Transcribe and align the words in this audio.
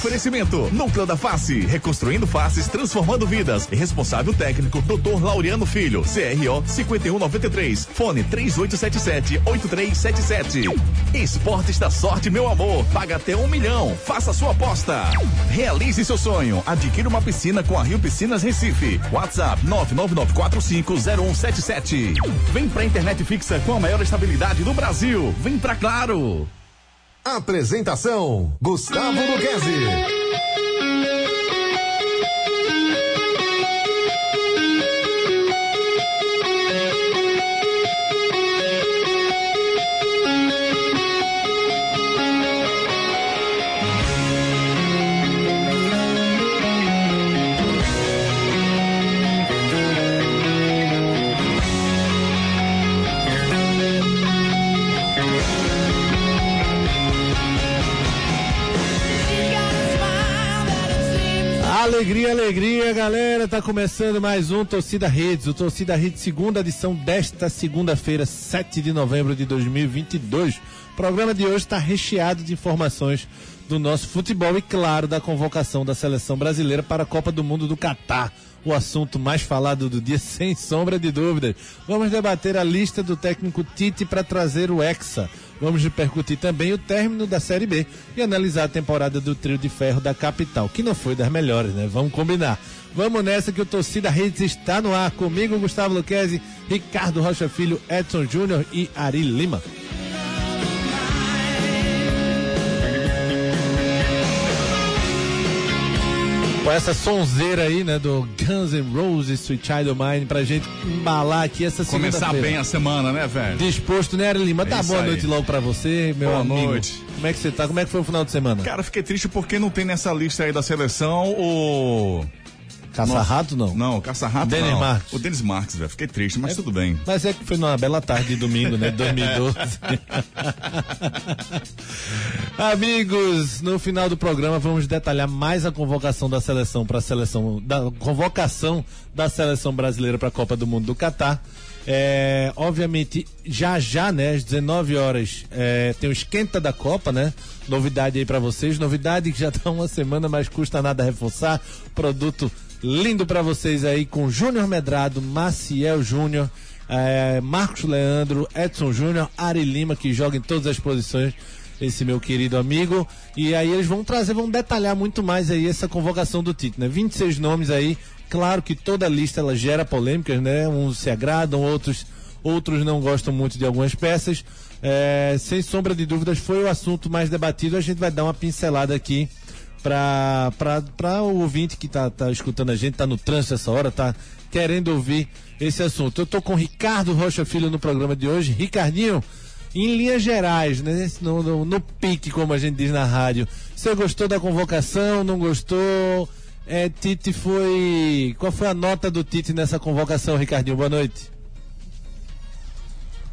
Oferecimento: 0.00 0.70
Núcleo 0.72 1.04
da 1.04 1.14
Face, 1.14 1.60
reconstruindo 1.60 2.26
faces, 2.26 2.66
transformando 2.66 3.26
vidas. 3.26 3.68
Responsável 3.70 4.32
técnico: 4.32 4.80
Dr. 4.80 5.22
Laureano 5.22 5.66
Filho, 5.66 6.02
CRO 6.02 6.64
5193. 6.66 7.86
Fone 7.92 8.24
3877-8377. 8.24 10.74
Esportes 11.12 11.78
da 11.78 11.90
sorte, 11.90 12.30
meu 12.30 12.48
amor. 12.48 12.82
Paga 12.86 13.16
até 13.16 13.36
um 13.36 13.46
milhão. 13.46 13.94
Faça 13.94 14.32
sua 14.32 14.52
aposta. 14.52 15.04
Realize 15.50 16.02
seu 16.02 16.16
sonho. 16.16 16.62
Adquira 16.64 17.06
uma 17.06 17.20
piscina 17.20 17.62
com 17.62 17.78
a 17.78 17.82
Rio 17.82 17.98
Piscinas 17.98 18.42
Recife. 18.42 18.98
WhatsApp 19.12 19.60
999450177. 19.66 22.14
Vem 22.54 22.70
pra 22.70 22.86
internet 22.86 23.22
fixa 23.22 23.60
com 23.66 23.74
a 23.74 23.80
maior 23.80 24.00
estabilidade 24.00 24.64
do 24.64 24.72
Brasil. 24.72 25.34
Vem 25.42 25.58
pra 25.58 25.76
Claro. 25.76 26.48
Apresentação: 27.24 28.56
Gustavo 28.62 29.20
Luquezzi. 29.20 30.19
Galera. 62.92 63.46
Tá 63.46 63.62
começando 63.62 64.20
mais 64.20 64.50
um 64.50 64.64
Torcida 64.64 65.06
Redes, 65.06 65.46
o 65.46 65.54
Torcida 65.54 65.94
Redes, 65.94 66.20
segunda 66.20 66.58
edição 66.58 66.92
desta 66.92 67.48
segunda-feira, 67.48 68.26
7 68.26 68.82
de 68.82 68.92
novembro 68.92 69.36
de 69.36 69.44
2022. 69.44 70.56
O 70.56 70.96
programa 70.96 71.32
de 71.32 71.46
hoje 71.46 71.58
está 71.58 71.78
recheado 71.78 72.42
de 72.42 72.52
informações 72.52 73.28
do 73.68 73.78
nosso 73.78 74.08
futebol 74.08 74.58
e, 74.58 74.62
claro, 74.62 75.06
da 75.06 75.20
convocação 75.20 75.84
da 75.84 75.94
seleção 75.94 76.36
brasileira 76.36 76.82
para 76.82 77.04
a 77.04 77.06
Copa 77.06 77.30
do 77.30 77.44
Mundo 77.44 77.68
do 77.68 77.76
Catar. 77.76 78.32
O 78.64 78.74
assunto 78.74 79.18
mais 79.18 79.40
falado 79.40 79.88
do 79.88 80.00
dia, 80.00 80.18
sem 80.20 80.56
sombra 80.56 80.98
de 80.98 81.12
dúvidas. 81.12 81.54
Vamos 81.86 82.10
debater 82.10 82.56
a 82.56 82.64
lista 82.64 83.02
do 83.02 83.16
técnico 83.16 83.64
Tite 83.64 84.04
para 84.04 84.24
trazer 84.24 84.70
o 84.70 84.82
Hexa. 84.82 85.30
Vamos 85.60 85.82
repercutir 85.82 86.38
também 86.38 86.72
o 86.72 86.78
término 86.78 87.26
da 87.26 87.38
Série 87.38 87.66
B 87.66 87.86
e 88.16 88.22
analisar 88.22 88.64
a 88.64 88.68
temporada 88.68 89.20
do 89.20 89.34
trio 89.34 89.56
de 89.56 89.68
ferro 89.68 90.00
da 90.00 90.12
capital, 90.12 90.68
que 90.68 90.82
não 90.82 90.94
foi 90.94 91.14
das 91.14 91.30
melhores, 91.30 91.72
né? 91.72 91.88
Vamos 91.90 92.12
combinar. 92.12 92.58
Vamos 92.94 93.24
nessa 93.24 93.52
que 93.52 93.60
o 93.60 93.66
Torcida 93.66 94.10
Redes 94.10 94.40
está 94.40 94.80
no 94.82 94.94
ar. 94.94 95.10
Comigo, 95.12 95.58
Gustavo 95.58 95.94
Luquezzi, 95.94 96.40
Ricardo 96.68 97.22
Rocha 97.22 97.48
Filho, 97.48 97.80
Edson 97.88 98.24
Júnior 98.24 98.64
e 98.72 98.90
Ari 98.94 99.22
Lima. 99.22 99.62
com 106.70 106.74
essa 106.74 106.94
sonzeira 106.94 107.62
aí, 107.62 107.82
né, 107.82 107.98
do 107.98 108.28
Guns 108.38 108.72
N' 108.72 108.92
Roses, 108.94 109.40
Sweet 109.40 109.66
Child 109.66 109.90
of 109.90 110.00
Mine, 110.00 110.24
pra 110.24 110.44
gente 110.44 110.68
embalar 110.84 111.42
aqui 111.42 111.64
essa 111.64 111.82
semana. 111.82 112.12
Começar 112.12 112.32
bem 112.32 112.56
a 112.58 112.62
semana, 112.62 113.12
né, 113.12 113.26
velho? 113.26 113.56
Disposto, 113.58 114.16
né, 114.16 114.28
Ari 114.28 114.44
Lima? 114.44 114.62
É 114.62 114.66
Dá 114.66 114.82
boa 114.82 115.00
aí. 115.00 115.06
noite 115.08 115.26
logo 115.26 115.42
pra 115.42 115.58
você, 115.58 116.14
meu 116.16 116.28
boa 116.28 116.40
amigo. 116.42 116.54
Boa 116.56 116.70
noite. 116.70 117.02
Como 117.16 117.26
é 117.26 117.32
que 117.32 117.40
você 117.40 117.50
tá? 117.50 117.66
Como 117.66 117.80
é 117.80 117.84
que 117.84 117.90
foi 117.90 118.00
o 118.00 118.04
final 118.04 118.24
de 118.24 118.30
semana? 118.30 118.62
Cara, 118.62 118.84
fiquei 118.84 119.02
triste 119.02 119.26
porque 119.26 119.58
não 119.58 119.68
tem 119.68 119.84
nessa 119.84 120.12
lista 120.12 120.44
aí 120.44 120.52
da 120.52 120.62
seleção 120.62 121.34
o 121.36 122.24
Caça-rato 122.92 123.56
não? 123.56 123.74
Não, 123.74 124.00
caça-rato 124.00 124.46
Denis 124.46 124.70
não. 124.70 124.80
Marques. 124.80 125.12
O 125.12 125.18
Denis 125.18 125.42
Marques, 125.42 125.76
velho. 125.76 125.90
Fiquei 125.90 126.06
triste, 126.06 126.38
mas 126.38 126.52
é, 126.52 126.54
tudo 126.54 126.72
bem. 126.72 126.98
Mas 127.06 127.24
é 127.24 127.32
que 127.32 127.44
foi 127.44 127.56
numa 127.56 127.76
bela 127.76 128.00
tarde 128.00 128.28
de 128.28 128.36
domingo, 128.36 128.76
né? 128.76 128.90
2012. 128.92 129.56
Amigos, 132.58 133.60
no 133.60 133.78
final 133.78 134.08
do 134.08 134.16
programa 134.16 134.58
vamos 134.58 134.86
detalhar 134.86 135.28
mais 135.28 135.64
a 135.64 135.72
convocação 135.72 136.28
da 136.28 136.40
seleção 136.40 136.84
para 136.84 136.98
a 136.98 137.00
seleção, 137.00 137.60
da 137.62 137.90
convocação 137.98 138.84
da 139.14 139.28
seleção 139.28 139.72
brasileira 139.72 140.18
para 140.18 140.28
a 140.28 140.32
Copa 140.32 140.56
do 140.56 140.66
Mundo 140.66 140.86
do 140.86 140.94
Catar. 140.94 141.42
É, 141.86 142.52
obviamente, 142.56 143.26
já 143.44 143.78
já, 143.78 144.12
né, 144.12 144.34
às 144.34 144.44
19 144.44 144.96
horas, 144.96 145.46
é, 145.50 145.94
tem 145.98 146.10
o 146.10 146.12
esquenta 146.12 146.60
da 146.60 146.72
Copa, 146.72 147.10
né? 147.10 147.32
Novidade 147.68 148.18
aí 148.18 148.24
para 148.26 148.38
vocês, 148.38 148.78
novidade 148.78 149.32
que 149.32 149.38
já 149.38 149.50
tá 149.50 149.70
uma 149.70 149.88
semana, 149.88 150.28
mas 150.28 150.48
custa 150.48 150.82
nada 150.82 151.02
reforçar. 151.02 151.60
Produto 151.94 152.50
lindo 152.82 153.26
para 153.26 153.42
vocês 153.42 153.84
aí 153.84 154.06
com 154.06 154.30
Júnior 154.30 154.66
Medrado, 154.66 155.20
Maciel 155.20 156.02
Júnior, 156.02 156.50
é, 156.88 157.40
Marcos 157.40 157.84
Leandro, 157.84 158.48
Edson 158.54 158.92
Júnior, 158.92 159.30
Ari 159.36 159.64
Lima, 159.64 159.94
que 159.94 160.12
joga 160.12 160.36
em 160.36 160.40
todas 160.40 160.66
as 160.66 160.78
posições, 160.78 161.34
esse 161.80 162.04
meu 162.04 162.18
querido 162.18 162.56
amigo. 162.56 163.06
E 163.36 163.54
aí 163.54 163.70
eles 163.70 163.86
vão 163.86 164.02
trazer, 164.02 164.34
vão 164.34 164.50
detalhar 164.50 164.96
muito 164.96 165.22
mais 165.22 165.50
aí 165.50 165.66
essa 165.66 165.88
convocação 165.88 166.42
do 166.42 166.54
Tite, 166.54 166.80
né? 166.80 166.88
26 166.88 167.38
nomes 167.38 167.70
aí, 167.70 167.96
claro 168.28 168.62
que 168.62 168.74
toda 168.74 169.08
lista 169.08 169.40
ela 169.40 169.54
gera 169.54 169.84
polêmicas, 169.84 170.40
né? 170.40 170.66
Uns 170.68 170.98
se 170.98 171.10
agradam, 171.10 171.62
outros 171.62 172.06
outros 172.42 172.84
não 172.86 173.00
gostam 173.00 173.32
muito 173.32 173.58
de 173.58 173.66
algumas 173.66 173.94
peças. 173.94 174.44
É, 174.82 175.36
sem 175.38 175.60
sombra 175.60 175.94
de 175.94 176.06
dúvidas, 176.06 176.38
foi 176.38 176.64
o 176.64 176.68
assunto 176.68 177.10
mais 177.10 177.28
debatido. 177.28 177.76
A 177.76 177.80
gente 177.82 177.98
vai 177.98 178.10
dar 178.10 178.24
uma 178.24 178.32
pincelada 178.32 178.94
aqui 178.94 179.28
para 179.82 181.22
o 181.22 181.40
ouvinte 181.40 181.76
que 181.76 181.86
está 181.86 182.10
tá 182.10 182.30
escutando 182.30 182.70
a 182.70 182.76
gente, 182.76 182.94
está 182.94 183.06
no 183.06 183.16
trânsito 183.16 183.54
essa 183.54 183.70
hora, 183.70 183.88
está 183.88 184.14
querendo 184.50 184.88
ouvir 184.88 185.28
esse 185.60 185.82
assunto. 185.82 186.20
Eu 186.20 186.24
estou 186.24 186.42
com 186.42 186.54
Ricardo 186.54 187.12
Rocha 187.12 187.44
Filho 187.44 187.70
no 187.70 187.78
programa 187.78 188.14
de 188.14 188.28
hoje. 188.28 188.52
Ricardinho, 188.52 189.22
em 189.74 189.96
linhas 189.96 190.22
gerais, 190.22 190.82
né, 190.82 191.08
no, 191.20 191.42
no, 191.42 191.64
no 191.64 191.80
pique, 191.80 192.30
como 192.30 192.52
a 192.52 192.58
gente 192.58 192.76
diz 192.76 192.90
na 192.90 193.04
rádio, 193.04 193.46
você 193.74 193.94
gostou 193.94 194.28
da 194.28 194.40
convocação? 194.40 195.22
Não 195.24 195.38
gostou? 195.38 196.28
É, 196.66 196.88
Tite 196.88 197.32
foi. 197.32 198.34
Qual 198.38 198.52
foi 198.52 198.68
a 198.68 198.74
nota 198.74 199.10
do 199.10 199.24
Tite 199.24 199.52
nessa 199.52 199.78
convocação, 199.78 200.36
Ricardinho? 200.36 200.76
Boa 200.76 200.88
noite. 200.88 201.30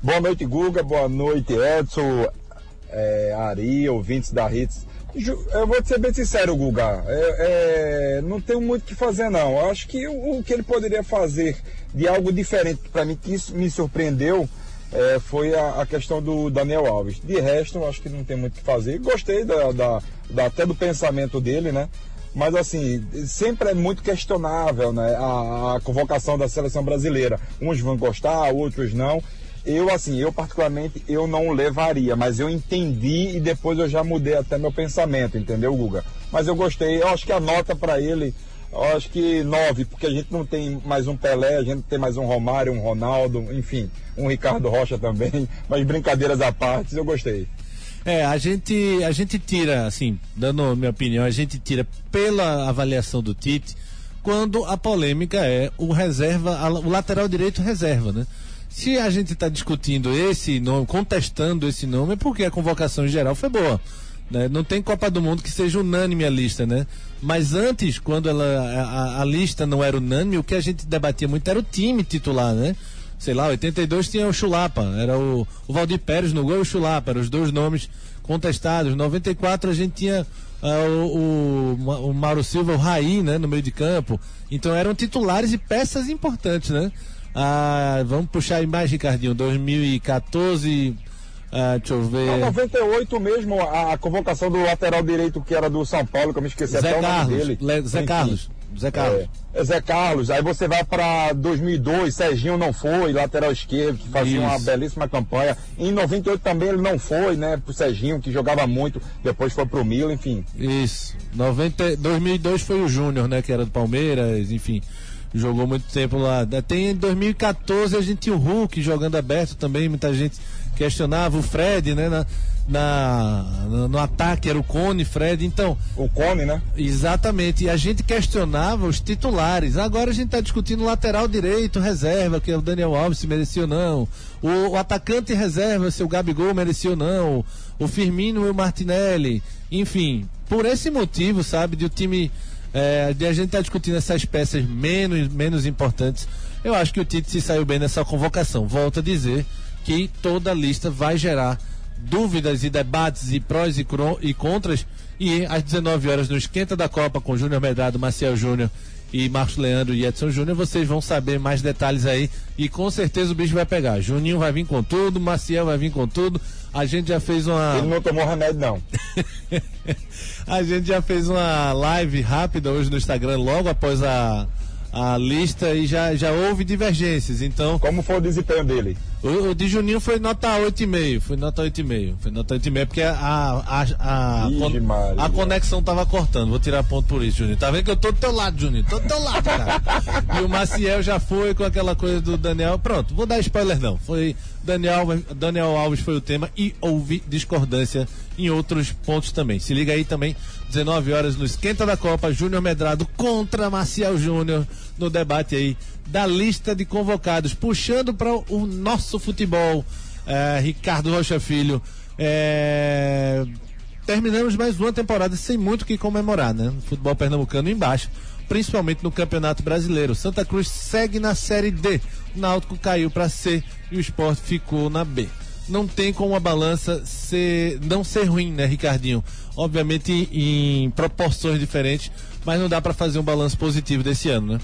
Boa 0.02 0.22
noite, 0.22 0.46
Guga. 0.46 0.84
Boa 0.84 1.10
noite, 1.10 1.54
Edson, 1.54 2.28
é, 2.90 3.36
Ari, 3.38 3.90
ouvintes 3.90 4.32
da 4.32 4.52
Hits. 4.52 4.86
Eu 5.16 5.66
vou 5.66 5.84
ser 5.84 6.00
bem 6.00 6.14
sincero, 6.14 6.56
Guga. 6.56 7.04
É, 7.08 8.18
é, 8.18 8.22
não 8.22 8.40
tenho 8.40 8.62
muito 8.62 8.84
o 8.84 8.86
que 8.86 8.96
fazer, 8.96 9.30
não. 9.30 9.58
Eu 9.58 9.70
acho 9.70 9.88
que 9.88 10.08
o, 10.08 10.38
o, 10.38 10.44
que 10.44 10.54
ele 10.54 10.64
poderia 10.64 11.04
fazer 11.04 11.58
de 11.94 12.08
algo 12.08 12.32
diferente 12.32 12.82
para 12.92 13.06
mim, 13.06 13.16
que 13.16 13.36
me 13.54 13.70
surpreendeu, 13.70 14.48
é, 14.92 15.20
foi 15.20 15.56
a, 15.56 15.82
a, 15.82 15.86
questão 15.86 16.22
do 16.22 16.50
Daniel 16.50 16.86
Alves. 16.86 17.20
De 17.20 17.40
resto, 17.40 17.80
eu 17.80 17.88
acho 17.88 18.02
que 18.02 18.10
não 18.10 18.24
tem 18.24 18.38
muito 18.38 18.54
o 18.54 18.58
que 18.58 18.64
fazer. 18.64 19.00
Gostei 19.00 19.44
da, 19.44 19.72
da, 19.72 20.02
da, 20.30 20.46
até 20.46 20.66
do 20.66 20.76
pensamento 20.76 21.42
dele, 21.42 21.72
né? 21.72 21.90
Mas 22.36 22.54
assim, 22.54 23.04
sempre 23.26 23.70
é 23.70 23.74
muito 23.74 24.04
questionável 24.04 24.94
né? 24.94 25.16
a, 25.16 25.78
a 25.78 25.80
convocação 25.82 26.38
da 26.38 26.48
seleção 26.48 26.84
brasileira. 26.84 27.40
Uns 27.60 27.80
vão 27.80 27.98
gostar, 27.98 28.54
outros 28.54 28.94
não. 28.94 29.24
Eu, 29.68 29.94
assim, 29.94 30.18
eu 30.18 30.32
particularmente, 30.32 31.04
eu 31.10 31.28
não 31.28 31.52
levaria, 31.52 32.16
mas 32.16 32.40
eu 32.40 32.50
entendi 32.50 33.36
e 33.36 33.40
depois 33.42 33.78
eu 33.78 33.90
já 33.90 34.02
mudei 34.02 34.34
até 34.34 34.58
meu 34.58 34.72
pensamento, 34.72 35.38
entendeu, 35.38 35.76
Guga? 35.76 36.06
Mas 36.32 36.48
eu 36.48 36.56
gostei, 36.56 37.02
eu 37.02 37.10
acho 37.10 37.26
que 37.26 37.34
a 37.34 37.40
nota 37.42 37.76
para 37.76 38.00
ele, 38.00 38.34
eu 38.72 38.82
acho 38.96 39.10
que 39.10 39.44
nove, 39.44 39.84
porque 39.84 40.08
a 40.08 40.10
gente 40.10 40.32
não 40.32 40.46
tem 40.46 40.82
mais 40.86 41.06
um 41.06 41.18
Pelé, 41.18 41.58
a 41.58 41.64
gente 41.64 41.82
tem 41.82 42.00
mais 42.00 42.16
um 42.16 42.26
Romário, 42.26 42.72
um 42.72 42.80
Ronaldo, 42.80 43.46
enfim, 43.52 43.92
um 44.18 44.30
Ricardo 44.30 44.70
Rocha 44.70 44.98
também, 44.98 45.50
mas 45.68 45.86
brincadeiras 45.86 46.40
à 46.40 46.50
parte, 46.50 46.96
eu 46.96 47.04
gostei. 47.04 47.46
É, 48.06 48.24
a 48.24 48.38
gente, 48.38 49.04
a 49.04 49.12
gente 49.12 49.38
tira, 49.38 49.86
assim, 49.86 50.18
dando 50.34 50.78
minha 50.78 50.92
opinião, 50.92 51.26
a 51.26 51.30
gente 51.30 51.60
tira 51.60 51.86
pela 52.10 52.70
avaliação 52.70 53.22
do 53.22 53.34
Tite, 53.34 53.76
quando 54.24 54.64
a 54.64 54.78
polêmica 54.78 55.46
é 55.46 55.72
o 55.78 55.92
reserva, 55.92 56.70
o 56.70 56.90
lateral 56.90 57.28
direito 57.28 57.62
reserva, 57.62 58.14
né? 58.14 58.26
Se 58.70 58.98
a 58.98 59.10
gente 59.10 59.34
está 59.34 59.50
discutindo 59.50 60.14
esse 60.14 60.60
nome, 60.60 60.86
contestando 60.86 61.68
esse 61.68 61.88
nome, 61.88 62.14
é 62.14 62.16
porque 62.16 62.44
a 62.44 62.52
convocação 62.52 63.06
em 63.06 63.10
geral 63.10 63.34
foi 63.34 63.50
boa. 63.50 63.80
Né? 64.30 64.50
Não 64.50 64.64
tem 64.64 64.82
Copa 64.82 65.10
do 65.10 65.22
Mundo 65.22 65.42
que 65.42 65.50
seja 65.50 65.80
unânime 65.80 66.26
a 66.26 66.30
lista, 66.30 66.66
né? 66.66 66.86
Mas 67.22 67.54
antes, 67.54 67.98
quando 67.98 68.28
ela, 68.28 68.44
a, 68.44 69.22
a, 69.22 69.26
lista 69.26 69.66
não 69.66 69.84
era 69.84 69.98
unânime, 69.98 70.38
o 70.38 70.44
que 70.44 70.54
a 70.54 70.60
gente 70.60 70.86
debatia 70.86 71.28
muito 71.28 71.48
era 71.48 71.58
o 71.58 71.64
time 71.64 72.04
titular, 72.04 72.54
né? 72.54 72.76
Sei 73.18 73.34
lá, 73.34 73.48
82 73.48 74.10
tinha 74.10 74.28
o 74.28 74.34
Chulapa, 74.34 74.84
era 74.98 75.18
o, 75.18 75.48
o 75.68 75.74
Valdir 75.74 76.00
Pérez 76.00 76.34
no 76.34 76.44
gol 76.44 76.58
e 76.58 76.60
o 76.60 76.66
Chulapa, 76.66 77.12
eram 77.12 77.22
os 77.22 77.30
dois 77.30 77.52
nomes 77.52 77.90
contestados. 78.22 78.96
94 78.96 79.72
a 79.72 79.74
gente 79.74 79.94
tinha 79.94 80.28
uh, 80.62 80.90
o, 80.92 81.80
o, 81.80 82.10
o 82.10 82.14
Mauro 82.14 82.44
Silva, 82.44 82.74
o 82.74 82.78
Raí, 82.78 83.24
né, 83.24 83.38
no 83.38 83.48
meio 83.48 83.64
de 83.64 83.72
campo. 83.72 84.20
Então 84.52 84.76
eram 84.76 84.94
titulares 84.94 85.54
e 85.54 85.58
peças 85.58 86.10
importantes, 86.10 86.70
né? 86.70 86.92
Ah, 87.40 88.04
vamos 88.04 88.30
puxar 88.32 88.56
aí 88.56 88.66
mais, 88.66 88.90
Ricardinho. 88.90 89.36
2014, 89.36 90.96
Uh, 91.48 91.80
deixa 91.80 91.94
eu 91.94 92.04
ver. 92.04 92.28
Em 92.28 92.40
98 92.42 93.20
mesmo, 93.22 93.62
a, 93.62 93.94
a, 93.94 93.98
convocação 93.98 94.52
do 94.52 94.62
lateral 94.62 95.02
direito 95.02 95.42
que 95.42 95.56
era 95.56 95.70
do 95.70 95.86
São 95.86 96.06
Paulo, 96.06 96.34
que 96.34 96.40
eu 96.40 96.42
me 96.42 96.50
esqueci 96.50 96.74
Zé 96.74 96.80
até 96.80 97.00
Carlos, 97.00 97.28
o 97.28 97.32
nome 97.32 97.38
dele. 97.38 97.58
Le, 97.62 97.88
Zé 97.88 98.00
Enfim, 98.00 98.06
Carlos. 98.06 98.50
Zé 98.78 98.92
Carlos. 98.92 99.30
É, 99.54 99.62
é 99.62 99.64
Zé 99.64 99.82
Carlos. 99.82 100.30
Aí 100.30 100.42
você 100.42 100.68
vai 100.68 100.84
para 100.84 101.32
2002, 101.32 102.14
Serginho 102.14 102.58
não 102.58 102.74
foi, 102.74 103.14
lateral 103.14 103.50
esquerdo, 103.50 103.98
que 103.98 104.10
fazia 104.10 104.40
Isso. 104.40 104.46
uma 104.46 104.60
belíssima 104.60 105.08
campanha. 105.08 105.58
Em 105.80 105.90
98 105.92 106.42
também 106.42 106.68
ele 106.68 106.82
não 106.82 107.00
foi, 107.00 107.38
né, 107.38 107.56
pro 107.64 107.74
Serginho, 107.74 108.20
que 108.20 108.30
jogava 108.30 108.68
muito, 108.68 109.02
depois 109.24 109.54
foi 109.54 109.66
pro 109.66 109.86
Milo, 109.86 110.12
enfim. 110.12 110.44
Isso. 110.54 111.16
90, 111.34 111.96
2002 111.96 112.62
foi 112.62 112.82
o 112.82 112.90
Júnior, 112.90 113.30
né? 113.30 113.42
Que 113.42 113.54
era 113.54 113.64
do 113.64 113.72
Palmeiras, 113.72 114.52
enfim. 114.52 114.82
Jogou 115.38 115.68
muito 115.68 115.86
tempo 115.92 116.18
lá. 116.18 116.46
Tem 116.68 116.90
em 116.90 116.96
2014 116.96 117.96
a 117.96 118.02
gente 118.02 118.20
tinha 118.20 118.36
o 118.36 118.40
Hulk 118.40 118.82
jogando 118.82 119.16
aberto 119.16 119.56
também, 119.56 119.88
muita 119.88 120.14
gente 120.14 120.38
questionava 120.76 121.38
o 121.38 121.42
Fred, 121.42 121.96
né? 121.96 122.08
Na, 122.08 122.26
na, 122.68 123.44
no, 123.70 123.88
no 123.88 123.98
ataque 123.98 124.50
era 124.50 124.60
o 124.60 124.64
Cone, 124.64 125.06
Fred. 125.06 125.46
Então, 125.46 125.78
O 125.96 126.10
Cone, 126.10 126.46
né? 126.46 126.62
Exatamente, 126.76 127.64
e 127.64 127.70
a 127.70 127.78
gente 127.78 128.04
questionava 128.04 128.86
os 128.86 129.00
titulares. 129.00 129.78
Agora 129.78 130.12
a 130.12 130.14
gente 130.14 130.28
está 130.28 130.42
discutindo 130.42 130.84
lateral 130.84 131.28
direito, 131.28 131.80
reserva, 131.80 132.42
que 132.42 132.52
é 132.52 132.58
o 132.58 132.62
Daniel 132.62 132.96
Alves 132.96 133.20
se 133.20 133.28
merecia 133.28 133.64
ou 133.64 133.68
não. 133.68 134.08
O, 134.42 134.72
o 134.72 134.76
atacante 134.76 135.34
reserva, 135.34 135.90
se 135.90 136.04
o 136.04 136.08
Gabigol 136.08 136.54
merecia 136.54 136.92
ou 136.92 136.96
não. 136.96 137.46
O 137.80 137.88
Firmino 137.88 138.46
e 138.46 138.50
o 138.50 138.54
Martinelli. 138.54 139.42
Enfim, 139.72 140.28
por 140.50 140.66
esse 140.66 140.90
motivo, 140.90 141.44
sabe, 141.44 141.76
de 141.76 141.86
o 141.86 141.90
time. 141.90 142.32
É, 142.74 143.14
de 143.14 143.26
a 143.26 143.34
gente 143.34 143.48
estar 143.48 143.62
discutindo 143.62 143.96
essas 143.96 144.26
peças 144.26 144.64
menos, 144.66 145.28
menos 145.30 145.66
importantes, 145.66 146.28
eu 146.64 146.76
acho 146.76 146.94
que 146.94 147.00
o 147.00 147.06
Tite 147.06 147.30
se 147.30 147.42
saiu 147.42 147.66
bem 147.66 147.80
nessa 147.80 148.04
convocação. 148.04 148.68
Volto 148.68 149.00
a 149.00 149.04
dizer 149.04 149.46
que 149.84 150.10
toda 150.22 150.52
a 150.52 150.54
lista 150.54 150.90
vai 150.90 151.18
gerar 151.18 151.58
dúvidas 151.98 152.64
e 152.64 152.70
debates 152.70 153.32
e 153.32 153.40
prós 153.40 153.78
e, 153.78 153.88
e 154.22 154.34
contras. 154.34 154.86
E 155.20 155.46
às 155.46 155.64
19 155.64 156.10
horas 156.10 156.30
no 156.30 156.38
Esquenta 156.38 156.76
da 156.76 156.88
Copa 156.88 157.20
com 157.20 157.38
Júnior 157.38 157.62
Medrado, 157.62 157.98
Maciel 157.98 158.36
Júnior 158.36 158.70
e 159.12 159.30
Marcos 159.30 159.58
Leandro 159.58 159.94
e 159.94 160.06
Edson 160.06 160.30
Júnior, 160.30 160.56
vocês 160.56 160.88
vão 160.88 161.02
saber 161.02 161.40
mais 161.40 161.62
detalhes 161.62 162.06
aí 162.06 162.30
e 162.58 162.68
com 162.68 162.90
certeza 162.92 163.32
o 163.32 163.36
bicho 163.36 163.54
vai 163.54 163.66
pegar. 163.66 164.00
Juninho 164.00 164.40
vai 164.40 164.52
vir 164.52 164.66
com 164.66 164.84
tudo, 164.84 165.20
Maciel 165.20 165.66
vai 165.66 165.78
vir 165.78 165.92
com 165.92 166.08
tudo. 166.08 166.40
A 166.74 166.86
gente 166.86 167.08
já 167.08 167.20
fez 167.20 167.48
uma. 167.48 167.78
Ele 167.78 167.88
não 167.88 168.02
tomou 168.02 168.26
remédio, 168.26 168.60
não. 168.60 168.82
A 170.46 170.62
gente 170.64 170.88
já 170.88 171.02
fez 171.02 171.28
uma 171.28 171.74
live 171.74 172.22
rápida 172.22 172.72
hoje 172.72 172.90
no 172.90 172.98
Instagram, 172.98 173.38
logo 173.38 173.68
após 173.68 174.04
a, 174.04 174.48
a 174.92 175.18
lista, 175.18 175.74
e 175.74 175.86
já, 175.86 176.16
já 176.16 176.32
houve 176.32 176.64
divergências. 176.64 177.42
Então, 177.42 177.78
Como 177.80 178.02
foi 178.02 178.18
o 178.18 178.22
desempenho 178.22 178.64
dele? 178.64 178.98
o, 179.24 179.50
o 179.50 179.56
de 179.56 179.68
Juninho 179.68 180.00
foi 180.00 180.20
nota 180.20 180.48
8,5. 180.60 181.20
Foi 181.22 181.38
nota 181.38 181.64
8,5. 181.64 182.16
Foi 182.20 182.32
nota 182.32 182.56
8,5 182.56 182.86
porque 182.86 183.02
a, 183.02 183.12
a, 183.14 183.82
a, 183.82 184.50
con- 184.58 185.22
a 185.22 185.30
conexão 185.30 185.82
tava 185.84 186.06
cortando. 186.06 186.50
Vou 186.50 186.60
tirar 186.60 186.84
ponto 186.84 187.08
por 187.08 187.24
isso, 187.24 187.38
Juninho. 187.40 187.58
Tá 187.58 187.70
vendo 187.72 187.84
que 187.86 187.92
eu 187.92 187.98
tô 187.98 188.12
do 188.12 188.18
teu 188.18 188.32
lado, 188.32 188.60
Juninho? 188.60 188.86
Tô 188.90 189.00
do 189.00 189.08
teu 189.08 189.20
lado, 189.22 189.44
cara. 189.44 189.82
e 190.40 190.44
o 190.44 190.50
Maciel 190.50 191.02
já 191.04 191.20
foi 191.20 191.54
com 191.54 191.64
aquela 191.64 191.96
coisa 191.96 192.22
do 192.22 192.38
Daniel. 192.38 192.78
Pronto, 192.80 193.14
vou 193.14 193.26
dar 193.26 193.40
spoiler 193.40 193.80
não. 193.80 193.98
Foi 193.98 194.36
Daniel, 194.64 195.08
Daniel 195.36 195.78
Alves 195.78 196.00
foi 196.00 196.16
o 196.16 196.22
tema 196.22 196.50
e 196.58 196.74
houve 196.82 197.24
discordância 197.28 198.08
em 198.38 198.50
outros 198.50 198.92
pontos 198.92 199.32
também. 199.32 199.60
Se 199.60 199.74
liga 199.74 199.94
aí 199.94 200.04
também, 200.06 200.36
19 200.68 201.14
horas 201.14 201.36
no 201.36 201.46
Esquenta 201.46 201.86
da 201.86 201.96
Copa, 201.96 202.32
Júnior 202.32 202.62
Medrado 202.62 203.08
contra 203.16 203.70
Maciel 203.70 204.18
Júnior 204.18 204.68
no 204.98 205.10
debate 205.10 205.56
aí 205.56 205.78
da 206.08 206.26
lista 206.26 206.76
de 206.76 206.86
convocados, 206.86 207.54
puxando 207.54 208.14
para 208.14 208.34
o 208.34 208.66
nosso 208.66 209.20
futebol. 209.20 209.86
É, 210.26 210.60
Ricardo 210.60 211.12
Rocha 211.12 211.40
Filho. 211.40 211.82
É, 212.18 213.46
terminamos 214.06 214.56
mais 214.56 214.80
uma 214.80 214.92
temporada 214.92 215.36
sem 215.36 215.58
muito 215.58 215.84
o 215.84 215.86
que 215.86 215.98
comemorar, 215.98 216.54
né? 216.54 216.74
Futebol 216.86 217.16
pernambucano 217.16 217.70
embaixo, 217.70 218.10
principalmente 218.50 219.04
no 219.04 219.12
Campeonato 219.12 219.64
Brasileiro. 219.64 220.14
Santa 220.16 220.44
Cruz 220.44 220.68
segue 220.68 221.20
na 221.20 221.34
Série 221.34 221.72
D. 221.72 222.02
O 222.36 222.40
Náutico 222.40 222.78
caiu 222.78 223.10
para 223.10 223.30
C 223.30 223.64
e 223.90 223.98
o 223.98 224.02
Sport 224.02 224.40
ficou 224.40 224.90
na 224.90 225.06
B. 225.06 225.30
Não 225.70 225.88
tem 225.88 226.14
como 226.14 226.36
a 226.36 226.40
balança 226.40 227.06
ser, 227.06 227.80
não 227.84 228.04
ser 228.04 228.26
ruim, 228.26 228.52
né, 228.52 228.66
Ricardinho? 228.66 229.24
Obviamente 229.56 230.30
em, 230.32 230.90
proporções 230.92 231.60
diferentes, 231.60 232.12
mas 232.46 232.60
não 232.60 232.70
dá 232.70 232.82
para 232.82 232.94
fazer 232.94 233.20
um 233.20 233.24
balanço 233.24 233.58
positivo 233.58 234.04
desse 234.04 234.30
ano, 234.30 234.54
né? 234.54 234.60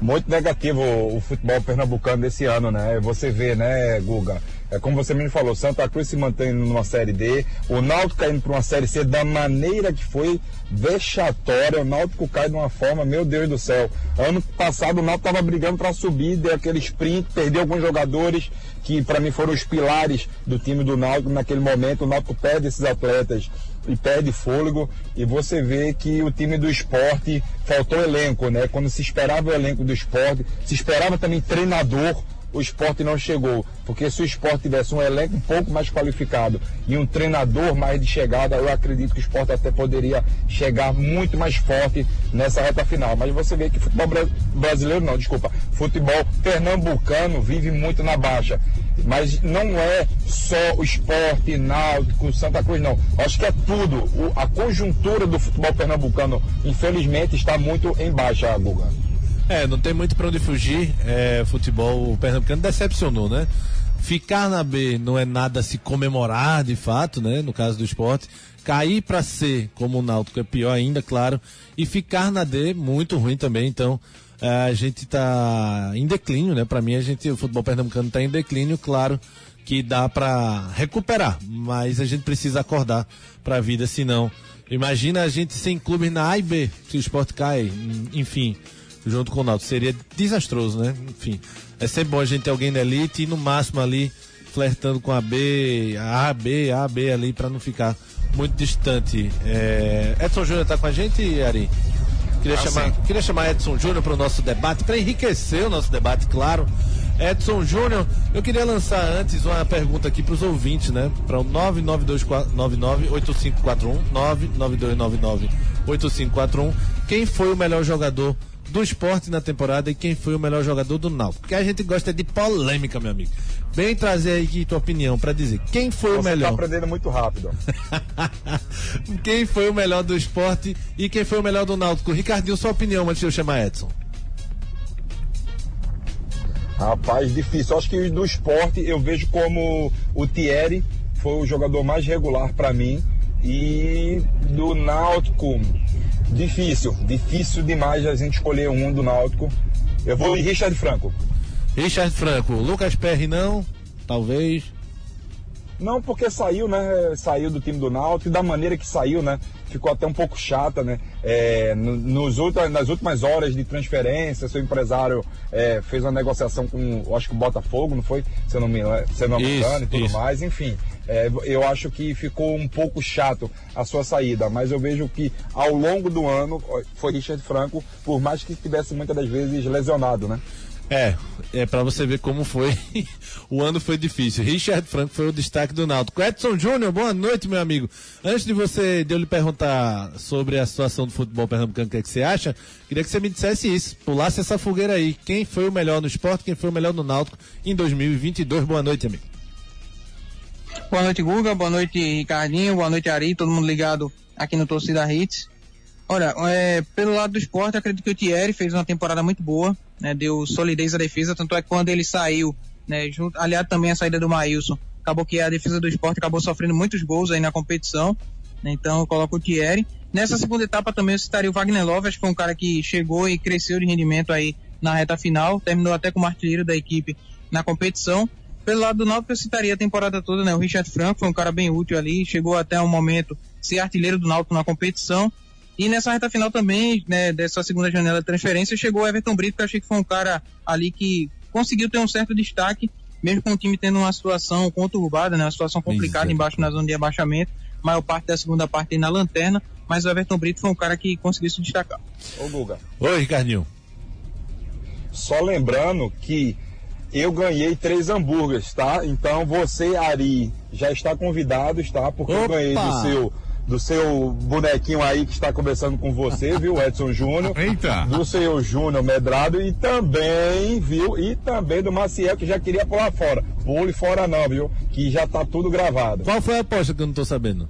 muito 0.00 0.30
negativo 0.30 0.80
o 0.80 1.20
futebol 1.20 1.60
pernambucano 1.60 2.22
desse 2.22 2.44
ano, 2.44 2.70
né? 2.70 3.00
Você 3.00 3.30
vê, 3.30 3.54
né, 3.54 4.00
Guga? 4.00 4.40
É 4.70 4.78
como 4.78 4.96
você 4.96 5.14
mesmo 5.14 5.30
falou, 5.30 5.54
Santa 5.54 5.88
Cruz 5.88 6.08
se 6.08 6.16
mantém 6.16 6.52
numa 6.52 6.84
série 6.84 7.12
D, 7.12 7.44
o 7.70 7.80
Náutico 7.80 8.16
caindo 8.16 8.42
para 8.42 8.52
uma 8.52 8.60
série 8.60 8.86
C 8.86 9.02
da 9.02 9.24
maneira 9.24 9.92
que 9.94 10.04
foi 10.04 10.38
vexatória, 10.70 11.80
o 11.80 11.84
Náutico 11.86 12.28
cai 12.28 12.50
de 12.50 12.54
uma 12.54 12.68
forma, 12.68 13.02
meu 13.02 13.24
Deus 13.24 13.48
do 13.48 13.58
céu. 13.58 13.90
Ano 14.18 14.42
passado 14.42 14.98
o 14.98 15.02
Náutico 15.02 15.28
estava 15.28 15.42
brigando 15.42 15.78
para 15.78 15.94
subir, 15.94 16.36
deu 16.36 16.54
aquele 16.54 16.78
sprint, 16.80 17.26
perdeu 17.32 17.62
alguns 17.62 17.80
jogadores 17.80 18.50
que 18.88 19.02
para 19.02 19.20
mim 19.20 19.30
foram 19.30 19.52
os 19.52 19.64
pilares 19.64 20.26
do 20.46 20.58
time 20.58 20.82
do 20.82 20.96
Náutico 20.96 21.28
naquele 21.28 21.60
momento, 21.60 22.04
o 22.04 22.06
Náutico 22.06 22.34
perde 22.34 22.68
esses 22.68 22.82
atletas 22.82 23.50
e 23.86 23.94
perde 23.94 24.32
fôlego 24.32 24.88
e 25.14 25.26
você 25.26 25.60
vê 25.60 25.92
que 25.92 26.22
o 26.22 26.30
time 26.30 26.56
do 26.56 26.70
esporte 26.70 27.44
faltou 27.66 28.02
elenco, 28.02 28.48
né? 28.48 28.66
Quando 28.66 28.88
se 28.88 29.02
esperava 29.02 29.50
o 29.50 29.52
elenco 29.52 29.84
do 29.84 29.92
esporte, 29.92 30.46
se 30.64 30.72
esperava 30.72 31.18
também 31.18 31.38
treinador, 31.38 32.16
o 32.52 32.60
esporte 32.60 33.04
não 33.04 33.18
chegou. 33.18 33.64
Porque 33.84 34.10
se 34.10 34.20
o 34.22 34.24
esporte 34.24 34.62
tivesse 34.62 34.94
um 34.94 35.00
elenco 35.02 35.36
um 35.36 35.40
pouco 35.40 35.70
mais 35.70 35.90
qualificado 35.90 36.60
e 36.86 36.96
um 36.96 37.06
treinador 37.06 37.74
mais 37.74 38.00
de 38.00 38.06
chegada, 38.06 38.56
eu 38.56 38.70
acredito 38.70 39.12
que 39.14 39.20
o 39.20 39.22
esporte 39.22 39.52
até 39.52 39.70
poderia 39.70 40.22
chegar 40.46 40.92
muito 40.92 41.36
mais 41.38 41.56
forte 41.56 42.06
nessa 42.32 42.60
reta 42.60 42.84
final. 42.84 43.16
Mas 43.16 43.32
você 43.32 43.56
vê 43.56 43.70
que 43.70 43.78
futebol 43.78 44.06
bra- 44.06 44.26
brasileiro, 44.54 45.04
não, 45.04 45.16
desculpa, 45.16 45.50
futebol 45.72 46.24
pernambucano 46.42 47.40
vive 47.40 47.70
muito 47.70 48.02
na 48.02 48.16
baixa. 48.16 48.60
Mas 49.04 49.40
não 49.42 49.78
é 49.78 50.06
só 50.26 50.74
o 50.76 50.82
esporte, 50.82 51.56
náutico, 51.56 52.32
Santa 52.32 52.62
Cruz, 52.62 52.80
não. 52.80 52.98
Acho 53.16 53.38
que 53.38 53.46
é 53.46 53.52
tudo. 53.64 54.04
O- 54.18 54.32
a 54.34 54.46
conjuntura 54.46 55.26
do 55.26 55.38
futebol 55.38 55.72
pernambucano, 55.72 56.42
infelizmente, 56.64 57.36
está 57.36 57.56
muito 57.56 57.94
em 57.98 58.10
baixa, 58.10 58.56
Guga. 58.58 58.88
É, 59.48 59.66
não 59.66 59.78
tem 59.78 59.94
muito 59.94 60.14
pra 60.14 60.28
onde 60.28 60.38
fugir. 60.38 60.94
É, 61.06 61.42
futebol 61.46 62.14
pernambucano 62.18 62.60
decepcionou, 62.60 63.30
né? 63.30 63.48
Ficar 63.98 64.50
na 64.50 64.62
B 64.62 64.98
não 64.98 65.18
é 65.18 65.24
nada 65.24 65.60
a 65.60 65.62
se 65.62 65.78
comemorar 65.78 66.62
de 66.62 66.76
fato, 66.76 67.22
né? 67.22 67.40
No 67.40 67.52
caso 67.52 67.78
do 67.78 67.84
esporte. 67.84 68.28
Cair 68.62 69.00
pra 69.00 69.22
C, 69.22 69.70
como 69.74 69.98
o 69.98 70.02
Náutico, 70.02 70.38
é 70.38 70.42
pior 70.42 70.72
ainda, 70.72 71.00
claro. 71.00 71.40
E 71.78 71.86
ficar 71.86 72.30
na 72.30 72.44
D, 72.44 72.74
muito 72.74 73.16
ruim 73.16 73.38
também. 73.38 73.66
Então, 73.66 73.98
é, 74.38 74.64
a 74.64 74.74
gente 74.74 75.06
tá 75.06 75.92
em 75.94 76.06
declínio, 76.06 76.54
né? 76.54 76.66
Pra 76.66 76.82
mim, 76.82 76.94
a 76.94 77.00
gente, 77.00 77.30
o 77.30 77.36
futebol 77.36 77.62
pernambucano 77.62 78.10
tá 78.10 78.20
em 78.20 78.28
declínio, 78.28 78.76
claro 78.76 79.18
que 79.64 79.82
dá 79.82 80.08
pra 80.08 80.70
recuperar, 80.74 81.38
mas 81.46 82.00
a 82.00 82.04
gente 82.04 82.22
precisa 82.22 82.60
acordar 82.60 83.06
pra 83.42 83.60
vida, 83.60 83.86
senão. 83.86 84.30
Imagina 84.70 85.22
a 85.22 85.28
gente 85.28 85.54
sem 85.54 85.78
clube 85.78 86.10
na 86.10 86.28
A 86.28 86.38
e 86.38 86.42
B, 86.42 86.70
se 86.90 86.98
o 86.98 87.00
esporte 87.00 87.32
cai, 87.32 87.72
enfim 88.12 88.54
junto 89.06 89.30
com 89.30 89.40
o 89.40 89.44
Náutico. 89.44 89.68
Seria 89.68 89.94
desastroso, 90.16 90.78
né? 90.78 90.94
Enfim, 91.08 91.40
é 91.80 91.86
sempre 91.86 92.10
bom 92.10 92.20
a 92.20 92.24
gente 92.24 92.42
ter 92.42 92.50
alguém 92.50 92.70
na 92.70 92.80
elite 92.80 93.22
e 93.22 93.26
no 93.26 93.36
máximo 93.36 93.80
ali 93.80 94.12
flertando 94.52 95.00
com 95.00 95.12
a 95.12 95.20
B, 95.20 95.96
a 96.00 96.32
B, 96.32 96.70
A, 96.72 96.88
B 96.88 97.12
ali 97.12 97.32
para 97.32 97.48
não 97.48 97.60
ficar 97.60 97.94
muito 98.34 98.54
distante. 98.56 99.30
É... 99.44 100.16
Edson 100.20 100.44
Júnior 100.44 100.66
tá 100.66 100.76
com 100.76 100.86
a 100.86 100.92
gente, 100.92 101.40
Ari? 101.42 101.70
Queria, 102.42 102.56
Ah, 102.56 102.60
chamar, 102.62 102.84
sim. 102.86 102.92
queria 103.06 103.22
chamar 103.22 103.50
Edson 103.50 103.76
Júnior 103.78 104.02
para 104.02 104.14
o 104.14 104.16
nosso 104.16 104.42
debate, 104.42 104.84
para 104.84 104.96
enriquecer 104.96 105.66
o 105.66 105.70
nosso 105.70 105.90
debate, 105.90 106.26
claro. 106.28 106.66
Edson 107.18 107.64
Júnior, 107.64 108.06
eu 108.32 108.40
queria 108.40 108.64
lançar 108.64 109.02
antes 109.02 109.44
uma 109.44 109.64
pergunta 109.64 110.06
aqui 110.06 110.22
para 110.22 110.34
os 110.34 110.42
ouvintes, 110.42 110.90
né? 110.90 111.10
Para 111.26 111.40
o 111.40 111.44
992998541, 111.44 113.98
992998541. 115.86 116.72
Quem 117.08 117.26
foi 117.26 117.52
o 117.52 117.56
melhor 117.56 117.82
jogador 117.82 118.36
do 118.70 118.82
esporte 118.82 119.30
na 119.30 119.40
temporada 119.40 119.90
e 119.90 119.94
quem 119.94 120.14
foi 120.14 120.34
o 120.34 120.38
melhor 120.38 120.62
jogador 120.62 120.98
do 120.98 121.08
Náutico? 121.10 121.40
Porque 121.42 121.54
a 121.54 121.62
gente 121.64 121.82
gosta 121.82 122.12
de 122.12 122.24
polêmica, 122.24 123.00
meu 123.00 123.10
amigo. 123.10 123.30
Vem 123.72 123.94
trazer 123.94 124.32
aí 124.32 124.44
aqui 124.44 124.64
tua 124.64 124.78
opinião 124.78 125.18
para 125.18 125.32
dizer 125.32 125.60
quem 125.72 125.90
foi 125.90 126.10
o 126.10 126.14
Você 126.14 126.18
está 126.20 126.30
melhor. 126.30 126.52
aprendendo 126.52 126.86
muito 126.86 127.08
rápido. 127.08 127.50
quem 129.22 129.46
foi 129.46 129.70
o 129.70 129.74
melhor 129.74 130.02
do 130.02 130.16
esporte 130.16 130.76
e 130.96 131.08
quem 131.08 131.24
foi 131.24 131.38
o 131.38 131.42
melhor 131.42 131.64
do 131.64 131.76
Náutico? 131.76 132.12
Ricardinho, 132.12 132.56
sua 132.56 132.70
opinião 132.70 133.08
antes 133.08 133.20
de 133.20 133.26
eu 133.26 133.30
chamar 133.30 133.66
Edson. 133.66 133.88
Rapaz, 136.76 137.34
difícil. 137.34 137.76
Acho 137.76 137.90
que 137.90 138.08
do 138.08 138.24
esporte 138.24 138.80
eu 138.80 139.00
vejo 139.00 139.28
como 139.30 139.92
o 140.14 140.26
Thierry 140.26 140.84
foi 141.14 141.34
o 141.40 141.46
jogador 141.46 141.82
mais 141.82 142.06
regular 142.06 142.52
para 142.54 142.72
mim. 142.72 143.02
E 143.42 144.20
do 144.50 144.74
Náutico, 144.74 145.60
difícil. 146.32 146.96
Difícil 147.04 147.62
demais 147.62 148.06
a 148.06 148.14
gente 148.14 148.34
escolher 148.34 148.68
um 148.70 148.92
do 148.92 149.02
Náutico. 149.02 149.48
Eu 150.06 150.16
vou 150.16 150.36
de 150.36 150.42
Richard 150.42 150.74
Franco. 150.76 151.12
Richard 151.76 152.10
Franco, 152.10 152.52
Lucas 152.54 152.94
Perry 152.94 153.26
não. 153.26 153.64
talvez. 154.06 154.64
Não, 155.78 156.02
porque 156.02 156.28
saiu, 156.28 156.66
né? 156.66 157.14
Saiu 157.16 157.50
do 157.50 157.60
time 157.60 157.78
do 157.78 157.88
Náutico 157.88 158.28
e 158.28 158.32
da 158.32 158.42
maneira 158.42 158.76
que 158.76 158.86
saiu, 158.86 159.22
né? 159.22 159.38
Ficou 159.66 159.92
até 159.92 160.06
um 160.06 160.12
pouco 160.12 160.36
chata, 160.36 160.82
né? 160.82 160.98
É, 161.22 161.72
nos 161.74 162.38
ultra, 162.38 162.68
nas 162.68 162.88
últimas 162.88 163.22
horas 163.22 163.54
de 163.54 163.62
transferência, 163.62 164.48
seu 164.48 164.60
empresário 164.60 165.24
é, 165.52 165.80
fez 165.80 166.02
uma 166.02 166.10
negociação 166.10 166.66
com, 166.66 167.14
acho 167.14 167.28
que 167.28 167.34
o 167.34 167.38
Botafogo, 167.38 167.94
não 167.94 168.02
foi? 168.02 168.24
Se 168.48 168.56
eu 168.56 168.60
não 168.60 168.66
me, 168.66 168.80
se 169.14 169.22
eu 169.22 169.28
não 169.28 169.38
me 169.38 169.58
engano 169.58 169.84
e 169.84 169.86
tudo 169.86 170.04
isso. 170.06 170.14
mais, 170.14 170.42
enfim. 170.42 170.76
É, 171.08 171.30
eu 171.44 171.66
acho 171.66 171.90
que 171.90 172.14
ficou 172.14 172.54
um 172.54 172.68
pouco 172.68 173.00
chato 173.00 173.50
a 173.74 173.82
sua 173.82 174.04
saída, 174.04 174.50
mas 174.50 174.70
eu 174.70 174.78
vejo 174.78 175.08
que 175.08 175.32
ao 175.54 175.74
longo 175.74 176.10
do 176.10 176.28
ano 176.28 176.62
foi 176.94 177.14
Richard 177.14 177.42
Franco, 177.42 177.82
por 178.04 178.20
mais 178.20 178.44
que 178.44 178.52
estivesse 178.52 178.92
muitas 178.92 179.16
das 179.16 179.26
vezes 179.26 179.64
lesionado, 179.64 180.28
né? 180.28 180.38
É, 180.90 181.14
é 181.52 181.66
para 181.66 181.82
você 181.82 182.06
ver 182.06 182.18
como 182.18 182.44
foi. 182.44 182.76
o 183.50 183.62
ano 183.62 183.78
foi 183.78 183.98
difícil. 183.98 184.42
Richard 184.42 184.86
Franco 184.88 185.14
foi 185.14 185.28
o 185.28 185.32
destaque 185.32 185.74
do 185.74 185.86
Náutico. 185.86 186.22
Edson 186.22 186.58
Júnior, 186.58 186.90
boa 186.92 187.12
noite, 187.12 187.46
meu 187.46 187.60
amigo. 187.60 187.90
Antes 188.24 188.44
de 188.44 188.54
você 188.54 189.04
de 189.04 189.14
eu 189.14 189.18
lhe 189.18 189.26
perguntar 189.26 190.12
sobre 190.18 190.58
a 190.58 190.64
situação 190.64 191.06
do 191.06 191.12
futebol 191.12 191.46
pernambucano, 191.46 191.88
o 191.88 191.90
que, 191.90 191.98
é 191.98 192.02
que 192.02 192.08
você 192.08 192.22
acha, 192.22 192.56
queria 192.88 193.04
que 193.04 193.10
você 193.10 193.20
me 193.20 193.28
dissesse 193.28 193.72
isso, 193.72 193.96
pulasse 193.96 194.40
essa 194.40 194.56
fogueira 194.56 194.94
aí. 194.94 195.14
Quem 195.26 195.44
foi 195.44 195.68
o 195.68 195.72
melhor 195.72 196.00
no 196.00 196.06
esporte, 196.06 196.44
quem 196.44 196.54
foi 196.54 196.70
o 196.70 196.72
melhor 196.72 196.94
no 196.94 197.02
Náutico 197.02 197.36
em 197.64 197.74
2022? 197.74 198.64
Boa 198.64 198.82
noite, 198.82 199.06
amigo. 199.06 199.27
Boa 200.90 201.02
noite, 201.02 201.22
Guga. 201.22 201.54
Boa 201.54 201.70
noite, 201.70 201.98
Ricardinho. 201.98 202.76
Boa 202.76 202.88
noite, 202.88 203.08
Ari. 203.08 203.34
Todo 203.34 203.50
mundo 203.50 203.66
ligado 203.66 204.10
aqui 204.36 204.56
no 204.56 204.66
Torcida 204.66 205.12
Hits. 205.12 205.48
Olha, 206.08 206.34
é, 206.48 206.82
pelo 206.96 207.14
lado 207.14 207.32
do 207.32 207.38
esporte, 207.38 207.76
acredito 207.76 208.02
que 208.02 208.10
o 208.10 208.14
Thierry 208.14 208.54
fez 208.54 208.72
uma 208.72 208.84
temporada 208.84 209.22
muito 209.22 209.42
boa, 209.42 209.76
né, 210.00 210.14
deu 210.14 210.46
solidez 210.46 210.94
à 210.94 210.98
defesa, 210.98 211.34
tanto 211.34 211.54
é 211.54 211.60
que 211.60 211.68
quando 211.68 211.90
ele 211.90 212.02
saiu, 212.02 212.56
né, 212.86 213.10
junto, 213.10 213.38
aliado 213.38 213.68
também 213.68 213.90
à 213.90 213.94
saída 213.94 214.18
do 214.18 214.26
Maílson, 214.26 214.78
acabou 215.02 215.26
que 215.26 215.38
a 215.38 215.50
defesa 215.50 215.78
do 215.78 215.86
esporte 215.86 216.16
acabou 216.16 216.40
sofrendo 216.40 216.74
muitos 216.74 217.02
gols 217.02 217.30
aí 217.30 217.40
na 217.40 217.52
competição, 217.52 218.16
né, 218.62 218.70
então 218.70 219.00
eu 219.00 219.06
coloco 219.06 219.36
o 219.36 219.38
Thierry. 219.38 219.86
Nessa 220.10 220.38
segunda 220.38 220.64
etapa 220.64 220.94
também 220.94 221.14
eu 221.14 221.18
citaria 221.18 221.50
o 221.50 221.52
Wagner 221.52 221.84
Love, 221.84 222.08
acho 222.08 222.16
que 222.16 222.22
foi 222.22 222.30
um 222.30 222.34
cara 222.34 222.54
que 222.54 222.82
chegou 222.82 223.28
e 223.28 223.36
cresceu 223.36 223.78
de 223.78 223.84
rendimento 223.84 224.32
aí 224.32 224.56
na 224.80 224.94
reta 224.94 225.14
final, 225.14 225.60
terminou 225.60 225.92
até 225.92 226.10
como 226.10 226.24
artilheiro 226.24 226.64
da 226.64 226.74
equipe 226.74 227.14
na 227.50 227.62
competição. 227.62 228.26
Pelo 228.68 228.82
lado 228.82 228.98
do 228.98 229.06
Náutico 229.06 229.32
eu 229.32 229.36
citaria 229.36 229.72
a 229.72 229.76
temporada 229.78 230.20
toda, 230.20 230.44
né, 230.44 230.54
o 230.54 230.58
Richard 230.58 230.90
Franco 230.90 231.20
foi 231.20 231.28
um 231.30 231.32
cara 231.32 231.50
bem 231.50 231.70
útil 231.70 231.96
ali, 231.96 232.26
chegou 232.26 232.54
até 232.54 232.78
um 232.78 232.86
momento 232.86 233.34
ser 233.62 233.78
artilheiro 233.78 234.18
do 234.18 234.28
Náutico 234.28 234.52
na 234.52 234.62
competição, 234.62 235.32
e 235.78 235.88
nessa 235.88 236.12
reta 236.12 236.28
final 236.28 236.50
também, 236.50 237.02
né, 237.08 237.32
dessa 237.32 237.62
segunda 237.62 237.90
janela 237.90 238.18
de 238.18 238.26
transferência, 238.26 238.76
chegou 238.76 239.04
o 239.04 239.08
Everton 239.08 239.34
Brito, 239.34 239.56
que 239.56 239.62
eu 239.62 239.64
achei 239.64 239.80
que 239.80 239.86
foi 239.86 239.96
um 239.96 240.04
cara 240.04 240.42
ali 240.66 240.90
que 240.90 241.30
conseguiu 241.50 241.88
ter 241.88 241.96
um 241.96 242.06
certo 242.06 242.34
destaque, 242.34 242.90
mesmo 243.22 243.40
com 243.40 243.52
o 243.52 243.56
time 243.56 243.78
tendo 243.78 244.00
uma 244.00 244.12
situação 244.12 244.70
conturbada, 244.70 245.34
né, 245.38 245.44
uma 245.44 245.50
situação 245.50 245.80
complicada 245.80 246.30
embaixo 246.30 246.60
na 246.60 246.70
zona 246.70 246.86
de 246.86 246.92
abaixamento, 246.92 247.50
maior 247.82 248.02
parte 248.02 248.26
da 248.26 248.36
segunda 248.36 248.68
parte 248.68 248.92
aí 248.92 248.98
na 248.98 249.08
lanterna, 249.08 249.62
mas 249.88 250.04
o 250.04 250.10
Everton 250.10 250.36
Brito 250.36 250.60
foi 250.60 250.68
um 250.68 250.74
cara 250.74 250.94
que 250.94 251.16
conseguiu 251.16 251.48
se 251.48 251.62
destacar. 251.62 251.98
Ô 252.38 252.46
Guga. 252.50 252.78
Oi, 253.00 253.20
Ricardinho. 253.20 253.66
Só 255.10 255.40
lembrando 255.40 256.12
que 256.20 256.54
eu 257.12 257.32
ganhei 257.32 257.74
três 257.74 258.08
hambúrgueres, 258.10 258.72
tá? 258.72 259.04
Então 259.04 259.46
você, 259.46 259.96
Ari, 259.96 260.52
já 260.72 260.90
está 260.92 261.16
convidado, 261.16 261.82
tá? 261.92 262.12
Porque 262.12 262.32
Opa! 262.32 262.42
eu 262.42 262.48
ganhei 262.48 262.74
do 262.74 263.02
seu 263.02 263.32
do 263.68 263.78
seu 263.78 264.30
bonequinho 264.30 265.02
aí 265.02 265.26
que 265.26 265.32
está 265.32 265.52
conversando 265.52 265.98
com 265.98 266.10
você, 266.10 266.58
viu, 266.58 266.80
Edson 266.82 267.12
Júnior? 267.12 267.52
Eita! 267.58 268.06
Do 268.06 268.24
seu 268.24 268.62
Júnior 268.62 269.02
Medrado 269.02 269.60
e 269.60 269.72
também, 269.72 270.80
viu? 270.80 271.18
E 271.18 271.36
também 271.36 271.82
do 271.82 271.92
Maciel 271.92 272.34
que 272.34 272.46
já 272.46 272.58
queria 272.58 272.86
pular 272.86 273.12
fora. 273.12 273.44
Pule 273.64 273.92
fora 273.92 274.26
não, 274.26 274.48
viu? 274.48 274.70
Que 274.90 275.10
já 275.10 275.26
tá 275.26 275.44
tudo 275.44 275.68
gravado. 275.68 276.24
Qual 276.24 276.40
foi 276.40 276.56
a 276.56 276.60
aposta 276.60 276.94
que 276.94 277.02
eu 277.02 277.06
não 277.06 277.14
tô 277.14 277.26
sabendo? 277.26 277.68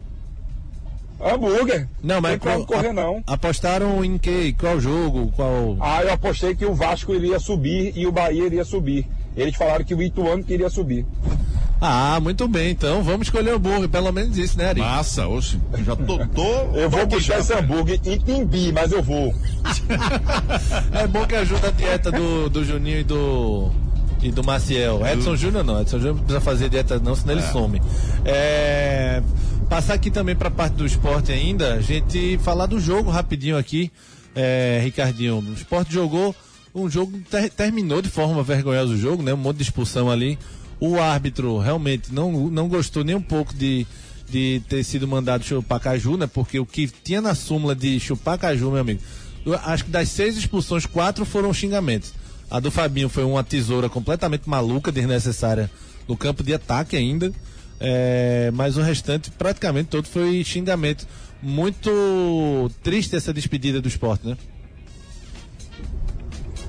Hambúrguer. 1.20 1.88
Não, 2.00 2.20
mas 2.20 2.38
não 2.40 2.64
correr 2.64 2.92
não. 2.92 3.22
Apostaram 3.26 4.04
em 4.04 4.16
que? 4.18 4.52
Qual 4.52 4.78
jogo? 4.78 5.32
Qual? 5.34 5.76
Ah, 5.80 6.02
eu 6.04 6.12
apostei 6.12 6.54
que 6.54 6.64
o 6.64 6.74
Vasco 6.74 7.12
iria 7.12 7.40
subir 7.40 7.92
e 7.96 8.06
o 8.06 8.12
Bahia 8.12 8.46
iria 8.46 8.64
subir. 8.64 9.04
Eles 9.38 9.56
falaram 9.56 9.84
que 9.84 9.94
o 9.94 10.02
Ituano 10.02 10.42
queria 10.42 10.68
subir. 10.68 11.06
Ah, 11.80 12.18
muito 12.20 12.48
bem, 12.48 12.72
então 12.72 13.04
vamos 13.04 13.28
escolher 13.28 13.52
o 13.52 13.56
hambúrguer, 13.56 13.88
pelo 13.88 14.10
menos 14.10 14.36
isso, 14.36 14.58
né, 14.58 14.70
Ari? 14.70 14.80
Massa, 14.80 15.28
oxe, 15.28 15.60
já 15.86 15.94
tô, 15.94 16.18
tô 16.26 16.42
Eu 16.74 16.90
vou 16.90 17.06
buscar 17.06 17.38
esse 17.38 17.54
hambúrguer 17.54 18.00
em 18.04 18.18
Timbi, 18.18 18.72
mas 18.72 18.90
eu 18.90 19.00
vou. 19.00 19.32
é 20.92 21.06
bom 21.06 21.24
que 21.24 21.36
ajuda 21.36 21.68
a 21.68 21.70
dieta 21.70 22.10
do, 22.10 22.50
do 22.50 22.64
Juninho 22.64 22.98
e 22.98 23.04
do 23.04 23.70
e 24.20 24.32
do 24.32 24.42
Maciel. 24.42 25.06
Edson 25.06 25.36
Júnior 25.36 25.62
não, 25.62 25.80
Edson 25.80 25.98
Júnior 25.98 26.16
não 26.16 26.24
precisa 26.24 26.40
fazer 26.40 26.68
dieta 26.68 26.98
não, 26.98 27.14
senão 27.14 27.34
é. 27.34 27.36
ele 27.36 27.46
some. 27.46 27.82
É, 28.24 29.22
passar 29.68 29.94
aqui 29.94 30.10
também 30.10 30.34
para 30.34 30.48
a 30.48 30.50
parte 30.50 30.74
do 30.74 30.84
esporte 30.84 31.30
ainda, 31.30 31.74
a 31.74 31.80
gente 31.80 32.38
falar 32.38 32.66
do 32.66 32.80
jogo 32.80 33.08
rapidinho 33.08 33.56
aqui, 33.56 33.92
é, 34.34 34.80
Ricardinho. 34.82 35.38
O 35.38 35.52
esporte 35.52 35.92
jogou 35.92 36.34
um 36.80 36.90
jogo, 36.90 37.20
ter, 37.30 37.50
terminou 37.50 38.00
de 38.02 38.08
forma 38.08 38.42
vergonhosa 38.42 38.92
o 38.92 38.98
jogo, 38.98 39.22
né? 39.22 39.32
Um 39.32 39.38
monte 39.38 39.58
de 39.58 39.62
expulsão 39.64 40.10
ali. 40.10 40.38
O 40.80 40.98
árbitro 41.00 41.58
realmente 41.58 42.12
não, 42.12 42.48
não 42.48 42.68
gostou 42.68 43.02
nem 43.02 43.16
um 43.16 43.22
pouco 43.22 43.52
de, 43.54 43.86
de 44.28 44.62
ter 44.68 44.84
sido 44.84 45.08
mandado 45.08 45.44
chupar 45.44 45.80
caju, 45.80 46.16
né? 46.16 46.26
Porque 46.26 46.58
o 46.60 46.66
que 46.66 46.88
tinha 46.88 47.20
na 47.20 47.34
súmula 47.34 47.74
de 47.74 47.98
chupar 47.98 48.38
caju, 48.38 48.70
meu 48.70 48.80
amigo, 48.80 49.00
acho 49.64 49.84
que 49.84 49.90
das 49.90 50.08
seis 50.08 50.36
expulsões, 50.36 50.86
quatro 50.86 51.24
foram 51.24 51.52
xingamentos. 51.52 52.12
A 52.50 52.60
do 52.60 52.70
Fabinho 52.70 53.08
foi 53.08 53.24
uma 53.24 53.44
tesoura 53.44 53.88
completamente 53.88 54.48
maluca, 54.48 54.90
desnecessária, 54.90 55.70
no 56.06 56.16
campo 56.16 56.42
de 56.42 56.54
ataque 56.54 56.96
ainda. 56.96 57.32
É, 57.80 58.50
mas 58.54 58.76
o 58.76 58.82
restante, 58.82 59.30
praticamente 59.30 59.88
todo, 59.88 60.06
foi 60.06 60.42
xingamento. 60.44 61.06
Muito 61.42 62.70
triste 62.82 63.14
essa 63.14 63.32
despedida 63.32 63.80
do 63.80 63.88
esporte, 63.88 64.26
né? 64.26 64.36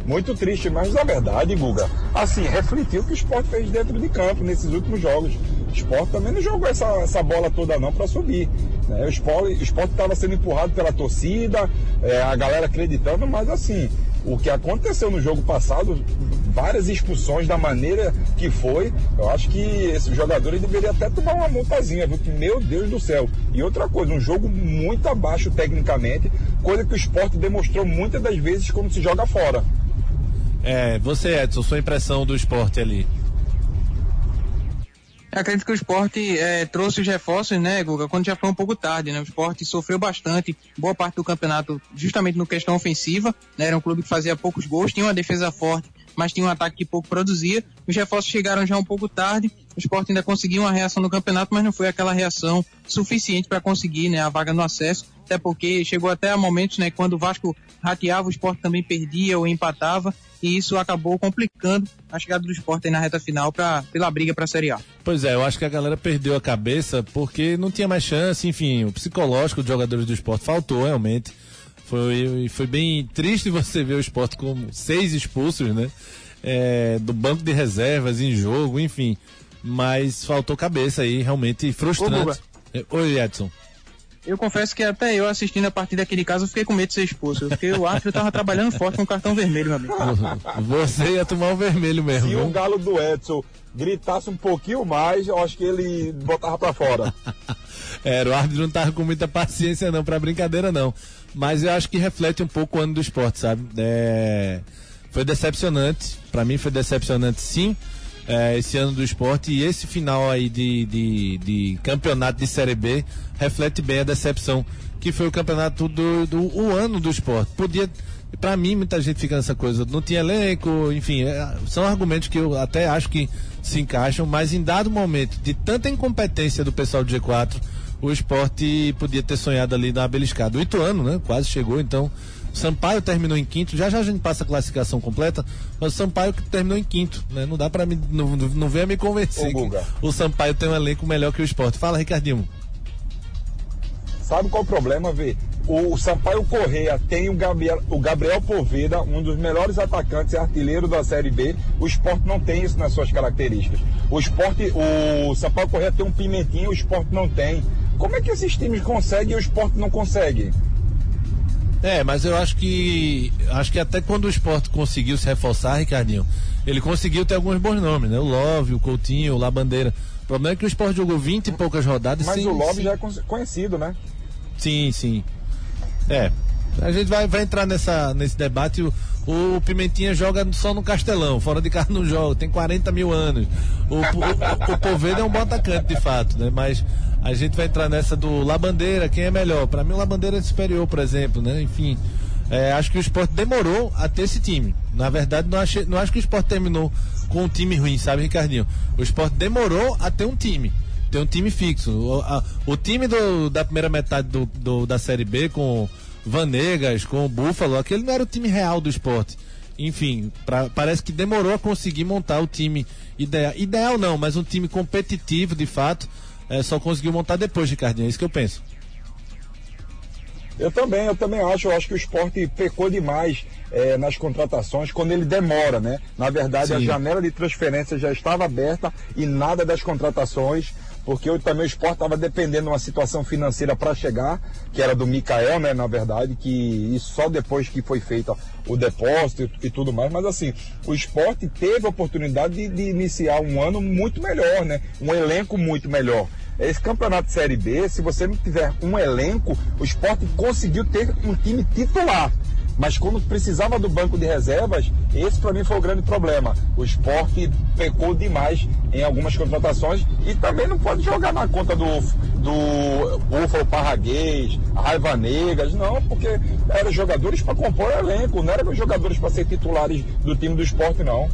Muito 0.10 0.34
triste, 0.34 0.72
mas 0.72 0.92
na 0.92 1.04
verdade, 1.04 1.56
Guga, 1.56 1.88
assim, 2.16 2.42
refletiu 2.42 3.02
o 3.02 3.04
que 3.04 3.12
o 3.12 3.14
esporte 3.14 3.48
fez 3.48 3.70
dentro 3.70 4.00
de 4.00 4.10
campo 4.10 4.44
nesses 4.44 4.74
últimos 4.74 5.00
jogos. 5.00 5.36
O 5.36 5.72
esporte 5.72 6.12
também 6.12 6.32
não 6.32 6.42
jogou 6.42 6.68
essa, 6.68 6.88
essa 6.96 7.22
bola 7.22 7.48
toda 7.52 7.80
não 7.80 7.94
para 7.94 8.08
subir. 8.08 8.50
Né? 8.88 9.06
O 9.06 9.08
esporte 9.08 9.62
estava 9.92 10.16
sendo 10.16 10.34
empurrado 10.34 10.74
pela 10.74 10.92
torcida, 10.92 11.70
é, 12.02 12.24
a 12.24 12.36
galera 12.36 12.66
acreditando, 12.66 13.28
mas 13.28 13.48
assim, 13.50 13.88
o 14.26 14.36
que 14.36 14.50
aconteceu 14.50 15.12
no 15.12 15.22
jogo 15.22 15.44
passado, 15.44 16.04
várias 16.56 16.90
expulsões 16.90 17.48
da 17.48 17.56
maneira 17.56 18.12
que 18.36 18.50
foi, 18.50 18.92
eu 19.16 19.30
acho 19.30 19.48
que 19.50 19.60
esses 19.60 20.16
jogadores 20.16 20.60
deveriam 20.60 20.90
até 20.90 21.08
tomar 21.12 21.36
uma 21.36 21.50
multazinha, 21.50 22.08
viu? 22.08 22.20
Meu 22.36 22.60
Deus 22.60 22.90
do 22.90 23.00
céu. 23.00 23.30
E 23.54 23.62
outra 23.62 23.88
coisa, 23.88 24.12
um 24.12 24.20
jogo 24.20 24.50
muito 24.50 25.08
abaixo 25.08 25.52
tecnicamente, 25.52 26.32
coisa 26.64 26.84
que 26.84 26.94
o 26.94 26.98
esporte 26.98 27.38
demonstrou 27.38 27.86
muitas 27.86 28.20
das 28.20 28.38
vezes 28.38 28.72
quando 28.72 28.92
se 28.92 29.04
joga 29.04 29.28
fora. 29.28 29.64
É, 30.64 31.00
você, 31.00 31.42
Edson, 31.42 31.64
sua 31.64 31.80
impressão 31.80 32.26
do 32.26 32.36
esporte 32.36 32.80
ali? 32.80 33.08
Eu 35.32 35.42
acredito 35.42 35.64
que 35.64 35.72
o 35.72 35.76
esporte 35.76 36.40
é, 36.40 36.66
trouxe 36.66 37.02
os 37.02 37.08
reforços, 37.08 37.60
né, 37.60 37.84
Guga, 37.84 38.08
quando 38.08 38.26
já 38.26 38.36
foi 38.36 38.50
um 38.50 38.54
pouco 38.54 38.76
tarde, 38.76 39.12
né? 39.12 39.20
O 39.20 39.24
esporte 39.24 39.64
sofreu 39.64 40.00
bastante, 40.00 40.58
boa 40.76 40.96
parte 40.96 41.16
do 41.16 41.24
campeonato, 41.24 41.80
justamente 41.96 42.36
no 42.36 42.48
questão 42.48 42.76
ofensiva, 42.76 43.34
né? 43.56 43.68
Era 43.68 43.78
um 43.78 43.82
clube 43.82 44.02
que 44.02 44.10
fazia 44.10 44.36
poucos 44.36 44.66
gols, 44.66 44.92
tinha 44.92 45.06
uma 45.06 45.14
defesa 45.14 45.52
forte, 45.52 45.88
mas 46.16 46.34
tinha 46.34 46.46
um 46.46 46.50
ataque 46.50 46.78
que 46.78 46.86
pouco 46.86 47.08
produzia. 47.08 47.64
Os 47.88 47.96
reforços 47.96 48.32
chegaram 48.32 48.66
já 48.66 48.76
um 48.76 48.84
pouco 48.84 49.08
tarde, 49.08 49.52
o 49.76 49.80
esporte 49.80 50.12
ainda 50.12 50.24
conseguiu 50.24 50.64
uma 50.64 50.72
reação 50.72 51.02
no 51.02 51.10
campeonato, 51.12 51.54
mas 51.54 51.64
não 51.64 51.72
foi 51.72 51.88
aquela 51.88 52.12
reação 52.12 52.66
suficiente 52.88 53.48
para 53.48 53.62
conseguir 53.62 54.10
né, 54.10 54.20
a 54.20 54.30
vaga 54.30 54.52
no 54.52 54.64
acesso, 54.64 55.06
até 55.24 55.38
porque 55.38 55.86
chegou 55.86 56.10
até 56.10 56.32
a 56.32 56.38
momentos, 56.38 56.80
né, 56.80 56.90
quando 56.90 57.14
o 57.14 57.20
Vasco 57.20 57.56
rateava, 57.84 58.28
o 58.28 58.32
esporte 58.32 58.64
também 58.64 58.82
perdia 58.82 59.38
ou 59.38 59.46
empatava, 59.46 60.12
e 60.42 60.58
isso 60.58 60.78
acabou 60.78 61.18
complicando 61.20 61.88
a 62.12 62.18
chegada 62.18 62.44
do 62.44 62.52
esporte 62.52 62.88
aí 62.88 62.92
na 62.92 63.00
reta 63.00 63.20
final 63.20 63.52
pra, 63.52 63.84
pela 63.92 64.10
briga 64.10 64.34
para 64.34 64.46
a 64.46 64.48
Série 64.48 64.72
A. 64.72 64.80
Pois 65.04 65.24
é, 65.24 65.34
eu 65.34 65.44
acho 65.44 65.58
que 65.60 65.66
a 65.66 65.70
galera 65.70 65.98
perdeu 65.98 66.36
a 66.36 66.42
cabeça 66.42 67.04
porque 67.04 67.58
não 67.58 67.70
tinha 67.70 67.88
mais 67.88 68.04
chance, 68.04 68.48
enfim, 68.48 68.86
o 68.86 68.92
psicológico 68.92 69.62
dos 69.62 69.70
jogadores 69.70 70.06
do 70.06 70.14
esporte 70.14 70.46
faltou 70.46 70.84
realmente. 70.84 71.32
Foi, 71.86 72.48
foi 72.50 72.68
bem 72.68 73.10
triste 73.14 73.50
você 73.52 73.84
ver 73.84 73.96
o 73.96 74.00
esporte 74.00 74.38
com 74.38 74.68
seis 74.72 75.14
expulsos, 75.14 75.74
né? 75.74 75.90
É, 76.42 76.98
do 77.00 77.12
banco 77.12 77.44
de 77.44 77.52
reservas 77.52 78.22
em 78.22 78.34
jogo, 78.34 78.80
enfim. 78.80 79.18
Mas 79.62 80.24
faltou 80.24 80.56
cabeça 80.56 81.02
aí, 81.02 81.22
realmente 81.22 81.74
frustrante. 81.74 82.40
Ô, 82.90 82.98
Oi, 82.98 83.20
Edson. 83.20 83.52
Eu 84.30 84.38
confesso 84.38 84.76
que 84.76 84.84
até 84.84 85.16
eu 85.16 85.28
assistindo 85.28 85.66
a 85.66 85.72
partir 85.72 85.96
daquele 85.96 86.24
caso, 86.24 86.44
eu 86.44 86.48
fiquei 86.48 86.64
com 86.64 86.72
medo 86.72 86.90
de 86.90 86.94
ser 86.94 87.04
expulso. 87.04 87.50
Porque 87.50 87.72
o 87.72 87.88
árbitro 87.88 88.12
tava 88.12 88.32
trabalhando 88.32 88.72
forte 88.72 88.96
com 88.96 89.02
o 89.02 89.08
cartão 89.08 89.34
vermelho, 89.34 89.70
meu 89.70 89.76
amigo. 89.76 89.96
Você 90.68 91.16
ia 91.16 91.26
tomar 91.26 91.52
o 91.52 91.58
vermelho 91.58 92.04
mesmo. 92.04 92.30
Se 92.30 92.36
o 92.36 92.48
galo 92.50 92.78
do 92.78 93.02
Edson 93.02 93.44
gritasse 93.76 94.30
um 94.30 94.38
pouquinho 94.38 94.86
mais, 94.86 95.28
eu 95.28 95.38
acho 95.40 95.58
que 95.58 95.64
ele 95.64 96.12
botava 96.12 96.60
para 96.60 96.74
fora. 96.74 97.14
Era, 98.06 98.30
o 98.30 98.34
árbitro 98.34 98.62
não 98.62 98.70
tava 98.70 98.92
com 98.92 99.04
muita 99.04 99.28
paciência 99.28 99.92
não 99.92 100.04
para 100.04 100.20
brincadeira 100.20 100.72
não. 100.72 100.94
Mas 101.34 101.64
eu 101.64 101.72
acho 101.72 101.90
que 101.90 101.98
reflete 101.98 102.44
um 102.44 102.48
pouco 102.48 102.78
o 102.78 102.82
ano 102.82 102.94
do 102.94 103.02
esporte, 103.02 103.40
sabe? 103.40 103.68
É... 103.78 104.60
Foi 105.12 105.26
decepcionante, 105.26 106.20
para 106.32 106.46
mim 106.46 106.60
foi 106.60 106.70
decepcionante 106.70 107.42
sim. 107.42 107.76
É, 108.30 108.56
esse 108.60 108.78
ano 108.78 108.92
do 108.92 109.04
esporte 109.04 109.52
e 109.52 109.64
esse 109.64 109.88
final 109.88 110.30
aí 110.30 110.50
de, 110.50 110.86
de, 110.86 111.38
de, 111.40 111.80
campeonato 111.82 112.38
de 112.38 112.46
Série 112.46 112.76
B 112.76 113.04
reflete 113.40 113.82
bem 113.82 114.02
a 114.02 114.04
decepção 114.04 114.64
que 115.00 115.12
foi 115.12 115.28
o 115.28 115.32
campeonato 115.32 115.88
do, 115.88 116.28
do 116.28 116.56
o 116.56 116.72
ano 116.76 117.00
do 117.00 117.10
esporte. 117.10 117.52
Podia, 117.58 117.90
para 118.40 118.56
mim, 118.56 118.76
muita 118.76 119.02
gente 119.02 119.20
fica 119.20 119.36
nessa 119.36 119.56
coisa, 119.56 119.84
não 119.90 120.00
tinha 120.00 120.20
elenco, 120.20 120.92
enfim, 120.92 121.24
é, 121.24 121.58
são 121.68 121.84
argumentos 121.84 122.28
que 122.28 122.38
eu 122.38 122.56
até 122.56 122.88
acho 122.88 123.10
que 123.10 123.28
se 123.64 123.80
encaixam, 123.80 124.28
mas 124.28 124.54
em 124.54 124.62
dado 124.62 124.92
momento 124.92 125.40
de 125.42 125.56
tanta 125.56 125.90
incompetência 125.90 126.64
do 126.64 126.72
pessoal 126.72 127.04
do 127.04 127.12
G4, 127.12 127.56
o 128.00 128.12
esporte 128.12 128.96
podia 129.00 129.24
ter 129.24 129.38
sonhado 129.38 129.74
ali 129.74 129.92
na 129.92 130.08
beliscada. 130.08 130.58
O 130.58 130.62
Ituano, 130.62 131.04
né? 131.04 131.20
Quase 131.26 131.50
chegou, 131.50 131.80
então 131.82 132.12
Sampaio 132.54 133.02
terminou 133.02 133.38
em 133.38 133.46
quinto, 133.46 133.78
já 133.78 133.90
já 133.90 134.00
a 134.00 134.04
gente 134.04 134.20
passa 134.20 134.44
a 134.44 134.48
classificação 134.48 135.00
completa, 135.00 135.46
mas 135.80 135.94
o 135.94 135.96
Sampaio 135.96 136.34
que 136.34 136.42
terminou 136.44 136.78
em 136.78 136.84
quinto, 136.84 137.24
né? 137.32 137.46
Não 137.46 137.58
dá 137.58 137.70
para 137.70 137.86
mim, 137.86 138.00
não, 138.10 138.36
não 138.36 138.70
venha 138.70 138.86
me 138.86 138.98
convencer 138.98 139.56
Ô, 139.56 139.70
que 139.70 139.78
o 140.02 140.12
Sampaio 140.12 140.54
tem 140.54 140.70
um 140.70 140.76
elenco 140.76 141.06
melhor 141.06 141.32
que 141.32 141.42
o 141.42 141.46
esporte. 141.46 141.78
Fala, 141.78 141.98
Ricardinho. 141.98 142.48
Sabe 144.22 144.50
qual 144.50 144.64
o 144.64 144.66
problema, 144.66 145.12
Vê? 145.12 145.36
O 145.68 145.96
Sampaio 145.98 146.44
Correia 146.46 147.00
tem 147.08 147.30
o 147.30 147.34
Gabriel, 147.36 147.82
o 147.90 148.00
Gabriel 148.00 148.42
Poveda, 148.42 149.02
um 149.02 149.22
dos 149.22 149.38
melhores 149.38 149.78
atacantes 149.78 150.34
e 150.34 150.38
artilheiro 150.38 150.88
da 150.88 151.04
Série 151.04 151.30
B. 151.30 151.56
O 151.80 151.86
esporte 151.86 152.28
não 152.28 152.40
tem 152.40 152.64
isso 152.64 152.78
nas 152.78 152.92
suas 152.92 153.12
características. 153.12 153.80
O 154.10 154.20
esporte, 154.20 154.74
o 154.74 155.36
Sampaio 155.36 155.70
Correia 155.70 155.92
tem 155.92 156.04
um 156.04 156.12
pimentinho, 156.12 156.72
o 156.72 156.74
esporte 156.74 157.14
não 157.14 157.30
tem. 157.30 157.64
Como 158.00 158.16
é 158.16 158.22
que 158.22 158.32
esses 158.32 158.58
times 158.58 158.82
conseguem 158.82 159.34
e 159.34 159.36
o 159.36 159.40
esporte 159.40 159.78
não 159.78 159.90
consegue? 159.92 160.52
É, 161.82 162.04
mas 162.04 162.26
eu 162.26 162.36
acho 162.36 162.58
que 162.58 163.32
acho 163.52 163.72
que 163.72 163.80
até 163.80 164.02
quando 164.02 164.26
o 164.26 164.30
esporte 164.30 164.70
conseguiu 164.70 165.18
se 165.18 165.26
reforçar, 165.26 165.78
Ricardinho, 165.78 166.26
ele 166.68 166.82
conseguiu 166.82 167.26
ter 167.26 167.36
alguns 167.36 167.58
bons 167.58 167.82
nomes, 167.82 168.10
né? 168.10 168.20
O 168.20 168.24
Love, 168.24 168.74
o 168.74 168.80
Coutinho, 168.80 169.36
o 169.36 169.38
Labandeira. 169.38 169.94
O 170.24 170.26
problema 170.28 170.54
é 170.54 170.56
que 170.56 170.66
o 170.66 170.68
esporte 170.68 170.98
jogou 170.98 171.18
20 171.18 171.48
e 171.48 171.52
poucas 171.54 171.86
rodadas. 171.86 172.26
Mas 172.26 172.46
o 172.46 172.52
Love 172.52 172.84
já 172.84 172.94
é 172.94 172.98
conhecido, 173.26 173.78
né? 173.78 173.96
Sim, 174.58 174.92
sim. 174.92 175.24
É. 176.10 176.32
A 176.82 176.92
gente 176.92 177.08
vai, 177.08 177.28
vai 177.28 177.42
entrar 177.42 177.66
nessa, 177.66 178.14
nesse 178.14 178.38
debate. 178.38 178.82
O, 178.82 178.94
o 179.56 179.62
Pimentinha 179.62 180.14
joga 180.14 180.46
só 180.52 180.74
no 180.74 180.84
Castelão, 180.84 181.40
fora 181.40 181.62
de 181.62 181.70
casa 181.70 181.88
não 181.90 182.06
joga, 182.06 182.36
tem 182.36 182.50
40 182.50 182.92
mil 182.92 183.12
anos. 183.12 183.48
O, 183.90 183.96
o, 183.96 184.00
o, 184.00 184.74
o 184.74 184.78
Poveda 184.78 185.22
é 185.22 185.24
um 185.24 185.30
bom 185.30 185.42
atacante, 185.42 185.88
de 185.88 186.00
fato, 186.00 186.38
né? 186.38 186.50
Mas 186.54 186.84
a 187.22 187.34
gente 187.34 187.56
vai 187.56 187.66
entrar 187.66 187.90
nessa 187.90 188.16
do 188.16 188.42
Labandeira, 188.44 189.10
quem 189.10 189.26
é 189.26 189.32
melhor? 189.32 189.68
Para 189.68 189.84
mim 189.84 189.94
o 189.94 189.98
Labandeira 189.98 190.38
é 190.38 190.42
superior, 190.42 190.88
por 190.88 191.00
exemplo, 191.00 191.42
né? 191.42 191.62
Enfim, 191.62 191.98
é, 192.50 192.72
acho 192.72 192.92
que 192.92 192.98
o 192.98 193.02
esporte 193.02 193.34
demorou 193.34 193.92
a 193.96 194.08
ter 194.08 194.24
esse 194.24 194.40
time. 194.40 194.74
Na 194.94 195.10
verdade, 195.10 195.48
não, 195.48 195.60
achei, 195.60 195.86
não 195.86 195.98
acho 195.98 196.12
que 196.12 196.18
o 196.18 196.22
esporte 196.22 196.48
terminou 196.48 196.92
com 197.28 197.44
um 197.44 197.50
time 197.50 197.76
ruim, 197.76 197.98
sabe, 197.98 198.24
Ricardinho? 198.24 198.66
O 198.98 199.04
esporte 199.04 199.36
demorou 199.36 199.96
a 200.00 200.10
ter 200.10 200.26
um 200.26 200.36
time. 200.36 200.72
Ter 201.12 201.20
um 201.20 201.26
time 201.26 201.52
fixo. 201.52 201.92
O, 201.92 202.22
a, 202.22 202.44
o 202.66 202.76
time 202.76 203.08
do, 203.08 203.50
da 203.50 203.64
primeira 203.64 203.90
metade 203.90 204.28
do, 204.28 204.50
do, 204.56 204.86
da 204.86 204.98
Série 204.98 205.26
B, 205.26 205.50
com 205.50 205.88
Vanegas, 206.26 207.06
com 207.06 207.26
o 207.26 207.30
Búfalo, 207.30 207.78
aquele 207.78 208.04
não 208.04 208.14
era 208.14 208.24
o 208.24 208.28
time 208.28 208.48
real 208.48 208.82
do 208.82 208.90
esporte. 208.90 209.38
Enfim, 209.78 210.32
pra, 210.46 210.70
parece 210.70 211.04
que 211.04 211.12
demorou 211.12 211.54
a 211.54 211.60
conseguir 211.60 212.04
montar 212.04 212.40
o 212.40 212.48
time 212.48 212.86
ideal. 213.18 213.54
Ideal 213.56 213.98
não, 213.98 214.18
mas 214.18 214.36
um 214.36 214.44
time 214.44 214.68
competitivo 214.68 215.56
de 215.56 215.66
fato 215.66 216.08
é, 216.50 216.64
só 216.64 216.80
conseguiu 216.80 217.12
montar 217.12 217.36
depois, 217.36 217.70
Ricardinho. 217.70 218.06
É 218.06 218.10
isso 218.10 218.18
que 218.18 218.26
eu 218.26 218.30
penso. 218.30 218.64
Eu 220.58 220.70
também, 220.70 221.06
eu 221.06 221.16
também 221.16 221.40
acho. 221.40 221.68
Eu 221.70 221.76
acho 221.76 221.88
que 221.88 221.94
o 221.94 221.98
esporte 221.98 222.46
pecou 222.48 222.90
demais 222.90 223.46
é, 223.72 223.98
nas 223.98 224.18
contratações 224.18 224.92
quando 224.92 225.12
ele 225.12 225.24
demora, 225.24 225.80
né? 225.80 226.00
Na 226.18 226.30
verdade, 226.30 226.68
Sim. 226.68 226.76
a 226.76 226.80
janela 226.80 227.22
de 227.22 227.32
transferência 227.32 227.98
já 227.98 228.12
estava 228.12 228.44
aberta 228.44 228.94
e 229.16 229.26
nada 229.26 229.66
das 229.66 229.82
contratações 229.82 230.74
porque 231.06 231.30
eu, 231.30 231.40
também 231.40 231.64
o 231.64 231.66
esporte 231.66 231.94
estava 231.94 232.16
dependendo 232.18 232.64
de 232.64 232.70
uma 232.70 232.80
situação 232.80 233.24
financeira 233.24 233.76
para 233.76 233.96
chegar, 233.96 234.42
que 234.72 234.82
era 234.82 234.96
do 234.96 235.08
Mikael, 235.08 235.60
né, 235.60 235.74
na 235.74 235.88
verdade, 235.88 236.36
que 236.36 236.96
isso 236.96 237.14
só 237.14 237.30
depois 237.30 237.70
que 237.70 237.82
foi 237.82 238.00
feito 238.00 238.38
o 238.68 238.78
depósito 238.78 239.44
e, 239.44 239.68
e 239.68 239.70
tudo 239.70 239.92
mais, 239.92 240.12
mas 240.12 240.26
assim, 240.26 240.54
o 240.86 240.94
esporte 240.94 241.48
teve 241.48 241.86
a 241.86 241.90
oportunidade 241.90 242.56
de, 242.56 242.68
de 242.68 242.90
iniciar 242.90 243.42
um 243.42 243.62
ano 243.62 243.82
muito 243.82 244.22
melhor, 244.22 244.66
né, 244.66 244.82
um 245.02 245.14
elenco 245.14 245.58
muito 245.58 245.90
melhor. 245.90 246.28
Esse 246.60 246.82
campeonato 246.82 247.28
de 247.28 247.34
Série 247.34 247.56
B, 247.56 247.88
se 247.88 248.02
você 248.02 248.28
não 248.28 248.36
tiver 248.36 248.74
um 248.84 249.00
elenco, 249.00 249.58
o 249.80 249.84
esporte 249.84 250.26
conseguiu 250.36 250.84
ter 250.84 251.10
um 251.24 251.34
time 251.34 251.64
titular. 251.74 252.32
Mas 252.80 252.98
quando 252.98 253.20
precisava 253.20 253.78
do 253.78 253.90
banco 253.90 254.18
de 254.18 254.26
reservas, 254.26 254.90
esse 255.14 255.38
para 255.38 255.52
mim 255.52 255.66
foi 255.66 255.78
o 255.78 255.82
grande 255.82 256.02
problema. 256.02 256.56
O 256.78 256.84
esporte 256.86 257.52
pecou 257.76 258.16
demais 258.16 258.66
em 258.94 259.04
algumas 259.04 259.36
contratações 259.36 260.06
e 260.26 260.34
também 260.34 260.66
não 260.66 260.80
pode 260.80 261.04
jogar 261.04 261.34
na 261.34 261.46
conta 261.46 261.76
do, 261.76 261.86
do 262.40 263.20
Búfalo 263.26 263.66
Parraguês, 263.66 264.58
Raiva 264.74 265.18
Negas, 265.18 265.74
não, 265.74 266.02
porque 266.04 266.40
eram 266.70 266.90
jogadores 266.90 267.42
para 267.42 267.54
compor 267.54 267.92
elenco, 267.92 268.42
não 268.42 268.54
eram 268.54 268.74
jogadores 268.74 269.18
para 269.20 269.30
ser 269.30 269.44
titulares 269.44 270.02
do 270.24 270.34
time 270.34 270.56
do 270.56 270.64
esporte, 270.64 271.04
não. 271.04 271.30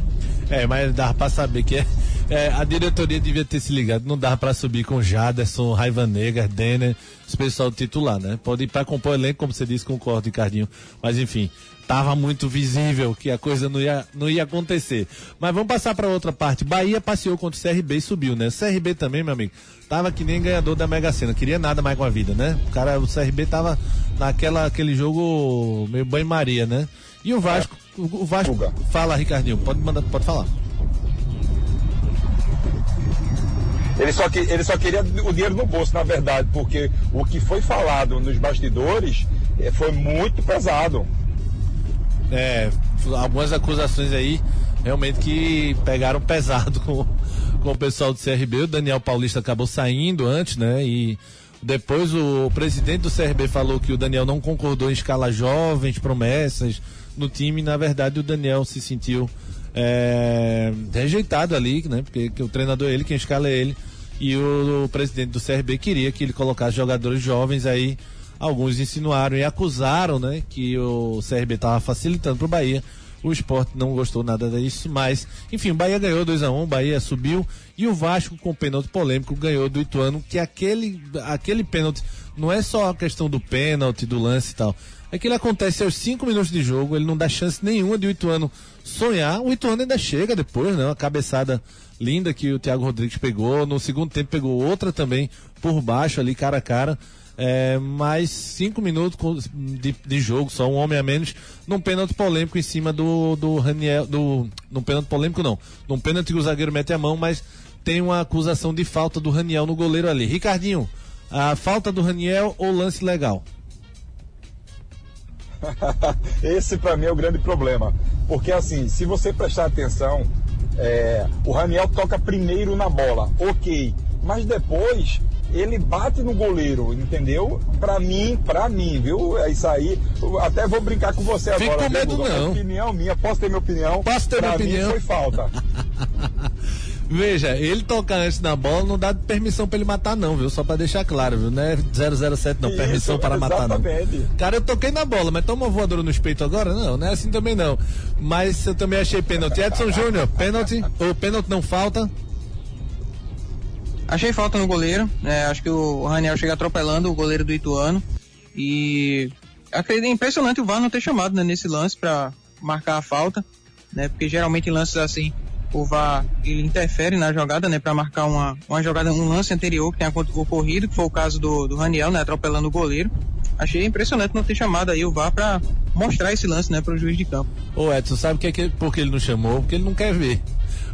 É, 0.48 0.66
mas 0.66 0.94
dá 0.94 1.12
para 1.12 1.28
saber 1.28 1.62
que 1.62 1.76
é 1.76 1.86
é, 2.28 2.48
a 2.48 2.64
diretoria 2.64 3.20
devia 3.20 3.44
ter 3.44 3.60
se 3.60 3.72
ligado. 3.72 4.04
Não 4.04 4.18
dava 4.18 4.36
para 4.36 4.52
subir 4.52 4.84
com 4.84 5.00
Jaderson, 5.00 5.72
Raiva 5.72 6.06
Negra, 6.06 6.48
Denner, 6.48 6.96
esse 7.26 7.36
pessoal 7.36 7.70
titular, 7.70 8.18
né? 8.18 8.38
Pode 8.42 8.64
ir 8.64 8.66
para 8.66 8.84
compor 8.84 9.14
elenco, 9.14 9.38
como 9.38 9.52
você 9.52 9.64
disse, 9.64 9.84
concordo, 9.84 10.26
Ricardinho. 10.26 10.68
Mas 11.00 11.18
enfim, 11.18 11.48
tava 11.86 12.16
muito 12.16 12.48
visível 12.48 13.14
que 13.14 13.30
a 13.30 13.38
coisa 13.38 13.68
não 13.68 13.80
ia, 13.80 14.04
não 14.12 14.28
ia 14.28 14.42
acontecer. 14.42 15.06
Mas 15.38 15.54
vamos 15.54 15.68
passar 15.68 15.94
para 15.94 16.08
outra 16.08 16.32
parte. 16.32 16.64
Bahia 16.64 17.00
passeou 17.00 17.38
contra 17.38 17.58
o 17.58 17.62
CRB 17.62 17.96
e 17.96 18.00
subiu, 18.00 18.34
né? 18.34 18.48
CRB 18.50 18.94
também, 18.94 19.22
meu 19.22 19.32
amigo, 19.32 19.52
tava 19.88 20.10
que 20.10 20.24
nem 20.24 20.42
ganhador 20.42 20.74
da 20.74 20.88
Mega 20.88 21.12
Sena. 21.12 21.32
Queria 21.32 21.60
nada 21.60 21.80
mais 21.80 21.96
com 21.96 22.02
a 22.02 22.10
vida, 22.10 22.34
né? 22.34 22.58
O 22.66 22.70
cara, 22.72 22.98
o 22.98 23.06
CRB 23.06 23.46
tava 23.46 23.78
naquela 24.18 24.66
aquele 24.66 24.96
jogo 24.96 25.86
meio 25.92 26.04
banho-maria, 26.04 26.66
né? 26.66 26.88
E 27.26 27.34
o 27.34 27.40
Vasco, 27.40 27.76
é. 27.98 28.00
o, 28.00 28.04
o 28.22 28.24
Vasco, 28.24 28.56
fala, 28.88 29.16
Ricardinho, 29.16 29.58
pode 29.58 29.80
mandar, 29.80 30.00
pode 30.00 30.24
falar. 30.24 30.46
Ele 33.98 34.12
só, 34.12 34.28
que, 34.28 34.38
ele 34.38 34.62
só 34.62 34.76
queria 34.76 35.00
o 35.00 35.32
dinheiro 35.32 35.56
no 35.56 35.66
bolso, 35.66 35.92
na 35.92 36.04
verdade, 36.04 36.48
porque 36.52 36.88
o 37.12 37.24
que 37.24 37.40
foi 37.40 37.60
falado 37.60 38.20
nos 38.20 38.38
bastidores 38.38 39.26
é, 39.58 39.72
foi 39.72 39.90
muito 39.90 40.40
pesado. 40.40 41.04
É, 42.30 42.70
algumas 43.16 43.52
acusações 43.52 44.12
aí 44.12 44.40
realmente 44.84 45.18
que 45.18 45.74
pegaram 45.84 46.20
pesado 46.20 46.78
com, 46.86 47.04
com 47.60 47.72
o 47.72 47.76
pessoal 47.76 48.12
do 48.12 48.20
CRB. 48.20 48.62
O 48.62 48.66
Daniel 48.68 49.00
Paulista 49.00 49.40
acabou 49.40 49.66
saindo 49.66 50.26
antes, 50.26 50.56
né? 50.56 50.84
E 50.84 51.18
depois 51.60 52.14
o 52.14 52.52
presidente 52.54 53.00
do 53.00 53.10
CRB 53.10 53.48
falou 53.48 53.80
que 53.80 53.92
o 53.92 53.96
Daniel 53.96 54.24
não 54.24 54.40
concordou 54.40 54.90
em 54.90 54.92
escalar 54.92 55.32
jovens, 55.32 55.98
promessas 55.98 56.80
no 57.16 57.28
time. 57.28 57.62
Na 57.62 57.76
verdade, 57.76 58.20
o 58.20 58.22
Daniel 58.22 58.64
se 58.64 58.80
sentiu 58.80 59.28
é, 59.74 60.72
rejeitado 60.92 61.54
ali, 61.54 61.86
né? 61.88 62.02
Porque 62.02 62.42
o 62.42 62.48
treinador 62.48 62.88
é 62.88 62.94
ele, 62.94 63.04
quem 63.04 63.16
escala 63.16 63.48
é 63.48 63.52
ele. 63.52 63.76
E 64.18 64.34
o, 64.36 64.84
o, 64.84 64.88
presidente 64.88 65.30
do 65.30 65.40
CRB 65.40 65.76
queria 65.76 66.10
que 66.10 66.24
ele 66.24 66.32
colocasse 66.32 66.76
jogadores 66.76 67.20
jovens 67.20 67.66
aí. 67.66 67.98
Alguns 68.38 68.78
insinuaram 68.80 69.36
e 69.36 69.44
acusaram, 69.44 70.18
né? 70.18 70.42
Que 70.48 70.78
o 70.78 71.20
CRB 71.26 71.54
estava 71.54 71.80
facilitando 71.80 72.36
para 72.36 72.44
o 72.44 72.48
Bahia. 72.48 72.82
O 73.22 73.32
esporte 73.32 73.72
não 73.74 73.94
gostou 73.94 74.22
nada 74.22 74.48
disso, 74.48 74.88
mas, 74.88 75.26
enfim, 75.50 75.72
o 75.72 75.74
Bahia 75.74 75.98
ganhou 75.98 76.24
2 76.24 76.42
a 76.42 76.50
1 76.50 76.54
um, 76.54 76.62
o 76.62 76.66
Bahia 76.66 77.00
subiu 77.00 77.46
e 77.76 77.86
o 77.86 77.94
Vasco, 77.94 78.36
com 78.36 78.54
pênalti 78.54 78.88
polêmico, 78.88 79.34
ganhou 79.34 79.68
do 79.68 79.80
Ituano, 79.80 80.22
que 80.28 80.38
aquele, 80.38 81.02
aquele 81.24 81.64
pênalti 81.64 82.02
não 82.36 82.52
é 82.52 82.62
só 82.62 82.90
a 82.90 82.94
questão 82.94 83.28
do 83.28 83.40
pênalti, 83.40 84.06
do 84.06 84.20
lance 84.20 84.52
e 84.52 84.56
tal. 84.56 84.76
É 85.16 85.18
que 85.18 85.28
ele 85.28 85.34
acontece 85.34 85.82
aos 85.82 85.94
5 85.94 86.26
minutos 86.26 86.50
de 86.50 86.62
jogo, 86.62 86.94
ele 86.94 87.06
não 87.06 87.16
dá 87.16 87.26
chance 87.26 87.64
nenhuma 87.64 87.96
de 87.96 88.06
o 88.06 88.10
Ituano 88.10 88.52
sonhar. 88.84 89.40
O 89.40 89.50
Ituano 89.50 89.80
ainda 89.80 89.96
chega 89.96 90.36
depois, 90.36 90.76
né? 90.76 90.84
Uma 90.84 90.94
cabeçada 90.94 91.62
linda 91.98 92.34
que 92.34 92.52
o 92.52 92.58
Thiago 92.58 92.84
Rodrigues 92.84 93.16
pegou. 93.16 93.64
No 93.64 93.80
segundo 93.80 94.10
tempo 94.10 94.28
pegou 94.28 94.62
outra 94.62 94.92
também 94.92 95.30
por 95.62 95.80
baixo 95.80 96.20
ali, 96.20 96.34
cara 96.34 96.58
a 96.58 96.60
cara. 96.60 96.98
É, 97.38 97.78
mais 97.78 98.28
cinco 98.28 98.82
minutos 98.82 99.48
de, 99.54 99.96
de, 100.06 100.20
jogo, 100.20 100.50
só 100.50 100.70
um 100.70 100.74
homem 100.74 100.98
a 100.98 101.02
menos, 101.02 101.34
num 101.66 101.80
pênalti 101.80 102.12
polêmico 102.12 102.58
em 102.58 102.62
cima 102.62 102.92
do, 102.92 103.36
do 103.36 103.56
Raniel. 103.56 104.06
Do, 104.06 104.46
num 104.70 104.82
pênalti 104.82 105.06
polêmico 105.06 105.42
não. 105.42 105.58
Num 105.88 105.98
pênalti 105.98 106.34
que 106.34 106.38
o 106.38 106.42
zagueiro 106.42 106.70
mete 106.70 106.92
a 106.92 106.98
mão, 106.98 107.16
mas 107.16 107.42
tem 107.82 108.02
uma 108.02 108.20
acusação 108.20 108.74
de 108.74 108.84
falta 108.84 109.18
do 109.18 109.30
Raniel 109.30 109.64
no 109.64 109.74
goleiro 109.74 110.10
ali. 110.10 110.26
Ricardinho, 110.26 110.86
a 111.30 111.56
falta 111.56 111.90
do 111.90 112.02
Raniel 112.02 112.54
ou 112.58 112.70
lance 112.70 113.02
legal? 113.02 113.42
Esse 116.42 116.76
para 116.76 116.96
mim 116.96 117.06
é 117.06 117.12
o 117.12 117.16
grande 117.16 117.38
problema. 117.38 117.92
Porque 118.28 118.52
assim, 118.52 118.88
se 118.88 119.04
você 119.04 119.32
prestar 119.32 119.66
atenção, 119.66 120.26
é, 120.78 121.26
o 121.44 121.52
Raniel 121.52 121.88
toca 121.88 122.18
primeiro 122.18 122.76
na 122.76 122.88
bola, 122.88 123.30
ok. 123.38 123.94
Mas 124.22 124.44
depois 124.44 125.20
ele 125.52 125.78
bate 125.78 126.22
no 126.22 126.34
goleiro, 126.34 126.92
entendeu? 126.92 127.60
Pra 127.78 128.00
mim, 128.00 128.38
pra 128.44 128.68
mim, 128.68 129.00
viu? 129.00 129.38
É 129.38 129.50
isso 129.50 129.66
aí. 129.66 129.98
Até 130.40 130.66
vou 130.66 130.80
brincar 130.80 131.14
com 131.14 131.22
você 131.22 131.52
Fico 131.54 131.72
agora. 131.72 131.86
com 131.88 131.92
medo, 131.92 132.18
não. 132.18 132.50
Opinião 132.50 132.92
minha, 132.92 133.16
posso 133.16 133.40
ter 133.40 133.48
minha 133.48 133.58
opinião? 133.58 134.02
Posso 134.02 134.28
ter 134.28 134.36
pra 134.38 134.56
minha 134.56 134.56
opinião? 134.56 134.90
foi 134.90 135.00
falta. 135.00 135.50
Veja, 137.08 137.56
ele 137.56 137.82
tocar 137.82 138.16
antes 138.16 138.40
na 138.40 138.56
bola 138.56 138.84
não 138.84 138.98
dá 138.98 139.14
permissão 139.14 139.66
pra 139.66 139.76
ele 139.76 139.84
matar, 139.84 140.16
não, 140.16 140.36
viu? 140.36 140.50
Só 140.50 140.64
pra 140.64 140.74
deixar 140.74 141.04
claro, 141.04 141.38
viu? 141.38 141.50
Não 141.50 141.62
é 141.62 141.76
007, 141.76 142.60
não. 142.60 142.68
Isso, 142.68 142.76
permissão 142.76 143.18
para 143.18 143.38
matar, 143.38 143.68
não. 143.68 143.80
Cara, 144.36 144.56
eu 144.56 144.60
toquei 144.60 144.90
na 144.90 145.04
bola, 145.04 145.30
mas 145.30 145.44
toma 145.44 145.66
uma 145.66 145.70
voadora 145.70 146.02
no 146.02 146.14
peito 146.20 146.42
agora? 146.42 146.74
Não, 146.74 146.96
não 146.96 147.06
é 147.06 147.12
assim 147.12 147.30
também 147.30 147.54
não. 147.54 147.78
Mas 148.20 148.66
eu 148.66 148.74
também 148.74 148.98
achei 148.98 149.22
pênalti. 149.22 149.60
Edson 149.60 149.92
Júnior, 149.92 150.26
pênalti? 150.26 150.84
Ou 150.98 151.14
pênalti 151.14 151.48
não 151.48 151.62
falta? 151.62 152.10
Achei 154.08 154.32
falta 154.32 154.58
no 154.58 154.66
goleiro, 154.66 155.08
né? 155.22 155.46
Acho 155.46 155.62
que 155.62 155.70
o 155.70 156.06
Raniel 156.06 156.36
chega 156.36 156.54
atropelando 156.54 157.10
o 157.10 157.14
goleiro 157.14 157.44
do 157.44 157.52
Ituano. 157.52 158.02
E 158.54 159.30
acredito 159.70 160.06
é 160.06 160.10
impressionante 160.10 160.60
o 160.60 160.64
VAR 160.64 160.80
não 160.80 160.90
ter 160.90 161.00
chamado 161.00 161.34
né, 161.34 161.44
nesse 161.44 161.68
lance 161.68 161.96
para 161.96 162.32
marcar 162.60 162.96
a 162.96 163.02
falta, 163.02 163.44
né? 163.92 164.08
Porque 164.08 164.28
geralmente 164.28 164.68
em 164.68 164.72
lances 164.72 164.96
assim 164.96 165.32
o 165.80 165.84
VAR 165.84 166.24
ele 166.44 166.62
interfere 166.62 167.16
na 167.16 167.32
jogada, 167.32 167.68
né, 167.68 167.78
para 167.78 167.92
marcar 167.92 168.24
uma, 168.24 168.56
uma 168.68 168.82
jogada, 168.82 169.12
um 169.12 169.28
lance 169.28 169.52
anterior 169.52 169.92
que 169.92 169.98
tenha 169.98 170.12
ocorrido, 170.34 170.88
que 170.88 170.94
foi 170.94 171.04
o 171.04 171.10
caso 171.10 171.38
do, 171.38 171.66
do 171.66 171.76
Raniel, 171.76 172.10
né, 172.10 172.20
atropelando 172.20 172.68
o 172.68 172.70
goleiro. 172.70 173.10
Achei 173.58 173.84
impressionante 173.84 174.34
não 174.34 174.42
ter 174.42 174.54
chamado 174.54 174.90
aí 174.90 175.04
o 175.04 175.12
VAR 175.12 175.32
para 175.32 175.60
mostrar 175.94 176.32
esse 176.32 176.46
lance, 176.46 176.70
né, 176.70 176.80
para 176.80 176.94
o 176.94 176.98
juiz 176.98 177.16
de 177.16 177.24
campo. 177.24 177.50
Ô 177.74 177.92
Edson, 177.92 178.16
sabe 178.16 178.38
que 178.38 178.46
é 178.46 178.52
que, 178.52 178.68
por 178.70 178.92
que 178.92 179.00
ele 179.00 179.10
não 179.10 179.18
chamou? 179.18 179.60
Porque 179.60 179.74
ele 179.74 179.84
não 179.84 179.94
quer 179.94 180.12
ver. 180.12 180.40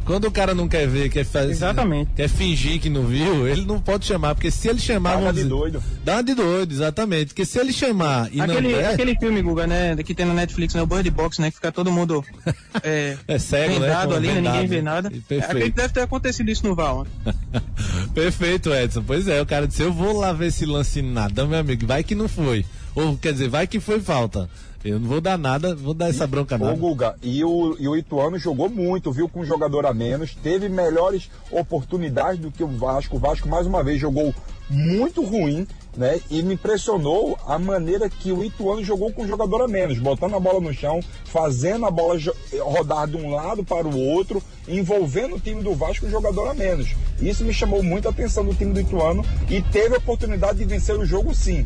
Quando 0.05 0.25
o 0.27 0.31
cara 0.33 0.55
não 0.55 0.69
quer 0.69 0.87
ver, 0.89 1.09
quer 1.09 1.25
fazer. 1.25 1.53
Exatamente. 1.53 2.11
Quer 2.17 2.29
fingir 2.29 2.81
que 2.81 2.91
não 2.91 3.05
viu, 3.05 3.47
ele 3.47 3.65
não 3.65 3.81
pode 3.81 4.05
chamar. 4.05 4.35
Porque 4.35 4.51
se 4.51 4.69
ele 4.69 4.81
chamar. 4.81 5.13
Dá 5.13 5.19
uma 5.19 5.33
de 5.33 5.45
doido. 5.45 5.83
Dá 6.05 6.15
uma 6.15 6.23
de 6.25 6.35
doido, 6.35 6.73
exatamente. 6.73 7.27
Porque 7.27 7.45
se 7.45 7.59
ele 7.59 7.73
chamar 7.73 8.29
e 8.33 8.41
aquele, 8.41 8.73
não 8.73 8.79
der. 8.79 8.87
aquele 8.89 9.17
filme, 9.17 9.41
Guga, 9.43 9.67
né, 9.67 9.97
que 9.97 10.15
tem 10.15 10.27
na 10.27 10.35
Netflix, 10.35 10.75
né, 10.75 10.83
o 10.83 10.87
Bird 10.87 11.09
Box, 11.11 11.41
né, 11.41 11.51
que 11.51 11.57
fica 11.57 11.71
todo 11.71 11.91
mundo 11.93 12.25
é, 12.83 13.17
É 13.29 13.39
cego, 13.39 13.79
né? 13.79 13.87
vendado 13.87 14.15
ali, 14.15 14.29
né, 14.29 14.35
ninguém 14.41 14.67
vendado. 14.67 14.69
vê 14.69 14.83
nada. 14.83 15.23
Perfeito. 15.29 15.65
Que 15.67 15.71
deve 15.71 15.95
ter 15.95 16.01
acontecido 16.03 16.51
isso 16.51 16.67
no 16.67 16.75
VAR. 16.75 16.97
ontem. 16.97 17.13
Perfeito, 18.15 18.73
Edson. 18.73 19.03
Pois 19.07 19.29
é, 19.29 19.41
o 19.41 19.47
cara 19.47 19.67
disse: 19.67 19.83
Eu 19.83 19.93
vou 19.93 20.19
lá 20.19 20.33
ver 20.33 20.47
esse 20.47 20.67
lance 20.67 21.01
nada, 21.01 21.47
meu 21.47 21.59
amigo. 21.59 21.87
Vai 21.87 22.03
que 22.03 22.15
não 22.15 22.29
foi. 22.29 22.65
Ou 22.95 23.17
quer 23.17 23.33
dizer, 23.33 23.49
vai 23.49 23.67
que 23.67 23.81
foi 23.81 24.01
falta. 24.01 24.49
Eu 24.85 24.99
não 24.99 25.09
vou 25.09 25.21
dar 25.21 25.39
nada, 25.39 25.77
vou 25.77 25.95
dar 25.95 26.11
essa 26.11 26.27
bronca 26.27 26.57
Ô, 26.57 26.59
nada. 26.59 26.77
Guga, 26.77 27.15
e 27.23 27.45
o, 27.45 27.77
e 27.79 27.87
o 27.87 27.97
Ituano 27.97 28.37
jogou 28.37 28.69
muito, 28.69 29.13
viu, 29.13 29.29
com 29.29 29.41
um 29.41 29.45
jogador 29.45 29.87
a 29.87 29.95
menos, 29.95 30.35
teve 30.35 30.69
melhores 30.69 31.31
oportunidades 31.53 32.41
do 32.41 32.51
que 32.51 32.65
o 32.65 32.69
Vasco. 32.69 33.17
O 33.17 33.21
Vasco, 33.21 33.49
mais 33.49 33.65
uma 33.65 33.85
vez, 33.85 34.01
jogou 34.01 34.35
muito 34.69 35.23
ruim, 35.23 35.69
né? 35.97 36.21
E 36.31 36.43
me 36.43 36.55
impressionou 36.55 37.39
a 37.47 37.59
maneira 37.59 38.09
que 38.09 38.33
o 38.33 38.43
Ituano 38.43 38.83
jogou 38.83 39.13
com 39.13 39.23
um 39.23 39.29
jogador 39.29 39.63
a 39.63 39.69
menos, 39.69 39.99
botando 39.99 40.35
a 40.35 40.41
bola 40.41 40.61
no 40.61 40.75
chão, 40.75 41.01
fazendo 41.27 41.87
a 41.87 41.91
bola 41.91 42.19
rodar 42.61 43.07
de 43.07 43.17
um 43.17 43.31
lado 43.31 43.63
para 43.63 43.87
o 43.87 43.97
outro, 43.97 44.43
envolvendo 44.67 45.37
o 45.37 45.41
time 45.41 45.63
do 45.63 45.75
Vasco 45.75 46.01
com 46.01 46.09
um 46.09 46.11
jogador 46.11 46.49
a 46.49 46.55
menos. 46.55 46.97
Isso 47.21 47.45
me 47.45 47.53
chamou 47.53 47.83
muito 47.83 48.09
a 48.09 48.11
atenção 48.11 48.45
do 48.45 48.55
time 48.55 48.73
do 48.73 48.81
Ituano 48.81 49.25
e 49.49 49.63
teve 49.63 49.95
a 49.95 49.99
oportunidade 49.99 50.59
de 50.59 50.65
vencer 50.65 50.99
o 50.99 51.07
jogo 51.07 51.33
sim. 51.33 51.65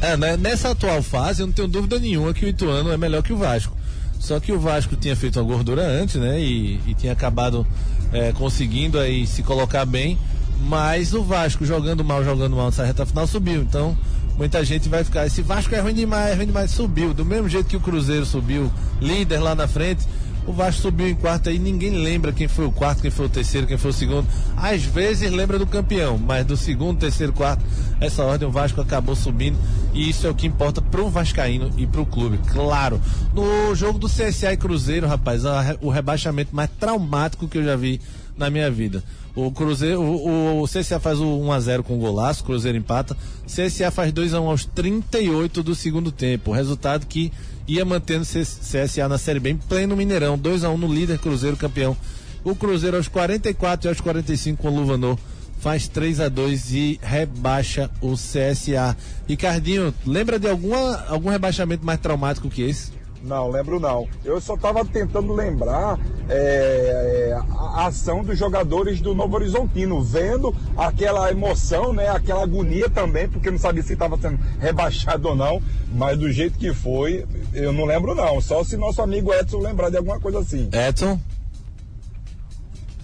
É, 0.00 0.16
né, 0.16 0.36
nessa 0.36 0.70
atual 0.70 1.02
fase, 1.02 1.42
eu 1.42 1.46
não 1.46 1.54
tenho 1.54 1.68
dúvida 1.68 1.98
nenhuma 1.98 2.34
que 2.34 2.44
o 2.44 2.48
Ituano 2.48 2.92
é 2.92 2.96
melhor 2.96 3.22
que 3.22 3.32
o 3.32 3.36
Vasco. 3.36 3.76
Só 4.18 4.40
que 4.40 4.52
o 4.52 4.58
Vasco 4.58 4.96
tinha 4.96 5.14
feito 5.14 5.38
uma 5.38 5.44
gordura 5.44 5.82
antes, 5.82 6.16
né? 6.16 6.40
E, 6.40 6.80
e 6.86 6.94
tinha 6.94 7.12
acabado 7.12 7.66
é, 8.12 8.32
conseguindo 8.32 8.98
aí 8.98 9.26
se 9.26 9.42
colocar 9.42 9.84
bem. 9.84 10.18
Mas 10.62 11.14
o 11.14 11.22
Vasco 11.22 11.64
jogando 11.64 12.02
mal, 12.04 12.24
jogando 12.24 12.56
mal 12.56 12.66
nessa 12.66 12.84
reta 12.84 13.06
final 13.06 13.26
subiu. 13.26 13.62
Então, 13.62 13.96
muita 14.36 14.64
gente 14.64 14.88
vai 14.88 15.04
ficar. 15.04 15.26
Esse 15.26 15.42
Vasco 15.42 15.74
é 15.74 15.80
ruim 15.80 15.94
demais, 15.94 16.32
é 16.32 16.34
ruim 16.34 16.46
demais. 16.46 16.70
Subiu. 16.70 17.12
Do 17.12 17.24
mesmo 17.24 17.48
jeito 17.48 17.68
que 17.68 17.76
o 17.76 17.80
Cruzeiro 17.80 18.26
subiu, 18.26 18.70
líder 19.00 19.38
lá 19.38 19.54
na 19.54 19.68
frente. 19.68 20.06
O 20.46 20.52
Vasco 20.52 20.82
subiu 20.82 21.08
em 21.08 21.14
quarto 21.14 21.48
aí, 21.48 21.58
ninguém 21.58 21.90
lembra 21.90 22.32
quem 22.32 22.46
foi 22.46 22.64
o 22.66 22.70
quarto, 22.70 23.02
quem 23.02 23.10
foi 23.10 23.26
o 23.26 23.28
terceiro, 23.28 23.66
quem 23.66 23.76
foi 23.76 23.90
o 23.90 23.94
segundo. 23.94 24.28
Às 24.56 24.84
vezes 24.84 25.30
lembra 25.32 25.58
do 25.58 25.66
campeão, 25.66 26.16
mas 26.18 26.46
do 26.46 26.56
segundo, 26.56 27.00
terceiro, 27.00 27.32
quarto, 27.32 27.64
essa 28.00 28.22
ordem 28.22 28.46
o 28.46 28.50
Vasco 28.52 28.80
acabou 28.80 29.16
subindo 29.16 29.58
e 29.92 30.08
isso 30.08 30.24
é 30.26 30.30
o 30.30 30.34
que 30.34 30.46
importa 30.46 30.80
pro 30.80 31.08
Vascaíno 31.08 31.72
e 31.76 31.84
pro 31.86 32.06
clube, 32.06 32.38
claro. 32.52 33.00
No 33.34 33.74
jogo 33.74 33.98
do 33.98 34.08
CSA 34.08 34.52
e 34.52 34.56
Cruzeiro, 34.56 35.06
rapaz, 35.08 35.44
a- 35.44 35.76
o 35.80 35.90
rebaixamento 35.90 36.54
mais 36.54 36.70
traumático 36.78 37.48
que 37.48 37.58
eu 37.58 37.64
já 37.64 37.74
vi 37.74 38.00
na 38.36 38.48
minha 38.48 38.70
vida. 38.70 39.02
O 39.34 39.50
Cruzeiro, 39.50 40.00
o, 40.00 40.62
o 40.62 40.66
CSA 40.68 41.00
faz 41.00 41.18
o 41.20 41.24
1x0 41.24 41.82
com 41.82 41.98
golaço, 41.98 42.42
o 42.42 42.46
Cruzeiro 42.46 42.78
empata. 42.78 43.16
CSA 43.46 43.90
faz 43.90 44.12
2x1 44.12 44.46
aos 44.46 44.64
38 44.64 45.62
do 45.62 45.74
segundo 45.74 46.10
tempo. 46.12 46.52
Resultado 46.52 47.04
que 47.06 47.30
ia 47.66 47.84
mantendo 47.84 48.24
CSA 48.24 49.08
na 49.08 49.18
Série 49.18 49.40
B 49.40 49.50
em 49.50 49.56
pleno 49.56 49.96
Mineirão. 49.96 50.38
2x1 50.38 50.76
no 50.76 50.92
líder 50.92 51.18
Cruzeiro 51.18 51.56
campeão. 51.56 51.96
O 52.44 52.54
Cruzeiro 52.54 52.96
aos 52.96 53.08
44 53.08 53.86
e 53.86 53.90
aos 53.90 54.00
45 54.00 54.62
com 54.62 54.68
o 54.68 54.76
Luvanor 54.76 55.18
faz 55.58 55.88
3 55.88 56.20
a 56.20 56.28
2 56.28 56.72
e 56.72 57.00
rebaixa 57.02 57.90
o 58.00 58.14
CSA. 58.14 58.96
Ricardinho, 59.28 59.92
lembra 60.06 60.38
de 60.38 60.48
alguma, 60.48 61.04
algum 61.08 61.28
rebaixamento 61.28 61.84
mais 61.84 61.98
traumático 61.98 62.48
que 62.48 62.62
esse? 62.62 62.95
Não, 63.22 63.50
lembro 63.50 63.80
não. 63.80 64.08
Eu 64.24 64.40
só 64.40 64.54
estava 64.54 64.84
tentando 64.84 65.32
lembrar 65.32 65.98
é, 66.28 67.30
é, 67.30 67.32
a 67.34 67.86
ação 67.86 68.22
dos 68.22 68.38
jogadores 68.38 69.00
do 69.00 69.14
Novo 69.14 69.34
Horizontino, 69.34 70.02
vendo 70.02 70.54
aquela 70.76 71.30
emoção, 71.30 71.92
né, 71.92 72.08
aquela 72.08 72.42
agonia 72.42 72.88
também, 72.88 73.28
porque 73.28 73.50
não 73.50 73.58
sabia 73.58 73.82
se 73.82 73.92
estava 73.92 74.16
sendo 74.16 74.38
rebaixado 74.60 75.28
ou 75.28 75.36
não, 75.36 75.62
mas 75.92 76.18
do 76.18 76.30
jeito 76.30 76.58
que 76.58 76.72
foi, 76.72 77.26
eu 77.52 77.72
não 77.72 77.84
lembro 77.84 78.14
não. 78.14 78.40
Só 78.40 78.62
se 78.62 78.76
nosso 78.76 79.02
amigo 79.02 79.32
Edson 79.32 79.58
lembrar 79.58 79.90
de 79.90 79.96
alguma 79.96 80.20
coisa 80.20 80.40
assim. 80.40 80.68
Edson? 80.72 81.20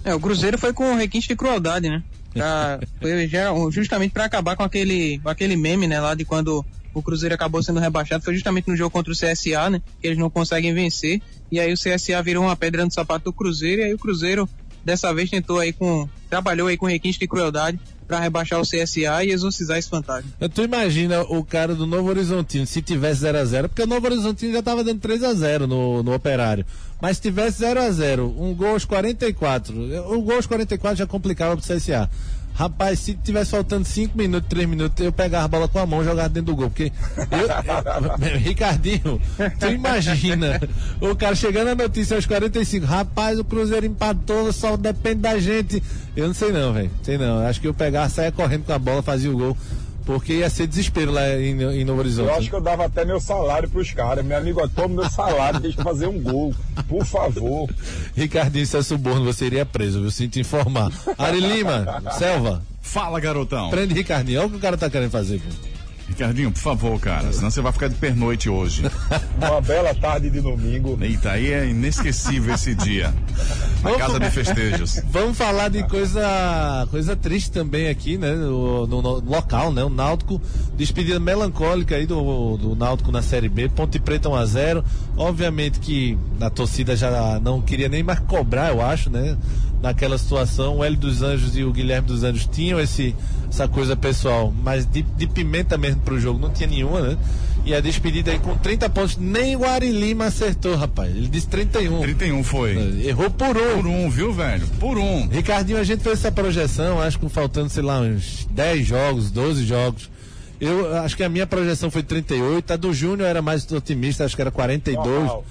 É, 0.04 0.14
o 0.14 0.20
Cruzeiro 0.20 0.58
foi 0.58 0.72
com 0.72 0.94
requinte 0.94 1.28
de 1.28 1.36
crueldade, 1.36 1.88
né? 1.88 2.02
Pra, 2.32 2.80
foi 3.00 3.28
justamente 3.70 4.12
para 4.12 4.24
acabar 4.24 4.56
com 4.56 4.62
aquele, 4.62 5.18
com 5.20 5.28
aquele 5.28 5.56
meme, 5.56 5.86
né, 5.86 6.00
lá 6.00 6.14
de 6.14 6.24
quando 6.24 6.64
o 6.94 7.02
Cruzeiro 7.02 7.34
acabou 7.34 7.62
sendo 7.62 7.80
rebaixado, 7.80 8.24
foi 8.24 8.34
justamente 8.34 8.68
no 8.68 8.76
jogo 8.76 8.90
contra 8.90 9.12
o 9.12 9.16
CSA, 9.16 9.70
né, 9.70 9.82
que 10.00 10.06
eles 10.06 10.18
não 10.18 10.30
conseguem 10.30 10.74
vencer, 10.74 11.20
e 11.50 11.60
aí 11.60 11.72
o 11.72 11.76
CSA 11.76 12.22
virou 12.22 12.44
uma 12.44 12.56
pedra 12.56 12.84
no 12.84 12.92
sapato 12.92 13.26
do 13.26 13.32
Cruzeiro, 13.32 13.82
e 13.82 13.84
aí 13.84 13.94
o 13.94 13.98
Cruzeiro 13.98 14.48
dessa 14.84 15.12
vez 15.14 15.30
tentou 15.30 15.58
aí 15.58 15.72
com, 15.72 16.08
trabalhou 16.28 16.68
aí 16.68 16.76
com 16.76 16.86
requinte 16.86 17.18
de 17.18 17.26
crueldade 17.26 17.78
para 18.06 18.18
rebaixar 18.18 18.60
o 18.60 18.62
CSA 18.62 19.24
e 19.24 19.30
exorcizar 19.30 19.78
esse 19.78 19.88
fantasma. 19.88 20.30
Tu 20.52 20.62
imagina 20.62 21.22
o 21.22 21.42
cara 21.44 21.74
do 21.74 21.86
Novo 21.86 22.10
Horizontino 22.10 22.66
se 22.66 22.82
tivesse 22.82 23.22
0x0, 23.22 23.68
porque 23.68 23.82
o 23.82 23.86
Novo 23.86 24.06
Horizontino 24.06 24.52
já 24.52 24.62
tava 24.62 24.84
dando 24.84 25.00
3x0 25.00 25.60
no, 25.60 26.02
no 26.02 26.12
Operário. 26.12 26.66
Mas 27.00 27.16
se 27.16 27.22
tivesse 27.22 27.62
0x0, 27.64 28.20
um 28.36 28.54
gol 28.54 28.72
aos 28.74 28.84
44, 28.84 29.74
o 30.12 30.22
gol 30.22 30.36
aos 30.36 30.46
44 30.46 30.98
já 30.98 31.06
complicava 31.06 31.56
pro 31.56 31.64
CSA. 31.66 32.10
Rapaz, 32.54 32.98
se 32.98 33.14
tivesse 33.14 33.50
faltando 33.50 33.84
5 33.86 34.16
minutos, 34.16 34.48
3 34.48 34.68
minutos, 34.68 35.04
eu 35.04 35.10
pegava 35.12 35.44
a 35.46 35.48
bola 35.48 35.68
com 35.68 35.78
a 35.78 35.86
mão 35.86 36.02
e 36.02 36.04
jogava 36.04 36.28
dentro 36.28 36.52
do 36.52 36.56
gol. 36.56 36.68
Porque 36.68 36.92
eu, 37.30 38.28
eu- 38.32 38.38
Ricardinho, 38.38 39.20
tu 39.58 39.66
imagina 39.68 40.60
o 41.00 41.16
cara 41.16 41.34
chegando 41.34 41.68
a 41.68 41.74
notícia 41.74 42.14
aos 42.16 42.26
45, 42.26 42.84
rapaz, 42.86 43.38
o 43.38 43.44
Cruzeiro 43.44 43.86
empatou, 43.86 44.52
só 44.52 44.76
depende 44.76 45.22
da 45.22 45.38
gente. 45.38 45.82
Eu 46.14 46.26
não 46.26 46.34
sei 46.34 46.52
não, 46.52 46.72
velho. 46.74 46.90
Sei 47.02 47.16
não. 47.16 47.38
Acho 47.46 47.60
que 47.60 47.66
eu 47.68 47.74
pegava, 47.74 48.08
saia 48.10 48.30
correndo 48.30 48.64
com 48.64 48.72
a 48.72 48.78
bola, 48.78 49.02
fazia 49.02 49.30
o 49.30 49.36
gol. 49.36 49.56
Porque 50.04 50.34
ia 50.34 50.50
ser 50.50 50.66
desespero 50.66 51.12
lá 51.12 51.28
em, 51.38 51.60
em 51.62 51.84
Novo 51.84 52.00
Horizonte. 52.00 52.28
Eu 52.28 52.34
acho 52.34 52.48
que 52.50 52.56
eu 52.56 52.60
dava 52.60 52.84
até 52.86 53.04
meu 53.04 53.20
salário 53.20 53.68
pros 53.68 53.92
caras. 53.92 54.24
Meu 54.24 54.36
amigo, 54.36 54.66
toma 54.68 55.02
meu 55.02 55.10
salário, 55.10 55.60
deixa 55.60 55.80
eu 55.80 55.84
fazer 55.84 56.06
um 56.08 56.20
gol, 56.20 56.54
por 56.88 57.04
favor. 57.04 57.68
Ricardinho, 58.16 58.62
isso 58.64 58.76
é 58.76 58.82
suborno, 58.82 59.24
você 59.24 59.46
iria 59.46 59.64
preso, 59.64 60.00
viu? 60.00 60.10
Sinto 60.10 60.38
informar. 60.38 60.90
Ari 61.18 61.40
Lima, 61.40 62.02
Selva, 62.18 62.62
Fala, 62.80 63.20
garotão. 63.20 63.70
prende 63.70 63.94
Ricardinho. 63.94 64.40
Olha 64.40 64.46
o 64.48 64.50
que 64.50 64.56
o 64.56 64.60
cara 64.60 64.76
tá 64.76 64.90
querendo 64.90 65.10
fazer, 65.10 65.40
pô. 65.40 65.71
Ricardinho, 66.12 66.52
por 66.52 66.60
favor, 66.60 67.00
cara. 67.00 67.32
Senão 67.32 67.50
você 67.50 67.60
vai 67.60 67.72
ficar 67.72 67.88
de 67.88 67.94
pernoite 67.94 68.48
hoje. 68.48 68.82
Uma 69.40 69.60
bela 69.60 69.94
tarde 69.94 70.28
de 70.30 70.40
domingo. 70.40 70.98
Eita, 71.00 71.32
aí 71.32 71.50
é 71.52 71.66
inesquecível 71.66 72.54
esse 72.54 72.74
dia. 72.74 73.12
Na 73.82 73.94
casa 73.96 74.20
de 74.20 74.30
festejos. 74.30 75.00
Vamos 75.10 75.36
falar 75.36 75.68
de 75.68 75.82
coisa 75.88 76.86
coisa 76.90 77.16
triste 77.16 77.50
também 77.50 77.88
aqui, 77.88 78.18
né? 78.18 78.32
No, 78.34 78.86
no- 78.86 79.02
no 79.02 79.30
local, 79.30 79.72
né? 79.72 79.82
O 79.82 79.88
Náutico, 79.90 80.40
despedida 80.76 81.18
melancólica 81.18 81.96
aí 81.96 82.06
do, 82.06 82.56
do 82.56 82.76
Náutico 82.76 83.10
na 83.10 83.22
Série 83.22 83.48
B, 83.48 83.68
Ponte 83.68 83.98
Preta 83.98 84.28
1 84.28 84.34
a 84.34 84.46
0 84.46 84.84
Obviamente 85.16 85.80
que 85.80 86.16
a 86.40 86.50
torcida 86.50 86.94
já 86.94 87.40
não 87.42 87.60
queria 87.60 87.88
nem 87.88 88.02
mais 88.02 88.18
cobrar, 88.20 88.68
eu 88.70 88.80
acho, 88.82 89.08
né? 89.10 89.36
Naquela 89.82 90.16
situação, 90.16 90.78
o 90.78 90.84
Hélio 90.84 90.98
dos 90.98 91.22
Anjos 91.22 91.56
e 91.56 91.64
o 91.64 91.72
Guilherme 91.72 92.06
dos 92.06 92.22
Anjos 92.22 92.46
tinham 92.46 92.78
esse, 92.78 93.16
essa 93.48 93.66
coisa 93.66 93.96
pessoal, 93.96 94.54
mas 94.62 94.86
de, 94.86 95.02
de 95.02 95.26
pimenta 95.26 95.76
mesmo 95.76 96.00
pro 96.02 96.20
jogo 96.20 96.38
não 96.38 96.50
tinha 96.50 96.68
nenhuma, 96.68 97.00
né? 97.00 97.18
E 97.64 97.74
a 97.74 97.80
despedida 97.80 98.30
aí 98.30 98.38
com 98.38 98.56
30 98.56 98.88
pontos, 98.90 99.16
nem 99.16 99.56
o 99.56 99.64
Ari 99.64 99.90
Lima 99.90 100.26
acertou, 100.26 100.76
rapaz. 100.76 101.10
Ele 101.10 101.28
disse 101.28 101.46
31. 101.48 102.00
31 102.00 102.44
foi. 102.44 102.76
Errou 103.04 103.30
por 103.30 103.56
um. 103.56 103.76
Por 103.76 103.86
um, 103.86 104.10
viu, 104.10 104.32
velho? 104.32 104.66
Por 104.80 104.98
um. 104.98 105.28
Ricardinho, 105.28 105.78
a 105.78 105.84
gente 105.84 106.02
fez 106.02 106.18
essa 106.18 106.32
projeção, 106.32 107.00
acho 107.00 107.18
que 107.18 107.28
faltando, 107.28 107.68
sei 107.68 107.82
lá, 107.82 108.00
uns 108.00 108.46
10 108.50 108.86
jogos, 108.86 109.30
12 109.30 109.64
jogos. 109.64 110.10
Eu 110.60 110.96
acho 110.98 111.16
que 111.16 111.24
a 111.24 111.28
minha 111.28 111.46
projeção 111.46 111.90
foi 111.90 112.04
38, 112.04 112.72
a 112.72 112.76
do 112.76 112.92
Júnior 112.94 113.28
era 113.28 113.42
mais 113.42 113.70
otimista, 113.72 114.24
acho 114.24 114.36
que 114.36 114.42
era 114.42 114.50
42. 114.50 115.04
Normal. 115.04 115.44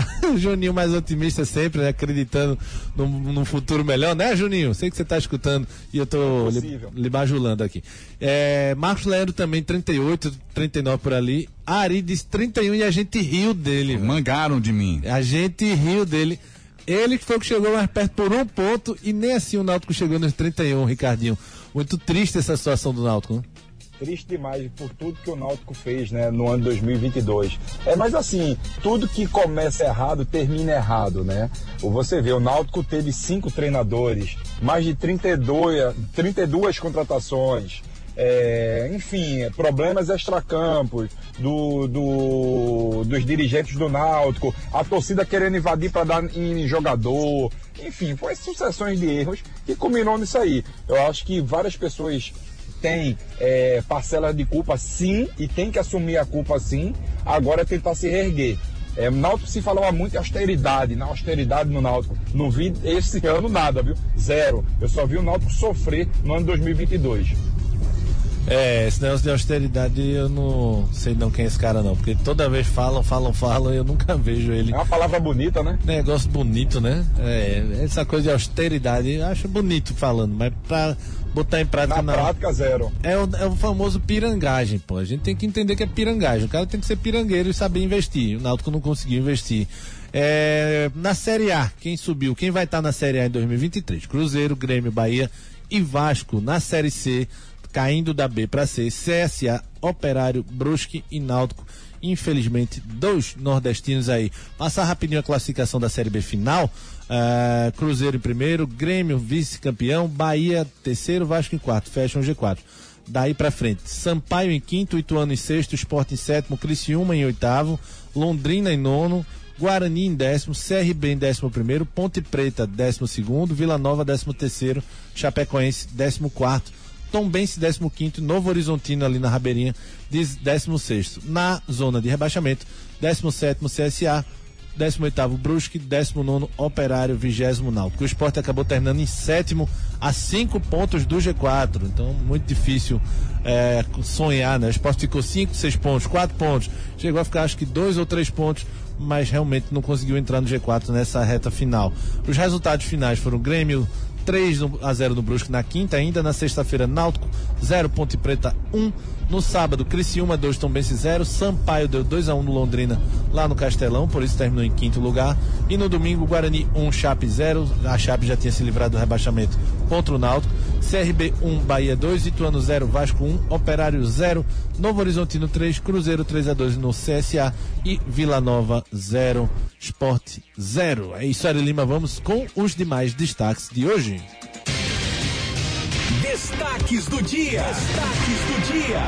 Juninho 0.36 0.72
mais 0.72 0.92
otimista 0.92 1.44
sempre, 1.44 1.82
né? 1.82 1.88
acreditando 1.88 2.58
num, 2.96 3.08
num, 3.08 3.44
futuro 3.44 3.84
melhor, 3.84 4.14
né, 4.14 4.34
Juninho? 4.34 4.74
Sei 4.74 4.90
que 4.90 4.96
você 4.96 5.02
está 5.02 5.18
escutando 5.18 5.66
e 5.92 5.98
eu 5.98 6.04
estou 6.04 6.48
é 6.48 6.52
li, 6.52 6.80
li 6.94 7.10
bajulando 7.10 7.62
aqui. 7.62 7.82
É, 8.20 8.74
Marcos 8.76 9.04
Leandro 9.04 9.32
também, 9.32 9.62
38, 9.62 10.32
39 10.54 10.98
por 10.98 11.12
ali. 11.12 11.48
Ari 11.66 12.02
disse 12.02 12.26
31 12.26 12.74
e 12.74 12.82
a 12.82 12.90
gente 12.90 13.20
riu 13.20 13.54
dele. 13.54 13.98
Mangaram 13.98 14.60
de 14.60 14.72
mim. 14.72 15.02
A 15.04 15.20
gente 15.20 15.64
riu 15.74 16.04
dele. 16.04 16.38
Ele 16.86 17.16
que 17.16 17.24
foi 17.24 17.36
o 17.36 17.40
que 17.40 17.46
chegou 17.46 17.72
mais 17.72 17.86
perto 17.86 18.12
por 18.12 18.32
um 18.32 18.44
ponto 18.44 18.96
e 19.02 19.12
nem 19.12 19.34
assim 19.34 19.56
o 19.56 19.62
Náutico 19.62 19.94
chegou 19.94 20.18
nos 20.18 20.32
31, 20.32 20.84
Ricardinho. 20.84 21.38
Muito 21.72 21.96
triste 21.96 22.38
essa 22.38 22.56
situação 22.56 22.92
do 22.92 23.04
Náutico, 23.04 23.34
né? 23.34 23.42
Triste 24.02 24.30
demais 24.30 24.68
por 24.76 24.90
tudo 24.90 25.16
que 25.22 25.30
o 25.30 25.36
Náutico 25.36 25.72
fez 25.74 26.10
né, 26.10 26.28
no 26.28 26.50
ano 26.50 26.64
2022. 26.64 27.56
É, 27.86 27.94
mas 27.94 28.16
assim, 28.16 28.58
tudo 28.82 29.06
que 29.06 29.28
começa 29.28 29.84
errado 29.84 30.24
termina 30.24 30.72
errado, 30.72 31.22
né? 31.22 31.48
Você 31.78 32.20
vê, 32.20 32.32
o 32.32 32.40
Náutico 32.40 32.82
teve 32.82 33.12
cinco 33.12 33.48
treinadores, 33.48 34.36
mais 34.60 34.84
de 34.84 34.96
32, 34.96 35.94
32 36.16 36.80
contratações, 36.80 37.80
é, 38.16 38.90
enfim, 38.92 39.48
problemas 39.56 40.08
extracampos 40.08 41.08
do, 41.38 41.86
do, 41.86 43.04
dos 43.04 43.24
dirigentes 43.24 43.76
do 43.76 43.88
Náutico, 43.88 44.52
a 44.72 44.82
torcida 44.82 45.24
querendo 45.24 45.58
invadir 45.58 45.92
para 45.92 46.02
dar 46.02 46.36
em 46.36 46.66
jogador, 46.66 47.52
enfim, 47.80 48.16
foi 48.16 48.34
sucessões 48.34 48.98
de 48.98 49.06
erros 49.06 49.44
que 49.64 49.76
culminou 49.76 50.18
nisso 50.18 50.38
aí. 50.38 50.64
Eu 50.88 51.00
acho 51.06 51.24
que 51.24 51.40
várias 51.40 51.76
pessoas 51.76 52.32
têm 52.82 53.16
é, 53.40 53.82
parcelas 53.88 54.36
de 54.36 54.44
culpa 54.44 54.76
sim 54.76 55.28
e 55.38 55.46
tem 55.46 55.70
que 55.70 55.78
assumir 55.78 56.18
a 56.18 56.26
culpa 56.26 56.58
sim, 56.58 56.92
agora 57.24 57.62
é 57.62 57.64
tentar 57.64 57.94
se 57.94 58.08
reerguer. 58.08 58.58
É, 58.94 59.08
Náutico 59.10 59.48
se 59.48 59.62
falava 59.62 59.90
muito 59.90 60.14
em 60.14 60.18
austeridade, 60.18 60.94
na 60.94 61.06
austeridade 61.06 61.70
no 61.70 61.80
Náutico. 61.80 62.18
Não 62.34 62.50
vi 62.50 62.74
esse 62.84 63.26
ano 63.26 63.48
nada, 63.48 63.82
viu? 63.82 63.94
Zero. 64.18 64.64
Eu 64.80 64.88
só 64.88 65.06
vi 65.06 65.16
o 65.16 65.22
Náutico 65.22 65.50
sofrer 65.50 66.08
no 66.22 66.34
ano 66.34 66.46
2022. 66.46 67.28
É, 68.52 68.86
esse 68.86 69.00
negócio 69.00 69.22
de 69.24 69.30
austeridade 69.30 70.00
eu 70.10 70.28
não 70.28 70.88
sei 70.92 71.14
não 71.14 71.30
quem 71.30 71.44
é 71.44 71.48
esse 71.48 71.58
cara 71.58 71.82
não, 71.82 71.96
porque 71.96 72.14
toda 72.14 72.48
vez 72.48 72.66
falam, 72.66 73.02
falam, 73.02 73.32
falam, 73.32 73.72
eu 73.72 73.84
nunca 73.84 74.16
vejo 74.18 74.52
ele. 74.52 74.72
É 74.72 74.76
uma 74.76 74.86
palavra 74.86 75.18
bonita, 75.18 75.62
né? 75.62 75.78
Negócio 75.84 76.28
bonito, 76.30 76.80
né? 76.80 77.04
É, 77.18 77.80
essa 77.82 78.04
coisa 78.04 78.24
de 78.24 78.32
austeridade, 78.32 79.10
eu 79.10 79.26
acho 79.26 79.48
bonito 79.48 79.94
falando, 79.94 80.34
mas 80.34 80.52
pra 80.68 80.96
botar 81.34 81.60
em 81.60 81.66
prática 81.66 82.02
Na 82.02 82.12
não. 82.12 82.22
prática, 82.22 82.52
zero. 82.52 82.92
É 83.02 83.16
o, 83.16 83.28
é 83.36 83.46
o 83.46 83.56
famoso 83.56 83.98
pirangagem, 84.00 84.78
pô. 84.78 84.98
A 84.98 85.04
gente 85.04 85.20
tem 85.20 85.34
que 85.34 85.46
entender 85.46 85.74
que 85.74 85.82
é 85.82 85.86
pirangagem. 85.86 86.46
O 86.46 86.48
cara 86.48 86.66
tem 86.66 86.78
que 86.78 86.86
ser 86.86 86.96
pirangueiro 86.96 87.48
e 87.48 87.54
saber 87.54 87.82
investir. 87.82 88.38
O 88.38 88.40
Náutico 88.40 88.70
não 88.70 88.80
conseguiu 88.80 89.20
investir. 89.20 89.66
É, 90.12 90.90
na 90.94 91.14
Série 91.14 91.50
A, 91.50 91.70
quem 91.80 91.96
subiu? 91.96 92.34
Quem 92.34 92.50
vai 92.50 92.64
estar 92.64 92.78
tá 92.78 92.82
na 92.82 92.92
Série 92.92 93.18
A 93.18 93.26
em 93.26 93.30
2023? 93.30 94.04
Cruzeiro, 94.06 94.54
Grêmio, 94.54 94.92
Bahia 94.92 95.30
e 95.70 95.80
Vasco. 95.80 96.40
Na 96.40 96.60
Série 96.60 96.90
C, 96.90 97.26
caindo 97.72 98.12
da 98.12 98.28
B 98.28 98.46
para 98.46 98.66
C, 98.66 98.88
CSA, 98.88 99.62
Operário, 99.80 100.44
Brusque 100.48 101.04
e 101.10 101.18
Náutico. 101.18 101.66
Infelizmente, 102.02 102.80
dois 102.84 103.36
nordestinos 103.36 104.08
aí. 104.08 104.30
Passar 104.58 104.84
rapidinho 104.84 105.20
a 105.20 105.22
classificação 105.22 105.80
da 105.80 105.88
Série 105.88 106.10
B 106.10 106.20
final. 106.20 106.70
Uh, 107.04 107.72
Cruzeiro 107.76 108.16
em 108.16 108.20
primeiro, 108.20 108.66
Grêmio 108.66 109.18
vice-campeão, 109.18 110.08
Bahia 110.08 110.66
terceiro, 110.82 111.26
Vasco 111.26 111.54
em 111.54 111.58
quarto. 111.58 111.90
Fecha 111.90 112.18
um 112.18 112.22
G4. 112.22 112.58
Daí 113.06 113.34
para 113.34 113.50
frente, 113.50 113.82
Sampaio 113.84 114.52
em 114.52 114.60
quinto, 114.60 114.98
Ituano 114.98 115.32
em 115.32 115.36
sexto, 115.36 115.74
Esporte 115.74 116.14
em 116.14 116.16
sétimo, 116.16 116.56
Criciúma 116.56 117.16
em 117.16 117.24
oitavo, 117.24 117.78
Londrina 118.14 118.72
em 118.72 118.76
nono, 118.76 119.26
Guarani 119.58 120.06
em 120.06 120.14
décimo, 120.14 120.54
CRB 120.54 121.12
em 121.12 121.18
décimo 121.18 121.50
primeiro, 121.50 121.84
Ponte 121.84 122.20
Preta 122.20 122.66
décimo 122.66 123.06
segundo, 123.06 123.54
Vila 123.54 123.76
Nova 123.76 124.04
décimo 124.04 124.32
terceiro, 124.32 124.82
Chapecoense 125.14 125.88
décimo 125.92 126.30
quarto. 126.30 126.72
Tombense 127.12 127.60
15 127.60 128.22
Novo 128.22 128.48
Horizontino 128.48 129.04
ali 129.04 129.18
na 129.18 129.28
Rabeirinha, 129.28 129.74
16 130.10 131.20
Na 131.24 131.60
zona 131.70 132.00
de 132.00 132.08
rebaixamento, 132.08 132.66
17 133.00 133.60
CSA, 133.66 134.24
18 134.74 135.28
Brusque, 135.36 135.78
19 135.78 136.48
Operário, 136.56 137.14
20 137.14 137.70
Náutico. 137.70 138.02
O 138.02 138.06
esporte 138.06 138.40
acabou 138.40 138.64
terminando 138.64 139.00
em 139.00 139.06
sétimo 139.06 139.68
a 140.00 140.12
5 140.12 140.58
pontos 140.60 141.04
do 141.04 141.16
G4. 141.16 141.82
Então, 141.84 142.14
muito 142.14 142.46
difícil 142.46 143.00
é, 143.44 143.84
sonhar, 144.02 144.58
né? 144.58 144.68
O 144.68 144.70
esporte 144.70 145.00
ficou 145.00 145.22
5, 145.22 145.54
6 145.54 145.76
pontos, 145.76 146.06
4 146.06 146.34
pontos. 146.36 146.70
Chegou 146.96 147.20
a 147.20 147.24
ficar 147.24 147.42
acho 147.42 147.58
que 147.58 147.66
2 147.66 147.98
ou 147.98 148.06
3 148.06 148.30
pontos, 148.30 148.64
mas 148.98 149.28
realmente 149.28 149.66
não 149.70 149.82
conseguiu 149.82 150.16
entrar 150.16 150.40
no 150.40 150.48
G4 150.48 150.88
nessa 150.88 151.22
reta 151.22 151.50
final. 151.50 151.92
Os 152.26 152.36
resultados 152.36 152.86
finais 152.86 153.18
foram 153.18 153.38
Grêmio 153.38 153.86
3 154.24 154.60
a 154.82 154.94
0 154.94 155.14
no 155.14 155.22
Brusque 155.22 155.50
na 155.50 155.62
quinta, 155.62 155.96
ainda 155.96 156.22
na 156.22 156.32
sexta-feira 156.32 156.86
Náutico 156.86 157.28
0 157.62 157.88
Ponte 157.88 158.16
Preta 158.16 158.54
1, 158.72 158.92
no 159.32 159.40
sábado 159.40 159.82
Criciúma 159.82 160.36
2 160.36 160.58
Tombense 160.58 160.94
0, 160.94 161.24
Sampaio 161.24 161.88
deu 161.88 162.04
2 162.04 162.28
a 162.28 162.34
1 162.34 162.42
no 162.42 162.52
Londrina 162.52 163.00
lá 163.32 163.48
no 163.48 163.54
Castelão, 163.54 164.06
por 164.06 164.22
isso 164.22 164.36
terminou 164.36 164.62
em 164.62 164.70
quinto 164.70 165.00
lugar, 165.00 165.38
e 165.70 165.76
no 165.78 165.88
domingo 165.88 166.26
Guarani 166.26 166.68
1 166.74 166.92
Chape 166.92 167.26
0, 167.26 167.66
a 167.86 167.96
Chape 167.96 168.26
já 168.26 168.36
tinha 168.36 168.52
se 168.52 168.62
livrado 168.62 168.92
do 168.92 169.00
rebaixamento 169.00 169.58
contra 169.88 170.14
o 170.14 170.18
Náutico, 170.18 170.52
CRB 170.82 171.32
1 171.40 171.60
Bahia 171.60 171.96
2, 171.96 172.26
Ituano 172.26 172.60
0 172.60 172.86
Vasco 172.86 173.24
1, 173.24 173.46
Operário 173.48 174.04
0, 174.04 174.44
Novo 174.78 175.00
Horizontino 175.00 175.48
3, 175.48 175.78
Cruzeiro 175.78 176.26
3 176.26 176.48
a 176.48 176.52
2 176.52 176.76
no 176.76 176.90
CSA 176.90 177.54
e 177.86 177.98
Vila 178.06 178.38
Nova 178.38 178.84
0 178.94 179.48
Esporte 179.80 180.44
0. 180.60 181.14
É 181.16 181.24
isso, 181.24 181.48
Ari 181.48 181.60
Lima. 181.60 181.84
Vamos 181.86 182.20
com 182.20 182.46
os 182.54 182.74
demais 182.74 183.14
destaques 183.14 183.68
de 183.72 183.86
hoje. 183.86 184.22
Destaques 186.52 187.06
do 187.06 187.22
dia. 187.22 187.62
Destaques 187.62 188.40
do 188.46 188.72
dia. 188.72 189.00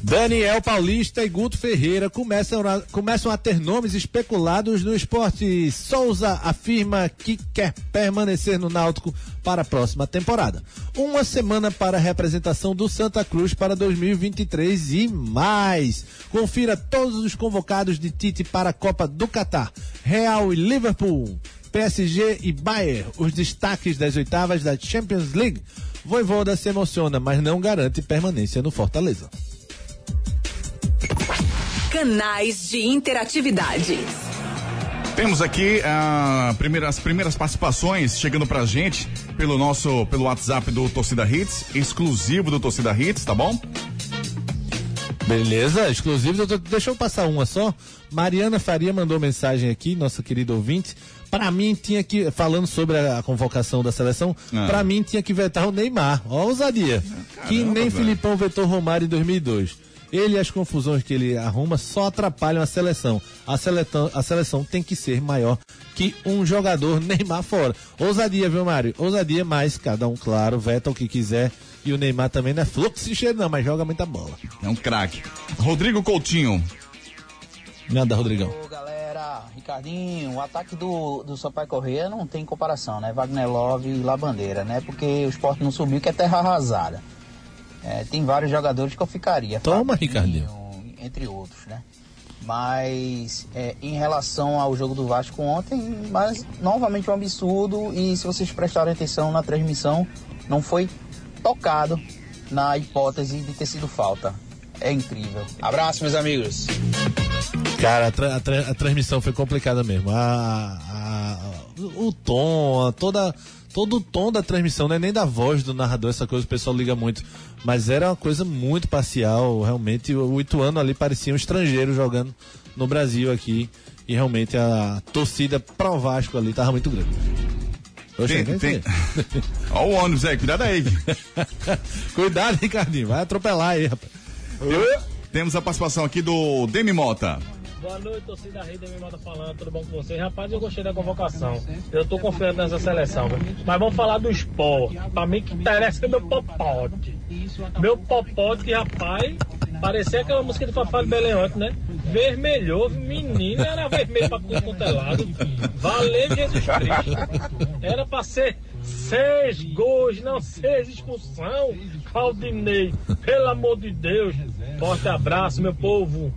Daniel 0.00 0.62
Paulista 0.62 1.24
e 1.24 1.28
Guto 1.28 1.58
Ferreira 1.58 2.08
começam 2.08 2.60
a, 2.60 2.80
começam 2.92 3.32
a 3.32 3.36
ter 3.36 3.58
nomes 3.58 3.92
especulados 3.94 4.84
no 4.84 4.94
esporte. 4.94 5.70
Souza 5.72 6.40
afirma 6.44 7.08
que 7.08 7.36
quer 7.52 7.74
permanecer 7.90 8.56
no 8.56 8.68
Náutico 8.68 9.12
para 9.42 9.62
a 9.62 9.64
próxima 9.64 10.06
temporada. 10.06 10.62
Uma 10.96 11.24
semana 11.24 11.70
para 11.70 11.96
a 11.96 12.00
representação 12.00 12.74
do 12.74 12.88
Santa 12.88 13.24
Cruz 13.24 13.54
para 13.54 13.74
2023 13.74 14.92
e 14.92 15.08
mais. 15.08 16.04
Confira 16.30 16.76
todos 16.76 17.16
os 17.16 17.34
convocados 17.34 17.98
de 17.98 18.10
Tite 18.10 18.44
para 18.44 18.70
a 18.70 18.74
Copa 18.74 19.08
do 19.08 19.26
Catar. 19.26 19.72
Real 20.04 20.52
e 20.52 20.56
Liverpool. 20.56 21.40
PSG 21.72 22.38
e 22.42 22.52
Bayern, 22.52 23.10
os 23.16 23.32
destaques 23.32 23.96
das 23.96 24.14
oitavas 24.16 24.62
da 24.62 24.78
Champions 24.78 25.32
League. 25.32 25.62
Voivoda 26.04 26.54
se 26.54 26.68
emociona, 26.68 27.18
mas 27.18 27.42
não 27.42 27.60
garante 27.60 28.02
permanência 28.02 28.60
no 28.60 28.70
Fortaleza. 28.70 29.30
Canais 31.90 32.68
de 32.68 32.82
interatividade. 32.82 33.98
Temos 35.16 35.42
aqui 35.42 35.80
uh, 35.80 36.54
primeira, 36.54 36.88
as 36.88 36.98
primeiras 36.98 37.36
participações 37.36 38.18
chegando 38.18 38.46
pra 38.46 38.64
gente 38.64 39.06
pelo 39.36 39.58
nosso 39.58 40.06
pelo 40.06 40.24
WhatsApp 40.24 40.70
do 40.70 40.88
Torcida 40.88 41.24
Hits, 41.28 41.66
exclusivo 41.74 42.50
do 42.50 42.58
Torcida 42.58 42.92
Hits, 42.98 43.24
tá 43.24 43.34
bom? 43.34 43.58
Beleza, 45.26 45.88
exclusivo. 45.88 46.46
Deixa 46.58 46.90
eu 46.90 46.96
passar 46.96 47.26
uma 47.26 47.46
só. 47.46 47.72
Mariana 48.10 48.58
Faria 48.58 48.92
mandou 48.92 49.20
mensagem 49.20 49.70
aqui, 49.70 49.94
nossa 49.94 50.22
querida 50.22 50.52
ouvinte. 50.52 50.96
Para 51.32 51.50
mim 51.50 51.74
tinha 51.74 52.02
que, 52.02 52.30
falando 52.30 52.66
sobre 52.66 52.98
a 52.98 53.22
convocação 53.22 53.82
da 53.82 53.90
seleção, 53.90 54.36
ah. 54.52 54.66
para 54.66 54.84
mim 54.84 55.02
tinha 55.02 55.22
que 55.22 55.32
vetar 55.32 55.66
o 55.66 55.72
Neymar. 55.72 56.20
Ó, 56.28 56.42
ousadia. 56.42 57.00
Caramba, 57.00 57.48
que 57.48 57.64
nem 57.64 57.88
velho. 57.88 57.90
Filipão 57.90 58.36
vetou 58.36 58.66
Romário 58.66 59.06
em 59.06 59.08
2002. 59.08 59.78
Ele 60.12 60.34
e 60.34 60.38
as 60.38 60.50
confusões 60.50 61.02
que 61.02 61.14
ele 61.14 61.38
arruma 61.38 61.78
só 61.78 62.08
atrapalham 62.08 62.62
a 62.62 62.66
seleção. 62.66 63.20
A 63.46 63.56
seleção, 63.56 64.10
a 64.12 64.22
seleção 64.22 64.62
tem 64.62 64.82
que 64.82 64.94
ser 64.94 65.22
maior 65.22 65.56
que 65.94 66.14
um 66.26 66.44
jogador 66.44 67.00
Neymar 67.00 67.42
fora. 67.42 67.74
Ousadia, 67.98 68.50
viu, 68.50 68.66
Mário? 68.66 68.94
Ousadia, 68.98 69.42
mas 69.42 69.78
cada 69.78 70.06
um, 70.06 70.14
claro, 70.14 70.60
veta 70.60 70.90
o 70.90 70.94
que 70.94 71.08
quiser. 71.08 71.50
E 71.82 71.94
o 71.94 71.96
Neymar 71.96 72.28
também 72.28 72.52
não 72.52 72.62
é 72.62 72.66
fluxo 72.66 73.06
de 73.06 73.16
cheiro, 73.16 73.38
não, 73.38 73.48
mas 73.48 73.64
joga 73.64 73.86
muita 73.86 74.04
bola. 74.04 74.32
É 74.62 74.68
um 74.68 74.76
craque. 74.76 75.22
Rodrigo 75.58 76.02
Coutinho. 76.02 76.62
Nada, 77.90 78.14
Rodrigão. 78.14 78.54
Ô, 78.62 78.68
galera, 78.68 78.91
Ricardinho, 79.54 80.34
o 80.34 80.40
ataque 80.40 80.76
do, 80.76 81.22
do 81.22 81.36
Sampaio 81.36 81.68
Correia 81.68 82.08
não 82.08 82.26
tem 82.26 82.44
comparação, 82.44 83.00
né? 83.00 83.12
Wagner 83.12 83.48
Love 83.48 83.88
e 83.88 84.02
Labandeira, 84.02 84.64
né? 84.64 84.80
Porque 84.80 85.26
o 85.26 85.28
esporte 85.28 85.62
não 85.62 85.70
subiu, 85.70 86.00
que 86.00 86.08
é 86.08 86.12
terra 86.12 86.38
arrasada. 86.38 87.02
É, 87.84 88.04
tem 88.04 88.24
vários 88.24 88.50
jogadores 88.50 88.94
que 88.94 89.02
eu 89.02 89.06
ficaria. 89.06 89.60
Toma, 89.60 89.94
Ricardinho. 89.94 90.48
Entre 91.00 91.26
outros, 91.26 91.66
né? 91.66 91.82
Mas 92.42 93.46
é, 93.54 93.76
em 93.80 93.94
relação 93.94 94.60
ao 94.60 94.76
jogo 94.76 94.94
do 94.94 95.06
Vasco 95.06 95.40
ontem, 95.42 95.80
mas 96.10 96.44
novamente 96.60 97.08
um 97.08 97.14
absurdo. 97.14 97.92
E 97.92 98.16
se 98.16 98.26
vocês 98.26 98.50
prestarem 98.50 98.92
atenção 98.92 99.30
na 99.30 99.42
transmissão, 99.42 100.06
não 100.48 100.60
foi 100.60 100.88
tocado 101.42 102.00
na 102.50 102.76
hipótese 102.76 103.40
de 103.40 103.52
ter 103.54 103.66
sido 103.66 103.88
falta. 103.88 104.34
É 104.80 104.90
incrível. 104.90 105.44
Abraço, 105.60 106.02
meus 106.02 106.14
amigos. 106.14 106.66
Cara, 107.82 108.06
a, 108.06 108.10
tra 108.12 108.36
a, 108.36 108.40
tra 108.40 108.60
a 108.60 108.74
transmissão 108.74 109.20
foi 109.20 109.32
complicada 109.32 109.82
mesmo. 109.82 110.08
A, 110.12 111.40
o 111.96 112.12
tom, 112.12 112.92
toda, 112.92 113.34
todo 113.74 113.96
o 113.96 114.00
tom 114.00 114.30
da 114.30 114.40
transmissão, 114.40 114.86
não 114.86 114.94
é 114.94 115.00
nem 115.00 115.12
da 115.12 115.24
voz 115.24 115.64
do 115.64 115.74
narrador, 115.74 116.08
essa 116.10 116.24
coisa 116.24 116.44
o 116.44 116.48
pessoal 116.48 116.76
liga 116.76 116.94
muito. 116.94 117.24
Mas 117.64 117.90
era 117.90 118.10
uma 118.10 118.14
coisa 118.14 118.44
muito 118.44 118.86
parcial, 118.86 119.62
realmente. 119.62 120.14
O 120.14 120.40
Ituano 120.40 120.78
ali 120.78 120.94
parecia 120.94 121.32
um 121.32 121.36
estrangeiro 121.36 121.92
jogando 121.92 122.32
no 122.76 122.86
Brasil 122.86 123.32
aqui. 123.32 123.68
E 124.06 124.14
realmente 124.14 124.56
a 124.56 125.02
torcida 125.12 125.58
pro 125.58 125.98
Vasco 125.98 126.38
ali 126.38 126.52
tava 126.52 126.70
muito 126.70 126.88
grande. 126.88 127.08
Oxe, 128.16 128.44
tem, 128.44 128.58
tem... 128.58 128.82
Olha 129.72 129.86
o 129.86 129.90
ônibus 130.04 130.24
aí, 130.24 130.36
cuidado 130.36 130.62
aí. 130.62 130.84
cuidado, 132.14 132.58
Ricardinho, 132.60 133.08
vai 133.08 133.22
atropelar 133.22 133.70
aí, 133.70 133.86
rapaz. 133.86 134.12
Temos 135.32 135.56
a 135.56 135.62
participação 135.62 136.04
aqui 136.04 136.22
do 136.22 136.68
Demi 136.68 136.92
Mota. 136.92 137.40
Boa 137.82 137.98
noite, 137.98 138.20
torcida 138.20 138.62
Rei 138.62 138.78
Demi 138.78 138.96
Mota 139.00 139.18
falando, 139.18 139.56
tudo 139.56 139.72
bom 139.72 139.80
com 139.80 140.00
vocês? 140.00 140.20
Rapaz, 140.20 140.52
eu 140.52 140.60
gostei 140.60 140.84
da 140.84 140.94
convocação. 140.94 141.60
Eu 141.90 142.04
tô 142.04 142.16
confiando 142.16 142.62
nessa 142.62 142.78
seleção. 142.78 143.28
Mas 143.66 143.78
vamos 143.80 143.96
falar 143.96 144.18
do 144.18 144.30
esporte. 144.30 144.96
Pra 145.12 145.26
mim 145.26 145.42
que 145.42 145.52
interessa 145.52 146.06
é 146.06 146.08
meu 146.08 146.20
popote. 146.20 147.18
Meu 147.80 147.98
popote, 147.98 148.62
que 148.62 148.72
rapaz, 148.72 149.36
parecia 149.80 150.20
aquela 150.20 150.44
música 150.44 150.64
de 150.64 150.72
Fafá 150.72 151.02
de 151.02 151.08
Beleonte, 151.08 151.58
né? 151.58 151.74
Vermelhou, 152.04 152.88
menino, 152.88 153.64
era 153.64 153.88
vermelho 153.88 154.28
pra 154.28 154.38
tudo 154.38 154.62
quanto 154.62 154.84
é 154.84 154.90
lado. 154.92 155.28
Valeu 155.74 156.36
Jesus 156.36 156.64
Cristo. 156.64 157.78
Era 157.82 158.06
pra 158.06 158.22
ser 158.22 158.58
seis 158.80 159.60
gols, 159.60 160.22
não 160.22 160.40
seis 160.40 160.88
expulsão. 160.88 161.74
Claudinei, 162.12 162.94
pelo 163.22 163.48
amor 163.48 163.76
de 163.76 163.90
Deus. 163.90 164.36
Forte 164.78 165.08
abraço, 165.08 165.60
meu 165.60 165.74
povo. 165.74 166.32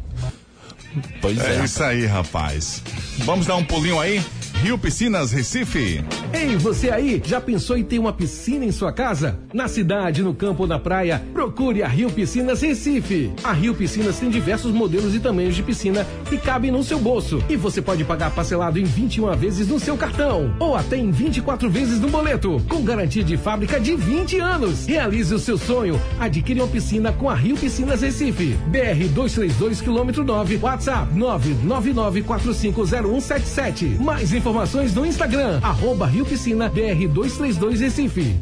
Pois 1.22 1.38
é, 1.40 1.58
é 1.58 1.64
isso 1.64 1.84
aí, 1.84 2.06
rapaz. 2.06 2.82
Vamos 3.20 3.46
dar 3.46 3.56
um 3.56 3.64
pulinho 3.64 4.00
aí? 4.00 4.24
Rio 4.62 4.78
Piscinas 4.80 5.32
Recife. 5.32 6.04
Ei, 6.34 6.56
você 6.56 6.90
aí, 6.90 7.22
já 7.24 7.40
pensou 7.40 7.78
em 7.78 7.84
ter 7.84 8.00
uma 8.00 8.12
piscina 8.12 8.66
em 8.66 8.72
sua 8.72 8.92
casa? 8.92 9.38
Na 9.54 9.68
cidade, 9.68 10.24
no 10.24 10.34
campo 10.34 10.64
ou 10.64 10.68
na 10.68 10.80
praia, 10.80 11.22
procure 11.34 11.84
a 11.84 11.88
Rio 11.88 12.10
Piscinas 12.10 12.62
Recife. 12.62 13.32
A 13.44 13.54
Rio 13.54 13.76
Piscinas 13.76 14.18
tem 14.18 14.28
diversos 14.30 14.72
modelos 14.72 15.14
e 15.14 15.20
tamanhos 15.20 15.56
de 15.56 15.62
piscina 15.62 16.08
que 16.28 16.38
cabem 16.38 16.72
no 16.72 16.84
seu 16.84 16.98
bolso. 17.00 17.44
E 17.48 17.56
você 17.56 17.80
pode 17.82 18.04
pagar 18.04 18.32
parcelado 18.32 18.80
em 18.80 18.86
21 18.86 19.36
vezes 19.36 19.68
no 19.68 19.80
seu 19.80 19.96
cartão 19.98 20.56
ou 20.60 20.76
até 20.76 20.98
em 20.98 21.12
24 21.12 21.70
vezes 21.70 22.00
no 22.00 22.10
boleto, 22.10 22.60
com 22.68 22.84
garantia 22.84 23.24
de 23.24 23.38
fábrica 23.38 23.80
de 23.80 23.96
20 23.96 24.40
anos. 24.40 24.88
Realize 24.88 25.32
o 25.34 25.40
seu 25.40 25.60
sonho. 25.60 26.02
Adquire 26.20 26.60
uma 26.60 26.68
piscina 26.68 27.14
com 27.14 27.30
a 27.30 27.36
Rio 27.36 27.56
Piscinas 27.56 28.02
Recife. 28.02 28.58
BR 28.68 29.08
232 29.14 29.82
km 29.82 30.24
9, 30.24 30.60
WhatsApp 30.62 31.14
999450177. 31.16 34.00
Mais 34.00 34.32
informações 34.46 34.94
no 34.94 35.04
Instagram, 35.04 35.60
arroba 35.64 36.06
Rio 36.06 36.24
Piscina 36.24 36.70
BR232 36.70 37.80
Recife. 37.80 38.40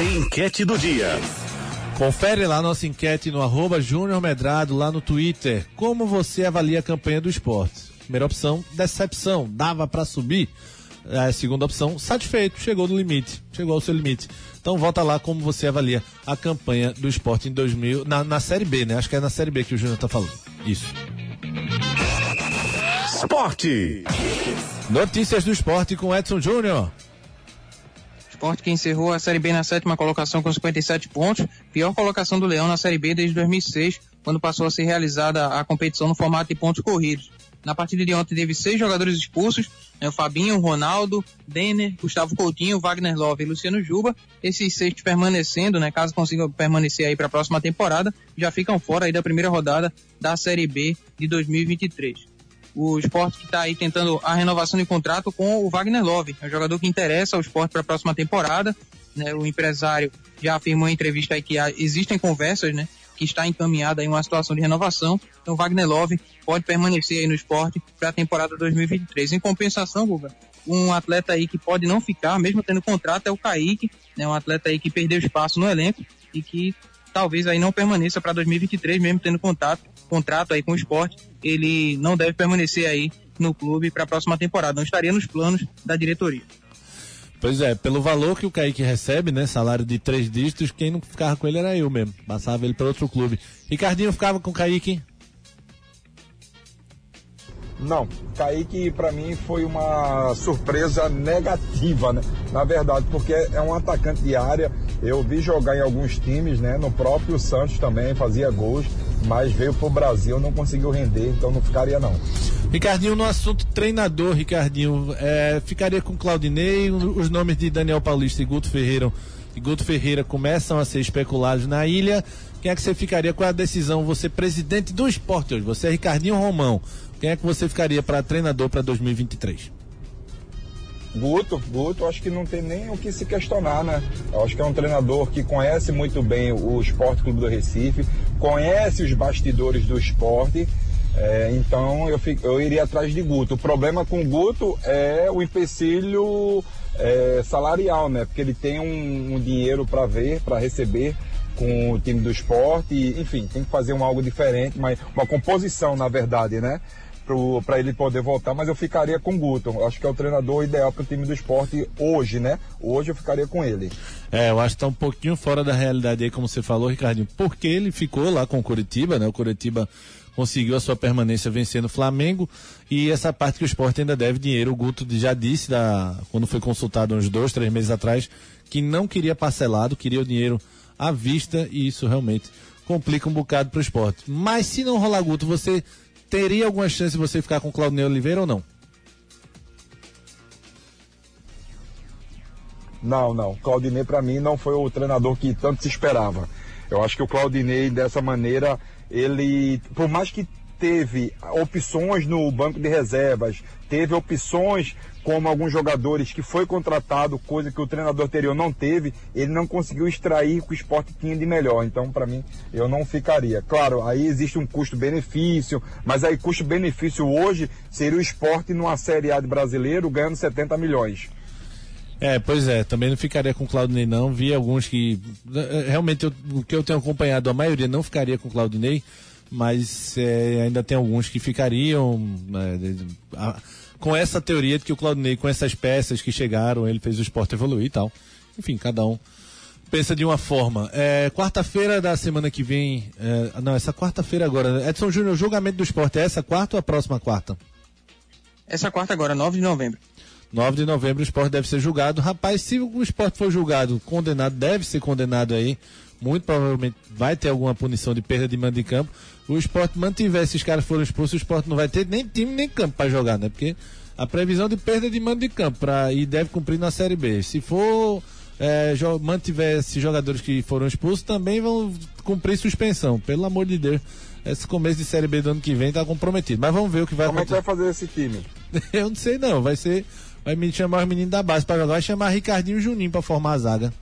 Enquete 0.00 0.64
do 0.64 0.76
dia. 0.76 1.20
Confere 1.96 2.44
lá 2.44 2.60
nossa 2.60 2.88
enquete 2.88 3.30
no 3.30 3.40
arroba 3.40 3.80
Júnior 3.80 4.20
Medrado, 4.20 4.76
lá 4.76 4.90
no 4.90 5.00
Twitter. 5.00 5.64
Como 5.76 6.06
você 6.06 6.44
avalia 6.44 6.80
a 6.80 6.82
campanha 6.82 7.20
do 7.20 7.28
esporte? 7.30 7.84
Primeira 8.00 8.26
opção, 8.26 8.64
decepção. 8.72 9.48
Dava 9.48 9.86
para 9.86 10.04
subir? 10.04 10.48
A 11.08 11.30
segunda 11.30 11.64
opção, 11.64 12.00
satisfeito. 12.00 12.58
Chegou 12.58 12.88
no 12.88 12.98
limite. 12.98 13.44
Chegou 13.52 13.74
ao 13.74 13.80
seu 13.80 13.94
limite. 13.94 14.26
Então 14.60 14.76
volta 14.76 15.04
lá 15.04 15.20
como 15.20 15.38
você 15.38 15.68
avalia 15.68 16.02
a 16.26 16.36
campanha 16.36 16.92
do 16.92 17.06
esporte 17.06 17.48
em 17.48 17.52
2000, 17.52 18.04
na, 18.04 18.24
na 18.24 18.40
Série 18.40 18.64
B, 18.64 18.84
né? 18.84 18.96
Acho 18.96 19.08
que 19.08 19.14
é 19.14 19.20
na 19.20 19.30
Série 19.30 19.52
B 19.52 19.62
que 19.62 19.76
o 19.76 19.78
Júnior 19.78 19.98
tá 19.98 20.08
falando. 20.08 20.32
Isso. 20.66 20.92
Esporte. 23.14 24.02
Notícias 24.88 25.42
do 25.42 25.50
esporte 25.50 25.96
com 25.96 26.14
Edson 26.14 26.40
Júnior. 26.40 26.92
Esporte 28.30 28.62
que 28.62 28.70
encerrou 28.70 29.12
a 29.12 29.18
Série 29.18 29.40
B 29.40 29.52
na 29.52 29.64
sétima 29.64 29.96
colocação 29.96 30.40
com 30.42 30.52
57 30.52 31.08
pontos, 31.08 31.44
pior 31.72 31.92
colocação 31.92 32.38
do 32.38 32.46
Leão 32.46 32.68
na 32.68 32.76
Série 32.76 32.96
B 32.96 33.12
desde 33.12 33.34
2006, 33.34 33.98
quando 34.22 34.38
passou 34.38 34.64
a 34.64 34.70
ser 34.70 34.84
realizada 34.84 35.48
a 35.48 35.64
competição 35.64 36.06
no 36.06 36.14
formato 36.14 36.48
de 36.48 36.54
pontos 36.54 36.84
corridos. 36.84 37.32
Na 37.64 37.74
partida 37.74 38.06
de 38.06 38.14
ontem 38.14 38.36
teve 38.36 38.54
seis 38.54 38.78
jogadores 38.78 39.16
expulsos, 39.16 39.68
né, 40.00 40.08
o 40.08 40.12
Fabinho, 40.12 40.60
Ronaldo, 40.60 41.24
Denner, 41.48 41.92
Gustavo 42.00 42.36
Coutinho, 42.36 42.78
Wagner 42.78 43.16
Love 43.16 43.42
e 43.42 43.46
Luciano 43.46 43.82
Juba. 43.82 44.14
Esses 44.40 44.72
seis 44.76 44.94
permanecendo, 45.02 45.80
né, 45.80 45.90
caso 45.90 46.14
consigam 46.14 46.48
permanecer 46.48 47.08
aí 47.08 47.16
para 47.16 47.26
a 47.26 47.30
próxima 47.30 47.60
temporada, 47.60 48.14
já 48.38 48.52
ficam 48.52 48.78
fora 48.78 49.06
aí 49.06 49.12
da 49.12 49.22
primeira 49.22 49.48
rodada 49.48 49.92
da 50.20 50.36
Série 50.36 50.68
B 50.68 50.96
de 51.18 51.26
2023 51.26 52.35
o 52.76 52.98
esporte 52.98 53.38
que 53.38 53.46
está 53.46 53.62
aí 53.62 53.74
tentando 53.74 54.20
a 54.22 54.34
renovação 54.34 54.78
de 54.78 54.84
contrato 54.84 55.32
com 55.32 55.64
o 55.64 55.70
Wagner 55.70 56.04
Love, 56.04 56.36
é 56.42 56.46
um 56.46 56.50
jogador 56.50 56.78
que 56.78 56.86
interessa 56.86 57.34
ao 57.34 57.40
esporte 57.40 57.72
para 57.72 57.80
a 57.80 57.84
próxima 57.84 58.14
temporada. 58.14 58.76
Né? 59.16 59.34
O 59.34 59.46
empresário 59.46 60.12
já 60.42 60.56
afirmou 60.56 60.86
em 60.86 60.92
entrevista 60.92 61.34
aí 61.34 61.40
que 61.40 61.58
há, 61.58 61.70
existem 61.70 62.18
conversas, 62.18 62.74
né? 62.74 62.86
Que 63.16 63.24
está 63.24 63.46
encaminhada 63.46 64.04
em 64.04 64.08
uma 64.08 64.22
situação 64.22 64.54
de 64.54 64.60
renovação. 64.60 65.18
Então, 65.40 65.54
o 65.54 65.56
Wagner 65.56 65.88
Love 65.88 66.20
pode 66.44 66.66
permanecer 66.66 67.20
aí 67.20 67.26
no 67.26 67.32
esporte 67.32 67.80
para 67.98 68.10
a 68.10 68.12
temporada 68.12 68.54
2023. 68.58 69.32
Em 69.32 69.40
compensação, 69.40 70.06
Guga, 70.06 70.30
um 70.66 70.92
atleta 70.92 71.32
aí 71.32 71.48
que 71.48 71.56
pode 71.56 71.86
não 71.86 71.98
ficar, 71.98 72.38
mesmo 72.38 72.62
tendo 72.62 72.82
contrato, 72.82 73.26
é 73.26 73.30
o 73.30 73.38
Kaique, 73.38 73.90
né? 74.18 74.28
Um 74.28 74.34
atleta 74.34 74.68
aí 74.68 74.78
que 74.78 74.90
perdeu 74.90 75.18
espaço 75.18 75.58
no 75.58 75.66
elenco 75.66 76.04
e 76.34 76.42
que 76.42 76.74
talvez 77.10 77.46
aí 77.46 77.58
não 77.58 77.72
permaneça 77.72 78.20
para 78.20 78.34
2023, 78.34 79.00
mesmo 79.00 79.18
tendo 79.18 79.38
contato, 79.38 79.82
contrato 80.06 80.54
aí 80.54 80.62
com 80.62 80.72
o 80.72 80.76
esporte, 80.76 81.16
ele 81.42 81.96
não 81.98 82.16
deve 82.16 82.32
permanecer 82.32 82.86
aí 82.86 83.10
no 83.38 83.52
clube 83.52 83.90
para 83.90 84.04
a 84.04 84.06
próxima 84.06 84.38
temporada, 84.38 84.74
não 84.74 84.82
estaria 84.82 85.12
nos 85.12 85.26
planos 85.26 85.64
da 85.84 85.96
diretoria. 85.96 86.42
Pois 87.40 87.60
é, 87.60 87.74
pelo 87.74 88.00
valor 88.00 88.38
que 88.38 88.46
o 88.46 88.50
Kaique 88.50 88.82
recebe, 88.82 89.30
né? 89.30 89.46
Salário 89.46 89.84
de 89.84 89.98
três 89.98 90.30
dígitos, 90.30 90.70
quem 90.70 90.90
não 90.90 91.00
ficava 91.00 91.36
com 91.36 91.46
ele 91.46 91.58
era 91.58 91.76
eu 91.76 91.90
mesmo. 91.90 92.14
Passava 92.26 92.64
ele 92.64 92.74
para 92.74 92.86
outro 92.86 93.08
clube. 93.08 93.38
Ricardinho 93.70 94.12
ficava 94.12 94.40
com 94.40 94.50
o 94.50 94.54
Kaique? 94.54 95.02
Não, 97.78 98.08
Kaique 98.34 98.90
para 98.90 99.12
mim 99.12 99.36
foi 99.36 99.64
uma 99.64 100.34
surpresa 100.34 101.10
negativa, 101.10 102.12
né? 102.12 102.22
Na 102.50 102.64
verdade, 102.64 103.06
porque 103.10 103.34
é 103.34 103.60
um 103.60 103.74
atacante 103.74 104.22
de 104.22 104.34
área. 104.34 104.72
Eu 105.02 105.22
vi 105.22 105.40
jogar 105.40 105.76
em 105.76 105.82
alguns 105.82 106.18
times, 106.18 106.58
né? 106.58 106.78
No 106.78 106.90
próprio 106.90 107.38
Santos 107.38 107.78
também 107.78 108.14
fazia 108.14 108.50
gols, 108.50 108.86
mas 109.26 109.52
veio 109.52 109.74
pro 109.74 109.90
Brasil, 109.90 110.40
não 110.40 110.52
conseguiu 110.52 110.90
render, 110.90 111.30
então 111.30 111.50
não 111.50 111.60
ficaria 111.60 111.98
não. 111.98 112.14
Ricardinho, 112.70 113.16
no 113.16 113.24
assunto 113.24 113.66
treinador, 113.66 114.34
Ricardinho, 114.34 115.14
é, 115.18 115.60
ficaria 115.64 116.00
com 116.00 116.16
Claudinei, 116.16 116.90
os 116.90 117.30
nomes 117.30 117.56
de 117.56 117.70
Daniel 117.70 118.00
Paulista 118.00 118.42
e 118.42 118.44
Guto 118.44 118.70
Ferreira, 118.70 119.12
e 119.54 119.60
Guto 119.60 119.84
Ferreira 119.84 120.22
começam 120.22 120.78
a 120.78 120.84
ser 120.84 121.00
especulados 121.00 121.66
na 121.66 121.86
ilha. 121.86 122.24
Quem 122.60 122.70
é 122.70 122.74
que 122.74 122.82
você 122.82 122.94
ficaria 122.94 123.32
com 123.32 123.44
a 123.44 123.52
decisão? 123.52 124.04
Você 124.04 124.28
presidente 124.28 124.92
do 124.92 125.08
esporte 125.08 125.54
hoje, 125.54 125.64
você 125.64 125.88
é 125.88 125.90
Ricardinho 125.90 126.36
Romão. 126.36 126.80
Quem 127.20 127.30
é 127.30 127.36
que 127.36 127.46
você 127.46 127.68
ficaria 127.68 128.02
para 128.02 128.22
treinador 128.22 128.68
para 128.68 128.82
2023? 128.82 129.75
Guto, 131.16 131.60
Guto, 131.68 132.06
acho 132.06 132.22
que 132.22 132.30
não 132.30 132.44
tem 132.44 132.62
nem 132.62 132.90
o 132.90 132.96
que 132.96 133.10
se 133.10 133.24
questionar, 133.24 133.82
né? 133.82 134.02
Eu 134.32 134.44
acho 134.44 134.54
que 134.54 134.62
é 134.62 134.64
um 134.64 134.72
treinador 134.72 135.28
que 135.28 135.42
conhece 135.42 135.92
muito 135.92 136.22
bem 136.22 136.52
o 136.52 136.80
Esporte 136.80 137.22
Clube 137.22 137.40
do 137.40 137.48
Recife, 137.48 138.06
conhece 138.38 139.02
os 139.02 139.12
bastidores 139.12 139.86
do 139.86 139.98
esporte, 139.98 140.68
é, 141.16 141.50
então 141.52 142.08
eu, 142.10 142.18
fico, 142.18 142.46
eu 142.46 142.60
iria 142.60 142.82
atrás 142.82 143.12
de 143.12 143.22
Guto. 143.22 143.54
O 143.54 143.58
problema 143.58 144.04
com 144.04 144.22
Guto 144.22 144.78
é 144.84 145.30
o 145.30 145.42
empecilho 145.42 146.62
é, 146.98 147.40
salarial, 147.44 148.08
né? 148.08 148.26
Porque 148.26 148.40
ele 148.40 148.54
tem 148.54 148.78
um, 148.78 149.34
um 149.34 149.40
dinheiro 149.40 149.86
para 149.86 150.06
ver, 150.06 150.40
para 150.42 150.58
receber 150.58 151.16
com 151.56 151.92
o 151.92 151.98
time 151.98 152.20
do 152.20 152.30
esporte, 152.30 152.94
e, 152.94 153.18
enfim, 153.18 153.48
tem 153.50 153.64
que 153.64 153.70
fazer 153.70 153.94
um 153.94 154.04
algo 154.04 154.22
diferente, 154.22 154.78
mas 154.78 154.98
uma 155.14 155.26
composição, 155.26 155.96
na 155.96 156.06
verdade, 156.06 156.60
né? 156.60 156.82
Para 157.64 157.78
ele 157.78 157.92
poder 157.92 158.22
voltar, 158.22 158.54
mas 158.54 158.68
eu 158.68 158.74
ficaria 158.74 159.18
com 159.18 159.34
o 159.34 159.38
Guto. 159.38 159.84
Acho 159.84 159.98
que 159.98 160.06
é 160.06 160.08
o 160.08 160.14
treinador 160.14 160.64
ideal 160.64 160.92
para 160.92 161.02
o 161.02 161.06
time 161.06 161.26
do 161.26 161.32
esporte 161.32 161.88
hoje, 161.98 162.38
né? 162.38 162.58
Hoje 162.80 163.10
eu 163.10 163.14
ficaria 163.14 163.46
com 163.46 163.64
ele. 163.64 163.90
É, 164.30 164.50
eu 164.50 164.60
acho 164.60 164.74
que 164.74 164.76
está 164.76 164.86
um 164.86 164.92
pouquinho 164.92 165.36
fora 165.36 165.64
da 165.64 165.72
realidade 165.72 166.24
aí, 166.24 166.30
como 166.30 166.48
você 166.48 166.62
falou, 166.62 166.88
Ricardinho, 166.88 167.26
porque 167.36 167.66
ele 167.66 167.90
ficou 167.90 168.30
lá 168.30 168.46
com 168.46 168.58
o 168.58 168.62
Curitiba, 168.62 169.18
né? 169.18 169.26
O 169.26 169.32
Curitiba 169.32 169.88
conseguiu 170.36 170.76
a 170.76 170.80
sua 170.80 170.94
permanência 170.94 171.50
vencendo 171.50 171.86
o 171.86 171.88
Flamengo 171.88 172.48
e 172.90 173.10
essa 173.10 173.32
parte 173.32 173.58
que 173.58 173.64
o 173.64 173.66
esporte 173.66 174.02
ainda 174.02 174.14
deve 174.14 174.38
dinheiro. 174.38 174.70
O 174.70 174.76
Guto 174.76 175.06
já 175.10 175.32
disse, 175.32 175.70
da, 175.70 176.14
quando 176.30 176.46
foi 176.46 176.60
consultado 176.60 177.14
uns 177.14 177.28
dois, 177.30 177.52
três 177.52 177.72
meses 177.72 177.90
atrás, 177.90 178.28
que 178.68 178.82
não 178.82 179.08
queria 179.08 179.34
parcelado, 179.34 179.96
queria 179.96 180.20
o 180.20 180.24
dinheiro 180.24 180.60
à 180.98 181.10
vista 181.10 181.66
e 181.70 181.86
isso 181.86 182.06
realmente 182.06 182.50
complica 182.84 183.28
um 183.28 183.32
bocado 183.32 183.70
para 183.70 183.78
o 183.78 183.82
esporte. 183.82 184.24
Mas 184.26 184.66
se 184.66 184.84
não 184.84 184.98
rolar 184.98 185.22
Guto, 185.22 185.46
você 185.46 185.82
teria 186.28 186.66
alguma 186.66 186.88
chance 186.88 187.12
de 187.12 187.18
você 187.18 187.40
ficar 187.40 187.60
com 187.60 187.68
o 187.68 187.72
Claudinei 187.72 188.04
Oliveira 188.04 188.40
ou 188.40 188.46
não? 188.46 188.62
Não, 193.02 193.32
não. 193.32 193.54
Claudinei 193.56 194.04
para 194.04 194.20
mim 194.20 194.40
não 194.40 194.56
foi 194.56 194.74
o 194.74 194.90
treinador 194.90 195.36
que 195.36 195.54
tanto 195.54 195.82
se 195.82 195.88
esperava. 195.88 196.48
Eu 196.90 197.02
acho 197.04 197.16
que 197.16 197.22
o 197.22 197.28
Claudinei 197.28 197.90
dessa 197.90 198.20
maneira, 198.20 198.78
ele, 199.10 199.80
por 199.94 200.08
mais 200.08 200.30
que 200.30 200.46
teve 200.78 201.32
opções 201.52 202.26
no 202.26 202.50
banco 202.50 202.78
de 202.78 202.88
reservas, 202.88 203.62
teve 203.88 204.14
opções 204.14 204.96
como 205.26 205.48
alguns 205.48 205.72
jogadores 205.72 206.32
que 206.32 206.40
foi 206.40 206.64
contratado, 206.64 207.36
coisa 207.36 207.72
que 207.72 207.80
o 207.80 207.86
treinador 207.86 208.26
anterior 208.26 208.54
não 208.54 208.72
teve, 208.72 209.12
ele 209.34 209.50
não 209.50 209.66
conseguiu 209.66 210.06
extrair 210.06 210.60
o 210.60 210.62
que 210.62 210.70
o 210.70 210.74
esporte 210.74 211.12
tinha 211.20 211.36
de 211.36 211.44
melhor. 211.44 211.84
Então, 211.84 212.12
para 212.12 212.26
mim, 212.26 212.44
eu 212.72 212.88
não 212.88 213.04
ficaria. 213.04 213.60
Claro, 213.60 214.06
aí 214.06 214.24
existe 214.24 214.56
um 214.56 214.64
custo-benefício, 214.64 215.82
mas 216.04 216.22
aí 216.22 216.36
custo-benefício 216.36 217.28
hoje 217.28 217.68
seria 217.90 218.18
o 218.18 218.22
esporte 218.22 218.72
numa 218.72 218.96
Série 218.96 219.32
A 219.32 219.40
de 219.40 219.48
brasileiro 219.48 220.08
ganhando 220.08 220.36
70 220.36 220.78
milhões. 220.78 221.28
É, 222.20 222.38
pois 222.38 222.66
é, 222.66 222.82
também 222.84 223.10
não 223.10 223.16
ficaria 223.16 223.52
com 223.52 223.64
o 223.64 223.66
Claudinei 223.66 224.06
não, 224.06 224.32
vi 224.32 224.54
alguns 224.54 224.86
que, 224.86 225.20
eh, 225.54 225.86
realmente 225.88 226.24
eu, 226.24 226.32
o 226.50 226.62
que 226.62 226.74
eu 226.74 226.82
tenho 226.82 226.98
acompanhado, 226.98 227.50
a 227.50 227.52
maioria 227.52 227.86
não 227.86 228.02
ficaria 228.02 228.38
com 228.38 228.48
o 228.48 228.50
Claudinei, 228.50 229.02
mas 229.50 230.16
é, 230.18 230.62
ainda 230.62 230.82
tem 230.82 230.96
alguns 230.96 231.28
que 231.28 231.38
ficariam, 231.38 232.18
né, 232.48 232.78
a, 233.34 233.60
com 233.98 234.14
essa 234.14 234.40
teoria 234.40 234.78
de 234.78 234.84
que 234.84 234.92
o 234.92 234.96
Claudinei, 234.96 235.36
com 235.36 235.48
essas 235.48 235.74
peças 235.74 236.20
que 236.20 236.32
chegaram, 236.32 236.88
ele 236.88 236.98
fez 236.98 237.18
o 237.18 237.22
esporte 237.22 237.54
evoluir 237.54 237.86
e 237.86 237.90
tal. 237.90 238.12
Enfim, 238.58 238.76
cada 238.76 239.04
um 239.04 239.18
pensa 239.90 240.14
de 240.14 240.24
uma 240.24 240.38
forma. 240.38 240.90
É, 240.92 241.30
quarta-feira 241.30 242.00
da 242.00 242.16
semana 242.16 242.50
que 242.50 242.62
vem. 242.62 243.10
É, 243.18 243.60
não, 243.60 243.74
essa 243.74 243.92
quarta-feira 243.92 244.44
agora. 244.44 244.88
Edson 244.88 245.10
Júnior, 245.10 245.36
julgamento 245.36 245.78
do 245.78 245.84
esporte 245.84 246.18
é 246.18 246.22
essa 246.22 246.42
quarta 246.42 246.76
ou 246.76 246.80
a 246.80 246.82
próxima 246.82 247.20
quarta? 247.20 247.56
Essa 248.66 248.90
quarta 248.90 249.12
agora, 249.12 249.34
9 249.34 249.58
de 249.58 249.62
novembro. 249.62 249.98
9 250.52 250.76
de 250.76 250.86
novembro 250.86 251.20
o 251.20 251.22
esporte 251.22 251.50
deve 251.50 251.68
ser 251.68 251.80
julgado. 251.80 252.20
Rapaz, 252.20 252.62
se 252.62 252.80
o 252.80 253.02
esporte 253.02 253.38
for 253.38 253.50
julgado, 253.50 254.00
condenado, 254.04 254.54
deve 254.54 254.84
ser 254.84 255.00
condenado 255.00 255.54
aí. 255.54 255.78
Muito 256.20 256.44
provavelmente 256.44 256.96
vai 257.10 257.36
ter 257.36 257.50
alguma 257.50 257.74
punição 257.74 258.14
de 258.14 258.22
perda 258.22 258.48
de 258.48 258.56
mando 258.56 258.72
de 258.72 258.82
campo. 258.82 259.10
O 259.48 259.56
esporte 259.56 259.98
mantiver, 259.98 260.42
esses 260.42 260.62
caras 260.62 260.84
foram 260.84 261.02
expulsos, 261.02 261.34
o 261.34 261.36
esporte 261.36 261.68
não 261.68 261.76
vai 261.76 261.88
ter 261.88 262.06
nem 262.06 262.26
time 262.26 262.52
nem 262.52 262.68
campo 262.68 262.94
para 262.96 263.08
jogar, 263.08 263.38
né? 263.38 263.48
Porque 263.48 263.76
a 264.18 264.26
previsão 264.26 264.68
de 264.68 264.76
perda 264.76 265.10
de 265.10 265.20
mando 265.20 265.40
de 265.40 265.48
campo 265.48 265.78
pra, 265.78 266.12
e 266.12 266.26
deve 266.26 266.50
cumprir 266.50 266.78
na 266.78 266.90
Série 266.90 267.14
B. 267.14 267.42
Se 267.42 267.60
for 267.60 268.22
é, 268.58 268.94
mantiver 269.20 269.78
esses 269.78 270.02
jogadores 270.02 270.40
que 270.40 270.62
foram 270.62 270.86
expulsos, 270.86 271.22
também 271.22 271.60
vão 271.60 271.92
cumprir 272.24 272.56
suspensão. 272.56 273.20
Pelo 273.20 273.44
amor 273.44 273.66
de 273.66 273.78
Deus, 273.78 274.00
esse 274.44 274.66
começo 274.66 274.96
de 274.96 275.04
Série 275.04 275.28
B 275.28 275.42
do 275.42 275.50
ano 275.50 275.60
que 275.60 275.74
vem 275.74 275.92
tá 275.92 276.04
comprometido. 276.04 276.60
Mas 276.60 276.72
vamos 276.72 276.90
ver 276.90 277.02
o 277.02 277.06
que 277.06 277.14
vai 277.14 277.26
Como 277.26 277.38
acontecer. 277.38 277.62
Como 277.62 277.70
é 277.70 277.74
que 277.74 277.82
vai 277.82 277.92
fazer 277.92 278.06
esse 278.06 278.06
time? 278.06 278.40
Eu 278.92 279.08
não 279.08 279.16
sei 279.16 279.38
não, 279.38 279.62
vai 279.62 279.76
ser. 279.76 280.04
Vai 280.44 280.56
me 280.56 280.72
chamar 280.72 281.02
os 281.02 281.08
meninos 281.08 281.30
da 281.30 281.42
base 281.42 281.66
para 281.66 281.76
jogar, 281.76 281.94
vai 281.94 282.02
chamar 282.02 282.30
Ricardinho 282.30 282.78
e 282.78 282.80
Juninho 282.80 283.10
para 283.10 283.20
formar 283.20 283.52
a 283.52 283.58
zaga. 283.58 283.92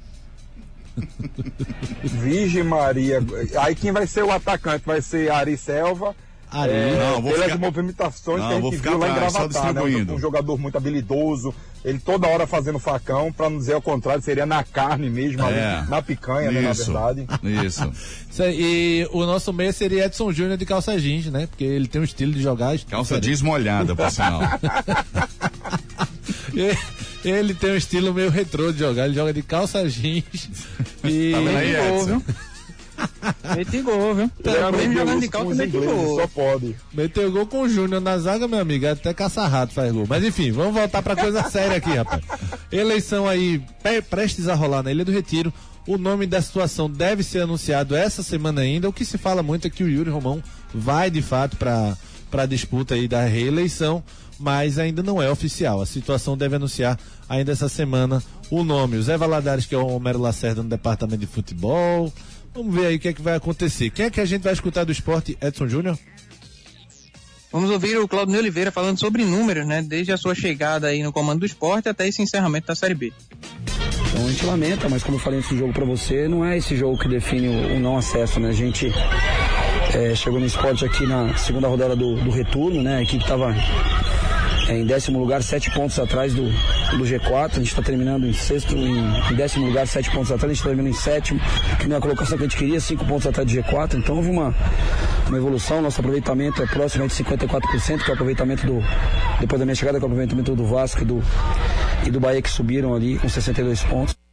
Virgem 2.03 2.63
Maria. 2.65 3.21
Aí 3.61 3.75
quem 3.75 3.93
vai 3.93 4.07
ser 4.07 4.23
o 4.25 4.31
atacante? 4.31 4.85
Vai 4.87 5.01
ser 5.03 5.31
Ari 5.31 5.57
Selva. 5.57 6.15
Ari. 6.51 6.71
É, 6.73 6.97
Não, 7.11 7.21
vou 7.21 7.33
pelas 7.33 7.47
ficar- 7.47 7.59
movimentações 7.59 8.41
Não, 8.41 8.49
que 8.49 8.55
a 8.55 8.59
vou 8.61 8.71
gente 8.71 8.79
ficar 8.79 8.91
viu 8.91 8.99
lá 9.01 9.09
em 9.09 9.11
atrás, 9.11 9.33
só 9.33 9.39
Gravatar, 9.41 9.63
né? 9.65 9.73
distribuindo. 9.73 10.13
Um, 10.13 10.17
um 10.17 10.21
jogador 10.21 10.57
muito 10.57 10.77
habilidoso, 10.79 11.53
ele 11.85 11.99
toda 11.99 12.29
hora 12.29 12.47
fazendo 12.47 12.79
facão, 12.79 13.33
para 13.33 13.51
não 13.51 13.59
dizer 13.59 13.73
ao 13.73 13.83
contrário, 13.83 14.23
seria 14.23 14.47
na 14.47 14.63
carne 14.63 15.11
mesmo, 15.11 15.45
ali, 15.45 15.57
É. 15.59 15.85
na 15.89 16.01
picanha, 16.01 16.53
né, 16.53 16.61
na 16.61 16.73
verdade. 16.73 17.27
Isso. 17.67 17.93
E 18.53 19.09
o 19.13 19.25
nosso 19.27 19.53
meia 19.53 19.73
seria 19.73 20.07
Edson 20.07 20.33
Júnior 20.33 20.57
de 20.57 20.67
calça 20.67 20.99
jeans, 20.99 21.27
né? 21.27 21.47
Porque 21.47 21.63
ele 21.65 21.87
tem 21.89 22.01
um 22.01 22.05
estilo 22.05 22.33
de 22.33 22.43
jogar. 22.43 22.77
Calça 22.89 23.15
diferente. 23.15 23.25
jeans 23.27 23.43
molhada, 23.43 23.95
por 23.97 24.11
sinal. 24.11 24.41
Ele 27.25 27.55
tem 27.55 27.71
um 27.73 27.77
estilo 27.77 28.13
meio 28.13 28.31
retrô 28.31 28.73
de 28.73 28.79
jogar, 28.81 29.07
ele 29.07 29.15
joga 29.15 29.33
de 29.33 29.43
calça 29.43 29.89
jeans. 29.89 30.49
E 31.05 31.33
Tá 31.35 31.41
vendo 31.41 31.57
aí, 31.57 31.73
Mete 31.73 31.81
gol, 31.83 31.97
Edson? 31.97 32.07
viu? 32.07 32.25
Mete 33.57 33.81
gol, 33.83 34.15
viu? 34.15 34.31
É 34.45 34.73
Mesmo 34.73 34.93
jogando 34.95 35.21
de 35.21 35.29
calça, 35.29 35.49
os 35.49 35.57
mete 35.57 35.69
ingleses, 35.69 35.95
gol. 35.95 36.17
só 36.21 36.27
pode. 36.29 36.77
meteu 36.93 37.33
gol 37.33 37.47
com 37.47 37.63
o 37.63 37.69
Júnior 37.69 38.01
na 38.01 38.19
zaga, 38.19 38.47
meu 38.47 38.59
amigo. 38.61 38.87
Até 38.87 39.13
caça-rato 39.15 39.73
faz 39.73 39.91
gol. 39.93 40.07
Mas 40.09 40.23
enfim, 40.25 40.53
vamos 40.53 40.75
voltar 40.75 41.03
pra 41.03 41.17
coisa 41.17 41.43
séria 41.51 41.77
aqui, 41.79 41.91
rapaz. 41.95 42.23
Eleição 42.71 43.27
aí 43.29 43.61
prestes 44.11 44.49
a 44.49 44.55
rolar 44.55 44.83
na 44.83 44.91
Ilha 44.93 45.05
do 45.05 45.13
Retiro. 45.13 45.53
O 45.87 45.99
nome 45.99 46.27
da 46.27 46.41
situação 46.41 46.89
deve 46.89 47.23
ser 47.23 47.41
anunciado 47.41 47.95
essa 47.97 48.23
semana 48.23 48.61
ainda. 48.63 48.89
O 48.89 48.93
que 48.93 49.05
se 49.05 49.19
fala 49.19 49.43
muito 49.43 49.67
é 49.67 49.71
que 49.71 49.85
o 49.85 49.89
Yuri 49.89 50.09
Romão 50.11 50.43
vai 50.75 51.11
de 51.11 51.21
fato 51.21 51.57
para 51.57 51.97
a 52.33 52.47
disputa 52.47 52.95
aí 52.95 53.07
da 53.07 53.25
reeleição, 53.25 54.03
mas 54.39 54.79
ainda 54.79 55.03
não 55.03 55.23
é 55.23 55.31
oficial. 55.31 55.81
A 55.81 55.87
situação 55.87 56.37
deve 56.37 56.57
anunciar 56.57 56.99
ainda 57.29 57.53
essa 57.53 57.69
semana 57.69 58.23
o 58.51 58.63
nome. 58.65 58.97
O 58.97 59.03
Zé 59.03 59.17
Valadares, 59.17 59.67
que 59.67 59.75
é 59.75 59.79
o 59.79 59.87
Homero 59.87 60.21
Lacerda 60.21 60.63
no 60.63 60.69
departamento 60.69 61.19
de 61.19 61.27
futebol. 61.27 62.13
Vamos 62.55 62.75
ver 62.75 62.87
aí 62.87 62.97
o 62.97 63.01
que 63.01 63.09
é 63.09 63.13
que 63.13 63.23
vai 63.23 63.35
acontecer. 63.35 63.91
Quem 63.91 64.07
é 64.07 64.11
que 64.11 64.21
a 64.21 64.25
gente 64.25 64.43
vai 64.43 64.53
escutar 64.53 64.85
do 64.85 64.93
esporte? 64.93 65.37
Edson 65.41 65.69
Júnior? 65.69 65.99
Vamos 67.51 67.71
ouvir 67.71 67.97
o 67.99 68.09
Claudio 68.09 68.37
Oliveira 68.37 68.73
falando 68.73 68.99
sobre 68.99 69.25
números, 69.25 69.67
né? 69.67 69.81
Desde 69.81 70.13
a 70.13 70.17
sua 70.17 70.35
chegada 70.35 70.89
aí 70.89 71.03
no 71.03 71.13
comando 71.13 71.41
do 71.41 71.47
esporte 71.47 71.89
até 71.89 72.09
esse 72.09 72.21
encerramento 72.21 72.67
da 72.67 72.75
Série 72.75 72.95
B. 72.95 73.13
Então 74.09 74.27
a 74.27 74.31
gente 74.31 74.45
lamenta, 74.45 74.89
mas 74.89 75.03
como 75.03 75.17
eu 75.17 75.21
falei 75.21 75.41
nesse 75.41 75.57
jogo 75.57 75.73
pra 75.73 75.85
você, 75.85 76.29
não 76.29 76.45
é 76.45 76.57
esse 76.57 76.77
jogo 76.77 76.99
que 76.99 77.09
define 77.09 77.49
o, 77.49 77.77
o 77.77 77.81
não 77.81 77.97
acesso, 77.97 78.41
né? 78.41 78.49
A 78.49 78.53
gente 78.53 78.93
é, 79.95 80.15
chegou 80.15 80.41
no 80.41 80.47
esporte 80.47 80.85
aqui 80.85 81.07
na 81.07 81.37
segunda 81.37 81.69
rodada 81.69 81.95
do, 81.95 82.17
do 82.17 82.31
retorno, 82.31 82.83
né? 82.83 82.97
A 82.97 83.03
equipe 83.03 83.23
estava 83.23 83.55
em 84.69 84.85
décimo 84.85 85.19
lugar, 85.19 85.43
sete 85.43 85.71
pontos 85.71 85.99
atrás 85.99 86.33
do, 86.33 86.45
do 86.45 87.05
G4. 87.05 87.53
A 87.53 87.55
gente 87.57 87.69
está 87.69 87.83
terminando 87.83 88.27
em 88.27 88.33
sexto, 88.33 88.75
em, 88.75 88.97
em 89.31 89.35
décimo 89.35 89.67
lugar, 89.67 89.87
sete 89.87 90.11
pontos 90.11 90.31
atrás. 90.31 90.45
A 90.45 90.55
gente 90.55 90.59
está 90.59 90.71
terminando 90.71 90.93
em 90.93 90.97
sétimo, 90.97 91.41
que 91.79 91.87
não 91.87 91.97
é 91.97 91.99
a 91.99 92.03
colocação 92.03 92.37
que 92.37 92.45
a 92.45 92.47
gente 92.47 92.57
queria, 92.57 92.81
cinco 92.81 93.05
pontos 93.05 93.27
atrás 93.27 93.51
do 93.51 93.55
G4. 93.55 93.95
Então 93.95 94.17
houve 94.17 94.31
uma, 94.31 94.55
uma 95.29 95.37
evolução. 95.37 95.83
Nosso 95.83 96.01
aproveitamento 96.01 96.63
é 96.63 96.67
próximo 96.67 97.07
de 97.07 97.15
54%, 97.15 98.05
que 98.05 98.11
é 98.11 98.11
o 98.11 98.15
aproveitamento 98.15 98.67
do. 98.67 98.83
Depois 99.41 99.59
da 99.59 99.67
minha 99.67 99.75
chegada, 99.75 99.99
que 99.99 100.05
é 100.05 100.07
o 100.07 100.11
aproveitamento 100.11 100.55
do 100.55 100.67
Vasco 100.67 101.03
e 101.03 101.05
do, 101.05 101.23
e 102.07 102.11
do 102.11 102.21
Bahia 102.21 102.41
que 102.41 102.51
subiram 102.51 102.95
ali 102.95 103.19
com 103.19 103.29
62 103.29 103.83
pontos. 103.85 104.24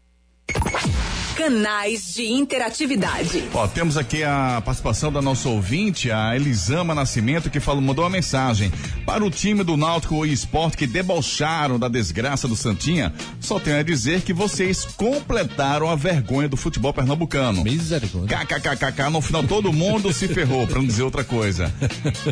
Canais 1.42 2.14
de 2.14 2.28
interatividade. 2.28 3.46
Ó, 3.52 3.68
temos 3.68 3.98
aqui 3.98 4.24
a 4.24 4.62
participação 4.64 5.12
da 5.12 5.24
nossa 5.24 5.50
ouvinte, 5.50 6.12
a 6.12 6.36
Elisama 6.36 6.94
Nascimento, 6.94 7.50
que 7.50 7.60
falou, 7.60 7.82
mandou 7.82 8.04
uma 8.04 8.12
mensagem. 8.12 8.72
Para 9.08 9.26
o 9.26 9.32
time 9.32 9.64
do 9.64 9.76
Náutico 9.76 10.24
e 10.24 10.32
Esporte 10.32 10.78
que 10.78 10.86
debocharam 10.86 11.80
da 11.80 11.88
desgraça 11.88 12.48
do 12.48 12.56
Santinha, 12.56 13.12
só 13.40 13.60
tenho 13.60 13.80
a 13.80 13.82
dizer 13.82 14.22
que 14.22 14.34
vocês 14.34 14.86
completaram 14.86 15.90
a 15.90 15.96
vergonha 15.96 16.48
do 16.48 16.56
futebol 16.56 16.94
pernambucano. 16.94 17.64
Misericórdia. 17.64 18.38
KKKKK, 18.38 19.10
no 19.10 19.20
final 19.20 19.44
todo 19.44 19.74
mundo 19.74 20.14
se 20.14 20.28
ferrou, 20.28 20.68
pra 20.68 20.78
não 20.78 20.86
dizer 20.86 21.02
outra 21.02 21.24
coisa. 21.24 21.74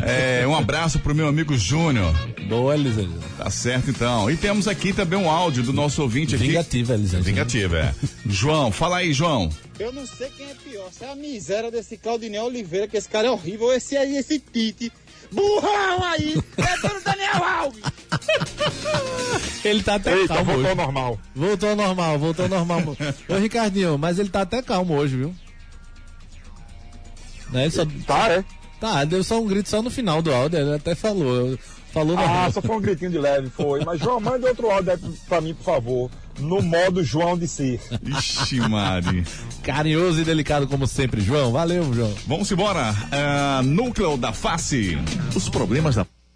É, 0.06 0.46
um 0.46 0.54
abraço 0.54 1.00
pro 1.00 1.16
meu 1.16 1.26
amigo 1.26 1.58
Júnior. 1.58 2.14
Boa, 2.48 2.76
Elisângela. 2.76 3.18
Tá 3.36 3.50
certo 3.50 3.90
então. 3.90 4.30
E 4.30 4.36
temos 4.36 4.68
aqui 4.68 4.92
também 4.92 5.18
um 5.18 5.28
áudio 5.28 5.64
do 5.64 5.72
nosso 5.72 6.00
ouvinte 6.00 6.36
aqui. 6.36 6.46
Vingativa, 6.46 6.94
Elisângela. 6.94 7.24
Vingativa, 7.24 7.76
é. 7.76 7.94
João, 8.24 8.70
fala 8.70 8.99
aí, 9.00 9.12
João. 9.12 9.50
Eu 9.78 9.92
não 9.92 10.06
sei 10.06 10.30
quem 10.30 10.50
é 10.50 10.54
pior, 10.54 10.90
se 10.92 11.04
é 11.04 11.10
a 11.10 11.14
miséria 11.16 11.70
desse 11.70 11.96
Claudinei 11.96 12.40
Oliveira, 12.40 12.86
que 12.88 12.96
esse 12.96 13.08
cara 13.08 13.28
é 13.28 13.30
horrível, 13.30 13.66
ou 13.66 13.72
esse 13.74 13.96
aí, 13.96 14.16
esse 14.16 14.38
Tite. 14.38 14.92
Burrão 15.32 16.02
aí! 16.04 16.34
É 16.56 16.76
dono 16.88 17.00
Daniel 17.04 17.44
Alves! 17.44 17.82
Ele 19.64 19.82
tá 19.82 19.94
até 19.94 20.12
Eita, 20.14 20.34
calmo 20.34 20.52
voltou 20.52 20.66
ao 20.66 20.72
hoje. 20.72 20.76
normal. 20.82 21.18
Voltou 21.34 21.68
ao 21.70 21.76
normal, 21.76 22.18
voltou 22.18 22.44
ao 22.44 22.48
normal. 22.48 22.96
Ô, 23.28 23.34
Ricardinho, 23.36 23.96
mas 23.98 24.18
ele 24.18 24.28
tá 24.28 24.40
até 24.42 24.60
calmo 24.62 24.94
hoje, 24.96 25.16
viu? 25.16 25.34
Né? 27.52 27.62
Ele 27.64 27.70
só, 27.70 27.84
Tá, 28.06 28.28
é? 28.30 28.44
tá, 28.80 29.04
deu 29.04 29.22
só 29.22 29.40
um 29.40 29.46
grito 29.46 29.68
só 29.68 29.82
no 29.82 29.90
final 29.90 30.20
do 30.22 30.32
áudio, 30.32 30.58
ele 30.58 30.74
até 30.74 30.94
falou. 30.94 31.56
Falou 31.92 32.16
Ah, 32.16 32.20
normal. 32.22 32.52
só 32.52 32.62
foi 32.62 32.76
um 32.76 32.80
gritinho 32.80 33.10
de 33.10 33.18
leve, 33.18 33.50
foi. 33.50 33.84
Mas, 33.84 34.00
João, 34.00 34.20
manda 34.20 34.48
outro 34.48 34.70
áudio 34.70 34.92
aí 34.92 34.98
pra 35.28 35.40
mim, 35.40 35.54
por 35.54 35.64
favor. 35.64 36.10
No 36.40 36.62
modo 36.62 37.04
João 37.04 37.38
de 37.38 37.46
ser. 37.46 37.80
Ixi, 38.04 38.60
Mari. 38.60 39.24
Carinhoso 39.62 40.20
e 40.20 40.24
delicado 40.24 40.66
como 40.66 40.86
sempre, 40.86 41.20
João. 41.20 41.52
Valeu, 41.52 41.92
João. 41.92 42.14
Vamos 42.26 42.50
embora. 42.50 42.94
É, 43.10 43.62
núcleo 43.62 44.16
da 44.16 44.32
face. 44.32 44.98
Os 45.34 45.48
problemas 45.48 45.94
da 45.96 46.06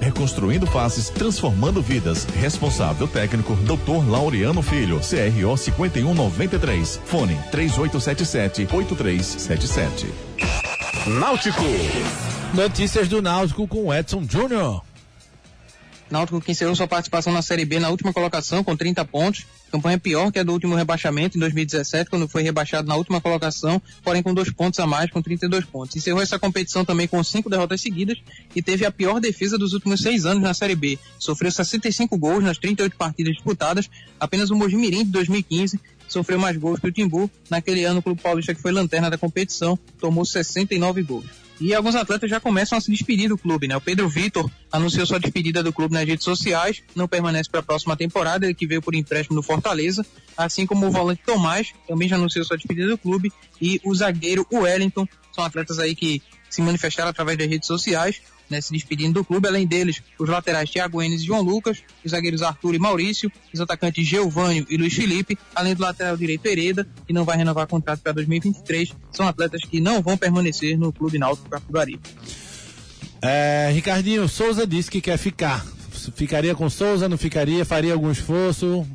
reconstruindo 0.00 0.66
faces, 0.66 1.08
transformando 1.08 1.80
vidas. 1.80 2.24
Responsável 2.24 3.06
técnico, 3.06 3.54
Dr. 3.56 4.08
Laureano 4.08 4.62
Filho, 4.62 5.00
CRO 5.00 5.56
5193. 5.56 7.00
Fone 7.04 7.38
3877 7.50 8.68
8377. 8.72 10.06
Náutico. 11.06 11.62
Notícias 12.54 13.08
do 13.08 13.22
Náutico 13.22 13.66
com 13.66 13.92
Edson 13.92 14.24
Júnior. 14.28 14.82
Náutico 16.10 16.40
que 16.40 16.52
encerrou 16.52 16.76
sua 16.76 16.86
participação 16.86 17.32
na 17.32 17.40
Série 17.40 17.64
B 17.64 17.80
na 17.80 17.88
última 17.88 18.12
colocação 18.12 18.62
com 18.62 18.76
30 18.76 19.04
pontos. 19.06 19.46
Campanha 19.72 19.98
pior 19.98 20.30
que 20.30 20.38
a 20.38 20.42
do 20.42 20.52
último 20.52 20.74
rebaixamento 20.74 21.38
em 21.38 21.40
2017, 21.40 22.10
quando 22.10 22.28
foi 22.28 22.42
rebaixado 22.42 22.86
na 22.86 22.94
última 22.94 23.22
colocação, 23.22 23.80
porém 24.04 24.22
com 24.22 24.34
dois 24.34 24.50
pontos 24.50 24.78
a 24.78 24.86
mais, 24.86 25.10
com 25.10 25.22
32 25.22 25.64
pontos. 25.64 25.96
Encerrou 25.96 26.20
essa 26.20 26.38
competição 26.38 26.84
também 26.84 27.08
com 27.08 27.24
cinco 27.24 27.48
derrotas 27.48 27.80
seguidas 27.80 28.18
e 28.54 28.60
teve 28.60 28.84
a 28.84 28.90
pior 28.90 29.18
defesa 29.18 29.56
dos 29.56 29.72
últimos 29.72 30.02
seis 30.02 30.26
anos 30.26 30.42
na 30.42 30.52
Série 30.52 30.74
B. 30.74 30.98
Sofreu 31.18 31.50
65 31.50 32.18
gols 32.18 32.44
nas 32.44 32.58
38 32.58 32.94
partidas 32.98 33.32
disputadas, 33.32 33.88
apenas 34.20 34.50
o 34.50 34.54
Mojimirim 34.54 35.04
de 35.04 35.10
2015 35.10 35.80
sofreu 36.06 36.38
mais 36.38 36.58
gols 36.58 36.78
que 36.78 36.86
o 36.86 36.92
Timbu. 36.92 37.30
Naquele 37.48 37.84
ano, 37.84 38.00
o 38.00 38.02
Clube 38.02 38.20
Paulista, 38.20 38.54
que 38.54 38.60
foi 38.60 38.72
lanterna 38.72 39.08
da 39.08 39.16
competição, 39.16 39.78
tomou 39.98 40.26
69 40.26 41.02
gols. 41.02 41.41
E 41.60 41.74
alguns 41.74 41.94
atletas 41.94 42.28
já 42.28 42.40
começam 42.40 42.76
a 42.76 42.80
se 42.80 42.90
despedir 42.90 43.28
do 43.28 43.38
clube, 43.38 43.68
né? 43.68 43.76
O 43.76 43.80
Pedro 43.80 44.08
Vitor 44.08 44.50
anunciou 44.70 45.06
sua 45.06 45.20
despedida 45.20 45.62
do 45.62 45.72
clube 45.72 45.94
nas 45.94 46.06
redes 46.06 46.24
sociais, 46.24 46.82
não 46.94 47.06
permanece 47.06 47.48
para 47.48 47.60
a 47.60 47.62
próxima 47.62 47.96
temporada, 47.96 48.46
ele 48.46 48.54
que 48.54 48.66
veio 48.66 48.82
por 48.82 48.94
empréstimo 48.94 49.36
do 49.36 49.42
Fortaleza, 49.42 50.04
assim 50.36 50.66
como 50.66 50.86
o 50.86 50.90
volante 50.90 51.22
Tomás 51.24 51.72
também 51.86 52.08
já 52.08 52.16
anunciou 52.16 52.44
sua 52.44 52.56
despedida 52.56 52.88
do 52.88 52.98
clube 52.98 53.32
e 53.60 53.80
o 53.84 53.94
zagueiro 53.94 54.46
Wellington, 54.52 55.06
são 55.32 55.44
atletas 55.44 55.78
aí 55.78 55.94
que 55.94 56.20
se 56.52 56.60
manifestaram 56.60 57.08
através 57.08 57.38
das 57.38 57.48
redes 57.48 57.66
sociais, 57.66 58.20
né, 58.50 58.60
se 58.60 58.72
despedindo 58.72 59.14
do 59.14 59.24
clube. 59.24 59.48
Além 59.48 59.66
deles, 59.66 60.02
os 60.18 60.28
laterais 60.28 60.68
Thiago 60.68 61.00
Enes 61.00 61.22
e 61.22 61.24
João 61.24 61.40
Lucas, 61.40 61.82
os 62.04 62.10
zagueiros 62.10 62.42
Arthur 62.42 62.74
e 62.74 62.78
Maurício, 62.78 63.32
os 63.52 63.60
atacantes 63.60 64.06
Geovânio 64.06 64.66
e 64.68 64.76
Luiz 64.76 64.92
Felipe, 64.92 65.38
além 65.54 65.74
do 65.74 65.80
lateral 65.80 66.14
direito 66.14 66.44
Hereda, 66.44 66.86
que 67.06 67.12
não 67.12 67.24
vai 67.24 67.38
renovar 67.38 67.66
contrato 67.66 68.00
para 68.00 68.12
2023. 68.12 68.92
São 69.10 69.26
atletas 69.26 69.62
que 69.62 69.80
não 69.80 70.02
vão 70.02 70.18
permanecer 70.18 70.76
no 70.76 70.92
Clube 70.92 71.18
Náutico 71.18 71.48
Capibaribe. 71.48 72.02
É, 73.22 73.70
Ricardinho, 73.72 74.28
Souza 74.28 74.66
disse 74.66 74.90
que 74.90 75.00
quer 75.00 75.16
ficar. 75.16 75.64
Ficaria 76.14 76.54
com 76.54 76.68
Souza, 76.68 77.08
não 77.08 77.16
ficaria? 77.16 77.64
Faria 77.64 77.94
algum 77.94 78.10
esforço? 78.10 78.86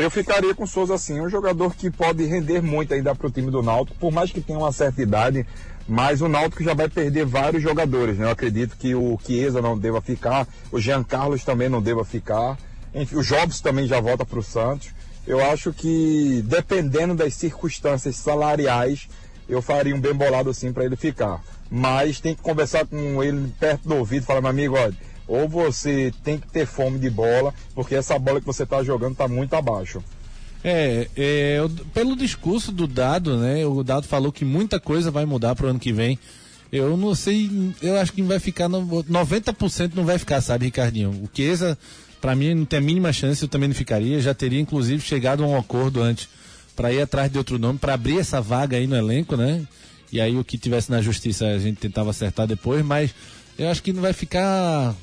Eu 0.00 0.10
ficaria 0.10 0.54
com 0.54 0.62
o 0.62 0.66
Souza 0.66 0.94
assim, 0.94 1.20
um 1.20 1.28
jogador 1.28 1.74
que 1.74 1.90
pode 1.90 2.24
render 2.24 2.62
muito 2.62 2.94
ainda 2.94 3.14
para 3.16 3.26
o 3.26 3.30
time 3.30 3.50
do 3.50 3.62
Náutico, 3.62 3.98
por 3.98 4.12
mais 4.12 4.30
que 4.30 4.40
tenha 4.40 4.58
uma 4.58 4.70
certa 4.70 5.02
idade, 5.02 5.44
mas 5.88 6.22
o 6.22 6.28
Náutico 6.28 6.62
já 6.62 6.72
vai 6.72 6.88
perder 6.88 7.26
vários 7.26 7.62
jogadores, 7.62 8.16
né? 8.16 8.26
Eu 8.26 8.30
acredito 8.30 8.76
que 8.76 8.94
o 8.94 9.18
Chiesa 9.24 9.60
não 9.60 9.76
deva 9.76 10.00
ficar, 10.00 10.46
o 10.70 10.80
Jean 10.80 11.02
Carlos 11.02 11.42
também 11.42 11.68
não 11.68 11.82
deva 11.82 12.04
ficar, 12.04 12.56
enfim, 12.94 13.16
o 13.16 13.22
Jobs 13.22 13.60
também 13.60 13.86
já 13.88 14.00
volta 14.00 14.24
para 14.24 14.38
o 14.38 14.42
Santos. 14.42 14.90
Eu 15.26 15.44
acho 15.44 15.72
que, 15.72 16.42
dependendo 16.46 17.14
das 17.14 17.34
circunstâncias 17.34 18.16
salariais, 18.16 19.08
eu 19.48 19.60
faria 19.60 19.94
um 19.94 20.00
bem 20.00 20.14
bolado 20.14 20.48
assim 20.48 20.72
para 20.72 20.84
ele 20.84 20.96
ficar. 20.96 21.42
Mas 21.70 22.20
tem 22.20 22.34
que 22.34 22.40
conversar 22.40 22.86
com 22.86 23.22
ele 23.22 23.52
perto 23.58 23.88
do 23.88 23.96
ouvido, 23.96 24.24
falar, 24.24 24.40
meu 24.40 24.50
amigo, 24.50 24.76
olha, 24.76 24.94
ou 25.28 25.46
você 25.46 26.12
tem 26.24 26.38
que 26.38 26.48
ter 26.48 26.66
fome 26.66 26.98
de 26.98 27.10
bola, 27.10 27.54
porque 27.74 27.94
essa 27.94 28.18
bola 28.18 28.40
que 28.40 28.46
você 28.46 28.62
está 28.62 28.82
jogando 28.82 29.12
está 29.12 29.28
muito 29.28 29.54
abaixo. 29.54 30.02
É, 30.64 31.06
é, 31.16 31.58
pelo 31.94 32.16
discurso 32.16 32.72
do 32.72 32.86
Dado, 32.86 33.36
né? 33.36 33.64
O 33.64 33.84
Dado 33.84 34.08
falou 34.08 34.32
que 34.32 34.44
muita 34.44 34.80
coisa 34.80 35.10
vai 35.10 35.24
mudar 35.24 35.54
pro 35.54 35.68
ano 35.68 35.78
que 35.78 35.92
vem. 35.92 36.18
Eu 36.72 36.96
não 36.96 37.14
sei, 37.14 37.50
eu 37.80 37.98
acho 37.98 38.12
que 38.12 38.22
vai 38.22 38.38
ficar, 38.38 38.68
no, 38.68 38.84
90% 39.04 39.92
não 39.94 40.04
vai 40.04 40.18
ficar, 40.18 40.40
sabe, 40.40 40.66
Ricardinho? 40.66 41.10
O 41.10 41.28
Chiesa, 41.32 41.78
para 42.20 42.34
mim, 42.34 42.54
não 42.54 42.64
tem 42.64 42.78
a 42.78 42.82
mínima 42.82 43.12
chance, 43.12 43.42
eu 43.42 43.48
também 43.48 43.68
não 43.68 43.76
ficaria. 43.76 44.20
Já 44.20 44.34
teria, 44.34 44.60
inclusive, 44.60 45.00
chegado 45.00 45.44
a 45.44 45.46
um 45.46 45.56
acordo 45.56 46.02
antes 46.02 46.28
para 46.74 46.92
ir 46.92 47.00
atrás 47.00 47.30
de 47.30 47.38
outro 47.38 47.58
nome, 47.58 47.78
para 47.78 47.94
abrir 47.94 48.18
essa 48.18 48.40
vaga 48.40 48.76
aí 48.76 48.86
no 48.86 48.96
elenco, 48.96 49.36
né? 49.36 49.66
E 50.12 50.20
aí 50.20 50.36
o 50.36 50.44
que 50.44 50.56
tivesse 50.56 50.90
na 50.90 51.02
justiça 51.02 51.46
a 51.46 51.58
gente 51.58 51.78
tentava 51.78 52.10
acertar 52.10 52.46
depois, 52.46 52.84
mas 52.84 53.14
eu 53.58 53.68
acho 53.68 53.82
que 53.82 53.92
não 53.92 54.00
vai 54.00 54.12
ficar. 54.12 54.94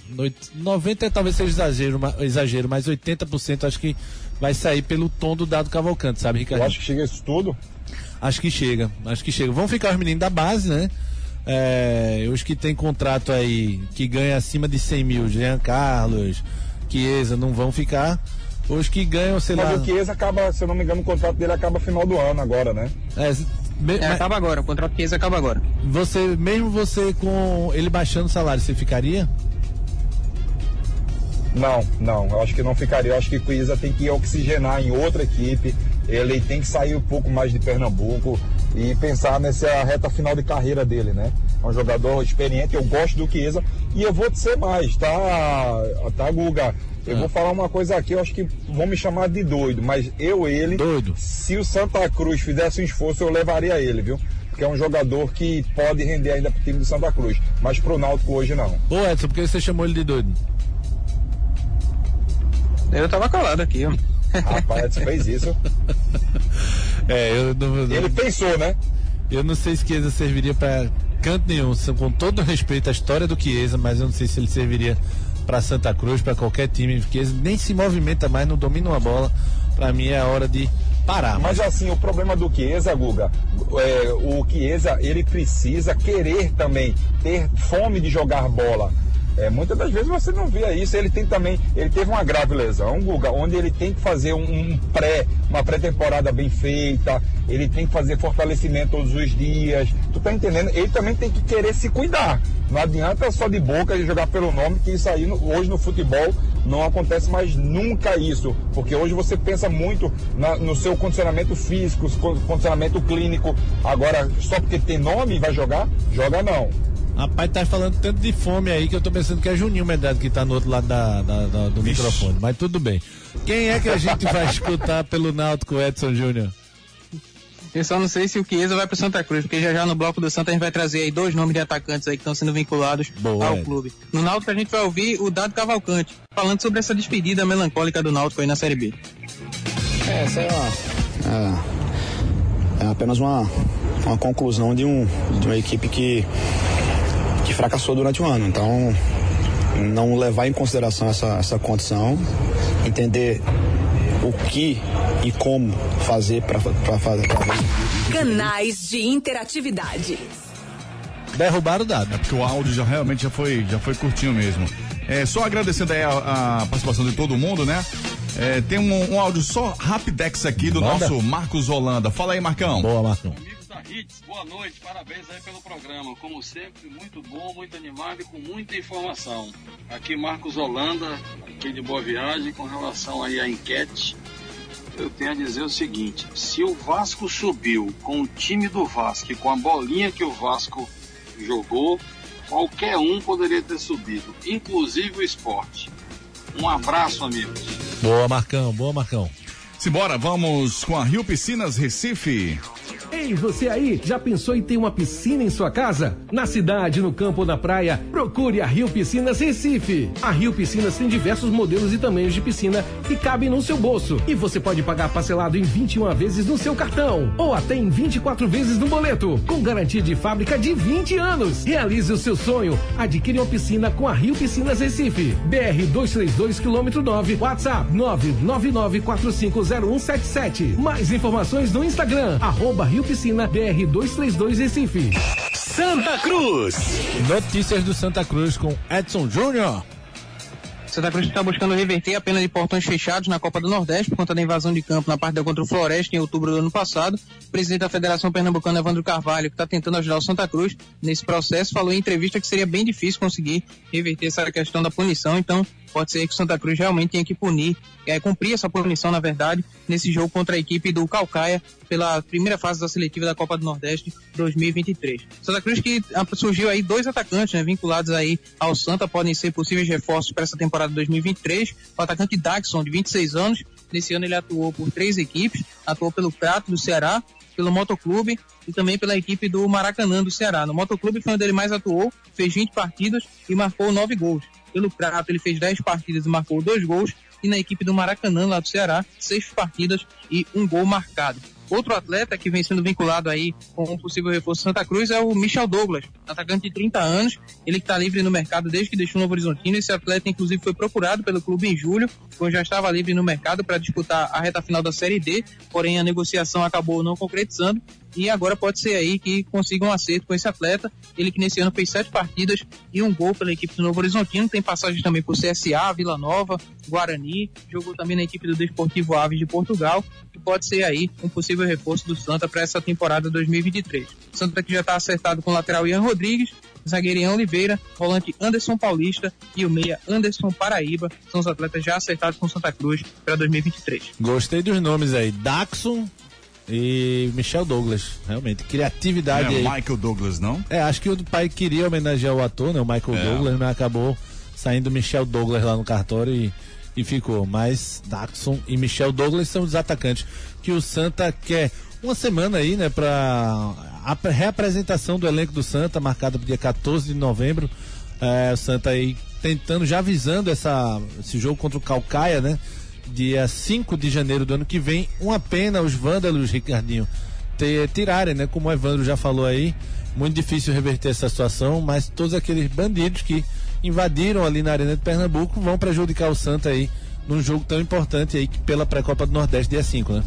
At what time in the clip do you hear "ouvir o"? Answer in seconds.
134.82-135.30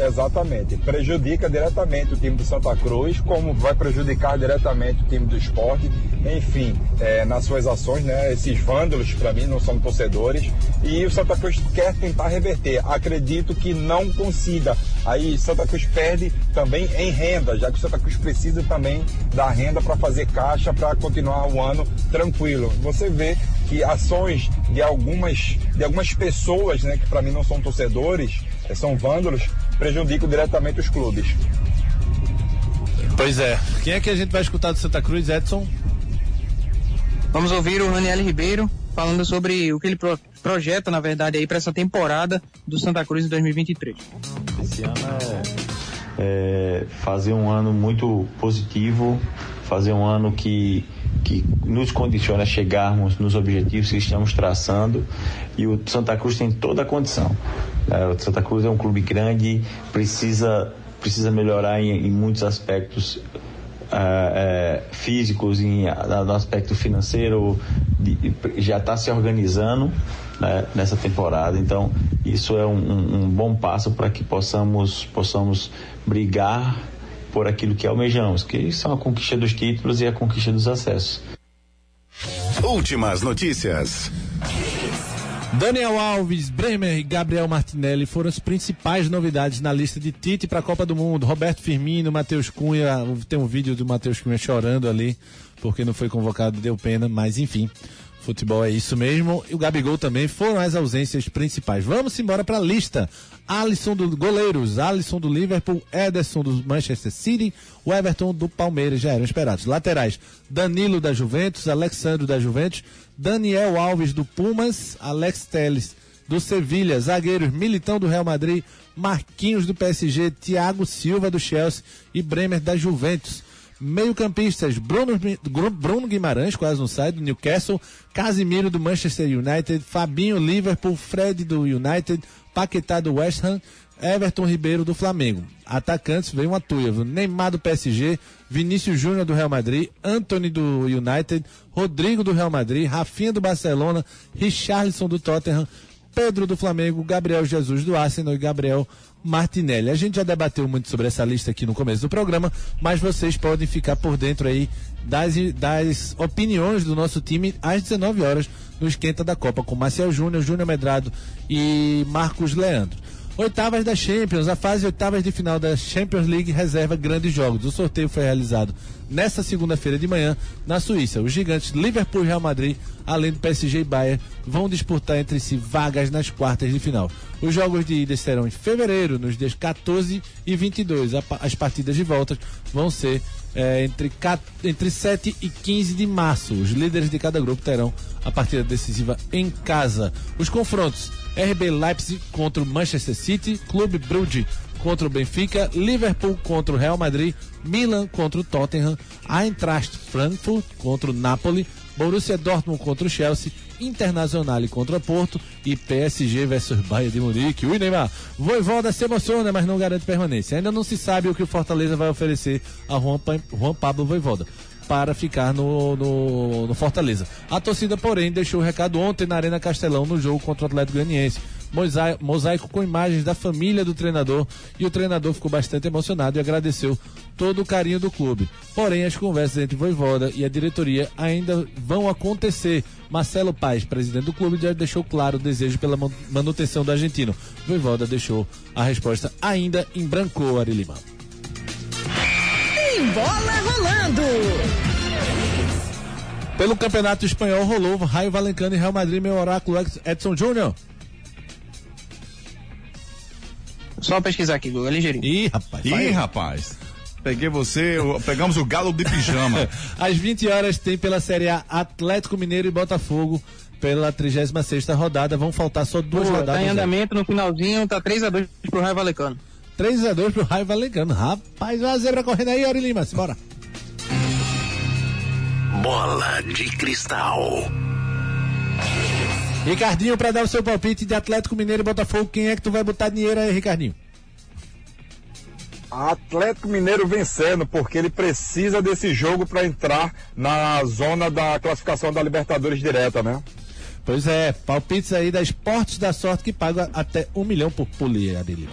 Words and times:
Exatamente. 0.00 0.76
Prejudica 0.76 1.50
diretamente 1.50 2.14
o 2.14 2.16
time 2.16 2.36
do 2.36 2.44
Santa 2.44 2.74
Cruz, 2.76 3.20
como 3.20 3.52
vai 3.52 3.74
prejudicar 3.74 4.38
diretamente 4.38 5.02
o 5.02 5.06
time 5.06 5.26
do 5.26 5.36
esporte. 5.36 5.90
Enfim, 6.36 6.74
é, 7.00 7.24
nas 7.24 7.44
suas 7.44 7.66
ações, 7.66 8.04
né? 8.04 8.32
Esses 8.32 8.58
vândalos, 8.60 9.12
para 9.14 9.32
mim, 9.32 9.46
não 9.46 9.60
são 9.60 9.78
torcedores. 9.78 10.50
E 10.82 11.04
o 11.04 11.10
Santa 11.10 11.36
Cruz 11.36 11.60
quer 11.74 11.94
tentar 11.94 12.28
reverter. 12.28 12.80
Acredito 12.88 13.54
que 13.54 13.74
não 13.74 14.12
consiga. 14.12 14.76
Aí 15.04 15.36
Santa 15.38 15.66
Cruz 15.66 15.84
perde 15.86 16.32
também 16.52 16.84
em 16.96 17.10
renda, 17.10 17.56
já 17.58 17.70
que 17.70 17.78
o 17.78 17.80
Santa 17.80 17.98
Cruz 17.98 18.16
precisa 18.16 18.62
também 18.62 19.04
da 19.34 19.48
renda 19.48 19.80
para 19.80 19.96
fazer 19.96 20.26
caixa 20.26 20.72
para 20.72 20.94
continuar 20.96 21.48
o 21.48 21.60
ano 21.60 21.86
tranquilo. 22.10 22.72
Você 22.82 23.08
vê 23.08 23.36
que 23.68 23.84
ações 23.84 24.50
de 24.70 24.82
algumas, 24.82 25.56
de 25.74 25.84
algumas 25.84 26.12
pessoas, 26.14 26.82
né, 26.82 26.96
que 26.96 27.06
para 27.06 27.20
mim 27.20 27.30
não 27.30 27.44
são 27.44 27.60
torcedores, 27.60 28.40
eh, 28.68 28.74
são 28.74 28.96
vândalos, 28.96 29.42
prejudicam 29.78 30.28
diretamente 30.28 30.80
os 30.80 30.88
clubes. 30.88 31.26
Pois 33.16 33.38
é. 33.38 33.58
Quem 33.82 33.94
é 33.94 34.00
que 34.00 34.10
a 34.10 34.16
gente 34.16 34.30
vai 34.30 34.42
escutar 34.42 34.72
do 34.72 34.78
Santa 34.78 35.00
Cruz, 35.02 35.28
Edson? 35.28 35.66
Vamos 37.32 37.50
ouvir 37.52 37.82
o 37.82 37.90
Raniel 37.90 38.22
Ribeiro 38.22 38.70
falando 38.94 39.24
sobre 39.24 39.72
o 39.72 39.78
que 39.80 39.86
ele 39.86 39.96
pro- 39.96 40.18
projeta, 40.42 40.90
na 40.90 41.00
verdade, 41.00 41.38
aí 41.38 41.46
para 41.46 41.56
essa 41.56 41.72
temporada 41.72 42.42
do 42.66 42.78
Santa 42.78 43.04
Cruz 43.04 43.24
em 43.26 43.28
2023. 43.28 43.96
Esse 44.62 44.82
ano 44.84 44.94
é, 46.18 46.82
é 46.82 46.86
fazer 47.00 47.32
um 47.32 47.50
ano 47.50 47.72
muito 47.72 48.26
positivo, 48.40 49.20
fazer 49.64 49.92
um 49.92 50.04
ano 50.04 50.32
que, 50.32 50.84
que 51.24 51.44
nos 51.64 51.92
condiciona 51.92 52.44
a 52.44 52.46
chegarmos 52.46 53.18
nos 53.18 53.34
objetivos 53.34 53.90
que 53.90 53.98
estamos 53.98 54.32
traçando 54.32 55.04
e 55.56 55.66
o 55.66 55.80
Santa 55.86 56.16
Cruz 56.16 56.38
tem 56.38 56.50
toda 56.50 56.82
a 56.82 56.84
condição. 56.84 57.36
É, 57.90 58.06
o 58.06 58.18
Santa 58.18 58.42
Cruz 58.42 58.64
é 58.64 58.70
um 58.70 58.76
clube 58.76 59.00
grande, 59.00 59.62
precisa, 59.92 60.72
precisa 61.00 61.30
melhorar 61.30 61.80
em, 61.80 62.06
em 62.06 62.10
muitos 62.10 62.42
aspectos 62.42 63.18
ah, 63.90 64.30
é, 64.34 64.82
físicos, 64.92 65.60
em, 65.60 65.84
no 66.24 66.32
aspecto 66.32 66.74
financeiro, 66.74 67.58
de- 67.98 68.32
já 68.58 68.76
está 68.78 68.96
se 68.96 69.10
organizando 69.10 69.90
né, 70.40 70.66
nessa 70.74 70.96
temporada. 70.96 71.58
Então, 71.58 71.90
isso 72.24 72.56
é 72.58 72.66
um, 72.66 72.74
um- 72.76 73.22
um 73.24 73.28
bom 73.30 73.54
passo 73.54 73.92
para 73.92 74.10
que 74.10 74.22
possamos, 74.22 75.04
possamos 75.06 75.70
brigar 76.06 76.76
por 77.32 77.46
aquilo 77.46 77.74
que 77.74 77.86
almejamos, 77.86 78.42
que 78.42 78.70
são 78.72 78.92
a 78.92 78.96
conquista 78.98 79.36
dos 79.36 79.52
títulos 79.52 80.00
e 80.00 80.06
a 80.06 80.12
conquista 80.12 80.52
dos 80.52 80.66
acessos. 80.68 81.20
Últimas 82.62 83.22
notícias. 83.22 84.10
Daniel 85.54 85.98
Alves, 85.98 86.50
Bremer 86.50 86.98
e 86.98 87.02
Gabriel 87.02 87.48
Martinelli 87.48 88.04
foram 88.04 88.28
as 88.28 88.38
principais 88.38 89.08
novidades 89.08 89.60
na 89.60 89.72
lista 89.72 89.98
de 89.98 90.12
Tite 90.12 90.46
para 90.46 90.58
a 90.58 90.62
Copa 90.62 90.84
do 90.84 90.94
Mundo. 90.94 91.24
Roberto 91.24 91.62
Firmino, 91.62 92.12
Matheus 92.12 92.50
Cunha, 92.50 92.98
tem 93.28 93.38
um 93.38 93.46
vídeo 93.46 93.74
do 93.74 93.86
Matheus 93.86 94.20
Cunha 94.20 94.36
chorando 94.36 94.88
ali, 94.88 95.16
porque 95.62 95.84
não 95.84 95.94
foi 95.94 96.08
convocado, 96.08 96.60
deu 96.60 96.76
pena, 96.76 97.08
mas 97.08 97.38
enfim. 97.38 97.68
Futebol 98.20 98.62
é 98.62 98.70
isso 98.70 98.94
mesmo. 98.94 99.42
E 99.48 99.54
o 99.54 99.58
Gabigol 99.58 99.96
também 99.96 100.28
foram 100.28 100.60
as 100.60 100.74
ausências 100.74 101.28
principais. 101.30 101.82
Vamos 101.82 102.18
embora 102.18 102.44
para 102.44 102.58
a 102.58 102.60
lista. 102.60 103.08
Alisson 103.46 103.96
do 103.96 104.14
goleiros, 104.14 104.78
Alisson 104.78 105.18
do 105.18 105.32
Liverpool, 105.32 105.82
Ederson 105.90 106.42
do 106.42 106.62
Manchester 106.66 107.10
City, 107.10 107.54
o 107.82 107.94
Everton 107.94 108.34
do 108.34 108.46
Palmeiras 108.46 109.00
já 109.00 109.12
eram 109.12 109.24
esperados. 109.24 109.64
Laterais, 109.64 110.20
Danilo 110.50 111.00
da 111.00 111.14
Juventus, 111.14 111.66
Alexandre 111.66 112.26
da 112.26 112.38
Juventus, 112.38 112.84
Daniel 113.18 113.76
Alves 113.76 114.12
do 114.12 114.24
Pumas, 114.24 114.96
Alex 115.00 115.44
Teles 115.44 115.96
do 116.28 116.38
Sevilha, 116.38 117.00
zagueiros 117.00 117.52
Militão 117.52 117.98
do 117.98 118.06
Real 118.06 118.22
Madrid, 118.22 118.62
Marquinhos 118.94 119.66
do 119.66 119.74
PSG, 119.74 120.30
Thiago 120.30 120.86
Silva 120.86 121.28
do 121.28 121.40
Chelsea 121.40 121.82
e 122.14 122.22
Bremer 122.22 122.60
da 122.60 122.76
Juventus. 122.76 123.42
Meio-campistas, 123.80 124.76
Bruno, 124.76 125.18
Bruno 125.70 126.06
Guimarães, 126.06 126.56
quase 126.56 126.80
não 126.80 126.88
sai, 126.88 127.12
do 127.12 127.20
Newcastle, 127.20 127.80
Casimiro 128.12 128.70
do 128.70 128.78
Manchester 128.78 129.26
United, 129.26 129.84
Fabinho 129.84 130.36
Liverpool, 130.36 130.96
Fred 130.96 131.44
do 131.44 131.62
United, 131.62 132.20
Paquetá 132.52 132.98
do 132.98 133.14
West 133.14 133.44
Ham, 133.44 133.60
Everton 134.02 134.44
Ribeiro 134.46 134.84
do 134.84 134.94
Flamengo. 134.94 135.44
Atacantes 135.64 136.30
veio 136.30 136.50
uma 136.50 136.60
tuia, 136.60 136.90
viu? 136.90 137.04
Neymar 137.04 137.50
do 137.50 137.58
PSG, 137.58 138.18
Vinícius 138.48 138.98
Júnior 138.98 139.24
do 139.24 139.34
Real 139.34 139.48
Madrid, 139.48 139.88
Anthony 140.02 140.48
do 140.48 140.86
United, 140.86 141.44
Rodrigo 141.70 142.24
do 142.24 142.32
Real 142.32 142.50
Madrid, 142.50 142.88
Rafinha 142.88 143.32
do 143.32 143.40
Barcelona, 143.40 144.04
Richarlison 144.34 145.08
do 145.08 145.18
Tottenham, 145.18 145.66
Pedro 146.14 146.46
do 146.46 146.56
Flamengo, 146.56 147.04
Gabriel 147.04 147.44
Jesus 147.44 147.84
do 147.84 147.96
Arsenal 147.96 148.34
e 148.34 148.38
Gabriel 148.38 148.86
Martinelli. 149.22 149.90
A 149.90 149.94
gente 149.94 150.16
já 150.16 150.22
debateu 150.22 150.66
muito 150.66 150.88
sobre 150.88 151.06
essa 151.06 151.24
lista 151.24 151.50
aqui 151.50 151.66
no 151.66 151.74
começo 151.74 152.02
do 152.02 152.08
programa, 152.08 152.52
mas 152.80 153.00
vocês 153.00 153.36
podem 153.36 153.66
ficar 153.66 153.96
por 153.96 154.16
dentro 154.16 154.48
aí 154.48 154.68
das, 155.04 155.34
das 155.54 156.16
opiniões 156.18 156.84
do 156.84 156.94
nosso 156.94 157.20
time 157.20 157.54
às 157.62 157.82
19 157.82 158.22
horas 158.22 158.50
no 158.80 158.88
Esquenta 158.88 159.22
da 159.22 159.36
Copa 159.36 159.62
com 159.62 159.74
Marcel 159.74 160.10
Júnior, 160.12 160.42
Júnior 160.42 160.66
Medrado 160.66 161.12
e 161.48 162.04
Marcos 162.08 162.54
Leandro. 162.54 162.98
Oitavas 163.38 163.84
da 163.84 163.94
Champions, 163.94 164.48
a 164.48 164.56
fase 164.56 164.84
oitavas 164.84 165.22
de 165.22 165.30
final 165.30 165.60
da 165.60 165.76
Champions 165.76 166.26
League 166.26 166.50
reserva 166.50 166.96
grandes 166.96 167.32
jogos. 167.32 167.64
O 167.64 167.70
sorteio 167.70 168.08
foi 168.08 168.24
realizado 168.24 168.74
nesta 169.08 169.44
segunda-feira 169.44 169.96
de 169.96 170.08
manhã 170.08 170.36
na 170.66 170.80
Suíça. 170.80 171.22
Os 171.22 171.32
gigantes 171.32 171.70
Liverpool 171.70 172.24
e 172.24 172.26
Real 172.26 172.40
Madrid, 172.40 172.76
além 173.06 173.30
do 173.30 173.38
PSG 173.38 173.78
e 173.78 173.84
Bayern, 173.84 174.20
vão 174.44 174.68
disputar 174.68 175.18
entre 175.18 175.38
si 175.38 175.56
vagas 175.56 176.10
nas 176.10 176.30
quartas 176.30 176.72
de 176.72 176.80
final. 176.80 177.08
Os 177.40 177.54
jogos 177.54 177.84
de 177.84 177.94
ida 177.94 178.16
serão 178.16 178.44
em 178.44 178.50
fevereiro, 178.50 179.20
nos 179.20 179.38
dias 179.38 179.54
14 179.54 180.20
e 180.44 180.56
22. 180.56 181.12
As 181.40 181.54
partidas 181.54 181.94
de 181.94 182.02
volta 182.02 182.36
vão 182.74 182.90
ser 182.90 183.22
é, 183.54 183.84
entre, 183.84 184.10
entre 184.64 184.90
7 184.90 185.36
e 185.40 185.48
15 185.48 185.94
de 185.94 186.08
março. 186.08 186.54
Os 186.54 186.70
líderes 186.70 187.08
de 187.08 187.20
cada 187.20 187.40
grupo 187.40 187.62
terão 187.62 187.94
a 188.24 188.32
partida 188.32 188.64
decisiva 188.64 189.16
em 189.32 189.48
casa. 189.48 190.12
Os 190.38 190.48
confrontos 190.48 191.12
RB 191.38 191.70
Leipzig 191.70 192.20
contra 192.32 192.62
o 192.62 192.66
Manchester 192.66 193.14
City, 193.14 193.60
Clube 193.68 193.98
Brugge 193.98 194.44
contra 194.80 195.06
o 195.06 195.10
Benfica, 195.10 195.70
Liverpool 195.72 196.38
contra 196.42 196.74
o 196.74 196.78
Real 196.78 196.96
Madrid, 196.96 197.34
Milan 197.64 198.06
contra 198.06 198.40
o 198.40 198.44
Tottenham, 198.44 198.96
Eintracht 199.28 199.96
Frankfurt 199.96 200.64
contra 200.78 201.10
o 201.10 201.14
Napoli, 201.14 201.66
Borussia 201.96 202.36
Dortmund 202.36 202.82
contra 202.82 203.06
o 203.06 203.10
Chelsea, 203.10 203.52
Internacional 203.80 204.60
contra 204.68 204.96
o 204.96 205.00
Porto 205.00 205.40
e 205.64 205.76
PSG 205.76 206.46
versus 206.46 206.80
Bayern 206.80 207.12
de 207.12 207.20
Munique. 207.20 207.66
Ui, 207.66 207.78
Neymar, 207.78 208.10
Voivoda 208.36 208.90
se 208.90 209.04
emociona, 209.04 209.52
mas 209.52 209.66
não 209.66 209.78
garante 209.78 210.04
permanência. 210.04 210.56
Ainda 210.56 210.72
não 210.72 210.82
se 210.82 210.96
sabe 210.96 211.28
o 211.28 211.34
que 211.34 211.42
o 211.42 211.46
Fortaleza 211.46 211.96
vai 211.96 212.08
oferecer 212.08 212.60
a 212.88 212.98
Juan, 212.98 213.20
Juan 213.52 213.74
Pablo 213.74 214.04
Voivoda 214.04 214.46
para 214.88 215.12
ficar 215.12 215.52
no, 215.52 215.94
no, 215.94 216.66
no, 216.66 216.74
Fortaleza. 216.74 217.26
A 217.50 217.60
torcida, 217.60 217.96
porém, 217.96 218.32
deixou 218.32 218.60
o 218.60 218.64
recado 218.64 218.98
ontem 218.98 219.26
na 219.26 219.36
Arena 219.36 219.60
Castelão 219.60 220.06
no 220.06 220.18
jogo 220.18 220.40
contra 220.40 220.64
o 220.64 220.66
Atlético 220.66 220.94
Goianiense. 220.94 221.38
Mosaico, 222.20 222.66
com 222.66 222.82
imagens 222.82 223.22
da 223.22 223.34
família 223.34 223.84
do 223.84 223.92
treinador 223.92 224.46
e 224.78 224.86
o 224.86 224.90
treinador 224.90 225.34
ficou 225.34 225.50
bastante 225.50 225.86
emocionado 225.86 226.38
e 226.38 226.40
agradeceu 226.40 226.98
todo 227.36 227.60
o 227.60 227.66
carinho 227.66 228.00
do 228.00 228.10
clube. 228.10 228.48
Porém, 228.74 229.04
as 229.04 229.16
conversas 229.16 229.62
entre 229.62 229.76
Voivoda 229.76 230.32
e 230.34 230.46
a 230.46 230.48
diretoria 230.48 231.10
ainda 231.16 231.68
vão 231.76 232.08
acontecer. 232.08 232.82
Marcelo 233.10 233.52
Paes, 233.52 233.84
presidente 233.84 234.24
do 234.24 234.32
clube, 234.32 234.56
já 234.56 234.72
deixou 234.72 235.04
claro 235.04 235.36
o 235.36 235.40
desejo 235.40 235.78
pela 235.78 235.98
manutenção 236.30 236.82
do 236.82 236.90
argentino. 236.90 237.34
Voivoda 237.66 238.06
deixou 238.06 238.46
a 238.74 238.82
resposta 238.82 239.30
ainda 239.42 239.86
em 239.94 240.06
branco, 240.06 240.58
Ari 240.58 240.72
Lima. 240.72 241.17
Bola 243.06 243.52
rolando! 243.60 244.22
Pelo 246.56 246.76
Campeonato 246.76 247.24
Espanhol 247.24 247.64
rolou 247.64 247.96
Raio 247.98 248.30
Valencano 248.30 248.74
e 248.74 248.78
Real 248.78 248.92
Madrid, 248.92 249.22
meu 249.22 249.34
oráculo 249.34 249.78
Edson 250.04 250.36
Júnior. 250.36 250.74
Só 254.00 254.20
pesquisar 254.20 254.56
aqui, 254.56 254.70
Google, 254.70 254.88
é 254.88 254.92
ligeirinho. 254.92 255.24
Ih, 255.24 255.46
rapaz. 255.48 255.84
Ih, 255.84 256.10
rapaz. 256.10 256.78
Peguei 257.22 257.48
você, 257.48 257.96
pegamos 258.24 258.56
o 258.56 258.64
galo 258.64 258.92
de 258.92 259.04
pijama. 259.04 259.68
Às 259.98 260.16
20 260.16 260.48
horas 260.48 260.78
tem 260.78 260.96
pela 260.96 261.20
Série 261.20 261.48
A 261.48 261.64
Atlético 261.68 262.36
Mineiro 262.36 262.68
e 262.68 262.70
Botafogo 262.70 263.42
pela 263.80 264.12
36 264.12 264.86
rodada. 264.96 265.36
Vão 265.36 265.52
faltar 265.52 265.84
só 265.84 266.00
duas 266.00 266.28
Pô, 266.28 266.36
rodadas. 266.36 266.56
Tá 266.56 266.62
em 266.62 266.68
andamento 266.68 267.14
no 267.14 267.24
finalzinho, 267.24 267.86
tá 267.86 268.00
3x2 268.00 268.48
pro 268.70 268.80
Raio 268.80 268.94
Valecano. 268.94 269.36
3x2 269.78 270.32
pro 270.32 270.42
Raio 270.42 270.66
Valecano. 270.66 271.14
Rapaz, 271.14 271.80
olha 271.80 271.92
a 271.92 271.98
zebra 271.98 272.24
correndo 272.24 272.48
aí, 272.48 272.66
Ori 272.66 272.80
Lima. 272.80 273.06
Bora. 273.12 273.36
Bola 275.82 276.42
de 276.42 276.64
cristal. 276.76 277.70
Ricardinho, 279.64 280.18
para 280.18 280.32
dar 280.32 280.44
o 280.44 280.48
seu 280.48 280.62
palpite 280.62 281.06
de 281.06 281.14
Atlético 281.14 281.54
Mineiro 281.54 281.82
e 281.82 281.84
Botafogo, 281.84 282.28
quem 282.32 282.48
é 282.48 282.56
que 282.56 282.62
tu 282.62 282.70
vai 282.70 282.82
botar 282.82 283.08
dinheiro 283.08 283.38
aí, 283.38 283.52
Ricardinho? 283.52 283.94
Atlético 285.90 286.68
Mineiro 286.68 287.06
vencendo, 287.06 287.64
porque 287.64 287.98
ele 287.98 288.10
precisa 288.10 288.82
desse 288.82 289.14
jogo 289.14 289.46
para 289.46 289.64
entrar 289.64 290.12
na 290.36 290.84
zona 290.84 291.30
da 291.30 291.58
classificação 291.60 292.12
da 292.12 292.22
Libertadores 292.22 292.80
direta, 292.80 293.22
né? 293.22 293.42
Pois 294.04 294.26
é, 294.26 294.52
palpites 294.52 295.12
aí 295.12 295.30
da 295.30 295.40
Esportes 295.40 295.98
da 295.98 296.12
Sorte 296.12 296.44
que 296.44 296.52
paga 296.52 296.90
até 296.92 297.28
um 297.34 297.44
milhão 297.44 297.70
por 297.70 297.86
polia, 297.86 298.40
Adelino. 298.40 298.72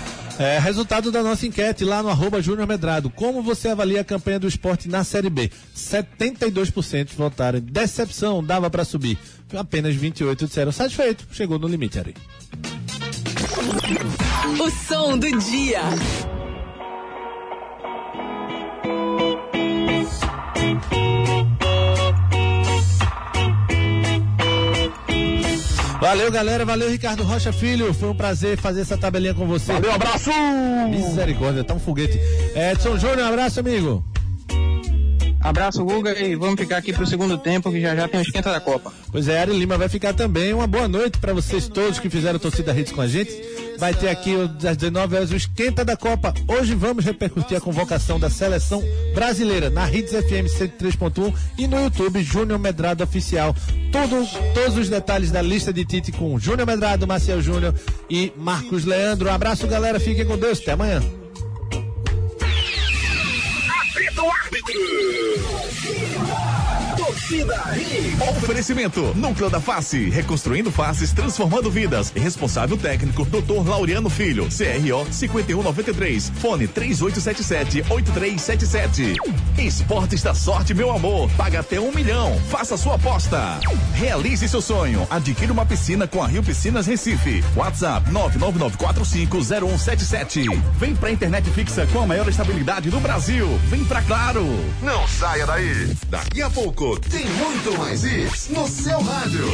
É, 0.39 0.57
resultado 0.59 1.11
da 1.11 1.21
nossa 1.21 1.45
enquete 1.45 1.83
lá 1.83 2.01
no 2.01 2.09
arroba 2.09 2.41
Júnior 2.41 2.67
Medrado. 2.67 3.09
Como 3.09 3.43
você 3.43 3.69
avalia 3.69 4.01
a 4.01 4.03
campanha 4.03 4.39
do 4.39 4.47
esporte 4.47 4.89
na 4.89 5.03
Série 5.03 5.29
B? 5.29 5.51
72% 5.75 7.09
votaram 7.15 7.59
decepção, 7.59 8.43
dava 8.43 8.69
para 8.69 8.83
subir. 8.83 9.17
Apenas 9.55 9.95
28 9.95 10.47
disseram 10.47 10.71
satisfeito, 10.71 11.27
chegou 11.31 11.59
no 11.59 11.67
limite, 11.67 11.99
Ari. 11.99 12.15
O 14.59 14.69
som 14.69 15.17
do 15.17 15.39
dia. 15.39 15.81
Valeu, 26.01 26.31
galera. 26.31 26.65
Valeu, 26.65 26.89
Ricardo 26.89 27.21
Rocha 27.23 27.53
Filho. 27.53 27.93
Foi 27.93 28.09
um 28.09 28.15
prazer 28.15 28.57
fazer 28.57 28.81
essa 28.81 28.97
tabelinha 28.97 29.35
com 29.35 29.45
você. 29.45 29.71
Valeu, 29.73 29.91
abraço! 29.93 30.31
Misericórdia, 30.89 31.63
tá 31.63 31.75
um 31.75 31.79
foguete. 31.79 32.19
Edson 32.55 32.97
Júnior, 32.97 33.19
um 33.19 33.27
abraço, 33.27 33.59
amigo. 33.59 34.03
Abraço, 35.41 35.83
Guga, 35.83 36.17
e 36.19 36.35
vamos 36.35 36.59
ficar 36.59 36.77
aqui 36.77 36.93
pro 36.93 37.05
segundo 37.05 37.37
tempo, 37.37 37.71
que 37.71 37.81
já 37.81 37.95
já 37.95 38.07
tem 38.07 38.19
o 38.19 38.23
esquenta 38.23 38.51
da 38.51 38.59
Copa. 38.59 38.93
Pois 39.11 39.27
é, 39.27 39.41
Ari 39.41 39.57
Lima 39.57 39.77
vai 39.77 39.89
ficar 39.89 40.13
também. 40.13 40.53
Uma 40.53 40.67
boa 40.67 40.87
noite 40.87 41.17
para 41.17 41.33
vocês 41.33 41.67
todos 41.67 41.99
que 41.99 42.09
fizeram 42.09 42.37
torcida 42.37 42.77
Hits 42.77 42.91
com 42.91 43.01
a 43.01 43.07
gente. 43.07 43.31
Vai 43.79 43.93
ter 43.93 44.09
aqui 44.09 44.35
às 44.35 44.77
19 44.77 45.15
horas 45.15 45.31
o 45.31 45.35
esquenta 45.35 45.83
da 45.83 45.97
Copa. 45.97 46.31
Hoje 46.47 46.75
vamos 46.75 47.03
repercutir 47.03 47.57
a 47.57 47.61
convocação 47.61 48.19
da 48.19 48.29
seleção 48.29 48.83
brasileira 49.15 49.71
na 49.71 49.91
Hits 49.91 50.11
FM 50.11 50.45
103.1 50.47 51.33
e 51.57 51.67
no 51.67 51.81
YouTube 51.81 52.21
Júnior 52.21 52.59
Medrado 52.59 53.03
Oficial. 53.03 53.55
Tudo, 53.91 54.27
todos 54.53 54.77
os 54.77 54.89
detalhes 54.89 55.31
da 55.31 55.41
lista 55.41 55.73
de 55.73 55.83
Tite 55.83 56.11
com 56.11 56.37
Júnior 56.37 56.67
Medrado, 56.67 57.07
Marcel 57.07 57.41
Júnior 57.41 57.73
e 58.07 58.31
Marcos 58.37 58.85
Leandro. 58.85 59.29
Um 59.29 59.33
abraço, 59.33 59.67
galera. 59.67 59.99
Fiquem 59.99 60.25
com 60.25 60.37
Deus. 60.37 60.59
Até 60.59 60.73
amanhã. 60.73 61.01
Apita 64.63 64.79
o 64.79 65.57
árbitro. 65.57 66.50
Torcida 67.31 67.63
Hits. 67.77 68.19
Oferecimento 68.43 69.13
Núcleo 69.15 69.49
da 69.49 69.61
Face, 69.61 70.09
reconstruindo 70.09 70.69
faces, 70.69 71.13
transformando 71.13 71.71
vidas. 71.71 72.11
Responsável 72.13 72.77
técnico 72.77 73.23
Dr. 73.23 73.65
Laureano 73.65 74.09
Filho, 74.09 74.49
CRO 74.49 75.07
5193, 75.09 76.29
fone 76.41 76.67
3877-8377. 76.67 79.15
Esportes 79.57 80.21
da 80.21 80.33
sorte, 80.33 80.73
meu 80.73 80.91
amor, 80.91 81.31
paga 81.37 81.61
até 81.61 81.79
um 81.79 81.93
milhão. 81.93 82.37
Faça 82.49 82.75
sua 82.75 82.95
aposta. 82.95 83.61
Realize 83.93 84.45
seu 84.49 84.61
sonho. 84.61 85.07
Adquira 85.09 85.53
uma 85.53 85.65
piscina 85.65 86.05
com 86.05 86.21
a 86.21 86.27
Rio 86.27 86.43
Piscinas 86.43 86.85
Recife. 86.85 87.41
WhatsApp 87.55 88.11
999450177. 88.11 90.61
Vem 90.77 90.93
pra 90.93 91.11
internet 91.11 91.49
fixa 91.51 91.87
com 91.93 92.01
a 92.01 92.07
maior 92.07 92.27
estabilidade 92.27 92.89
do 92.89 92.99
Brasil. 92.99 93.47
Vem 93.69 93.85
pra 93.85 94.01
Claro. 94.01 94.43
Não 94.81 95.07
saia 95.07 95.45
daí. 95.45 95.95
Daqui 96.09 96.41
a 96.41 96.49
pouco 96.49 96.99
tem 96.99 97.20
muito 97.25 97.77
mais 97.77 98.03
isso 98.03 98.53
no 98.53 98.67
seu 98.67 98.99
rádio. 99.01 99.45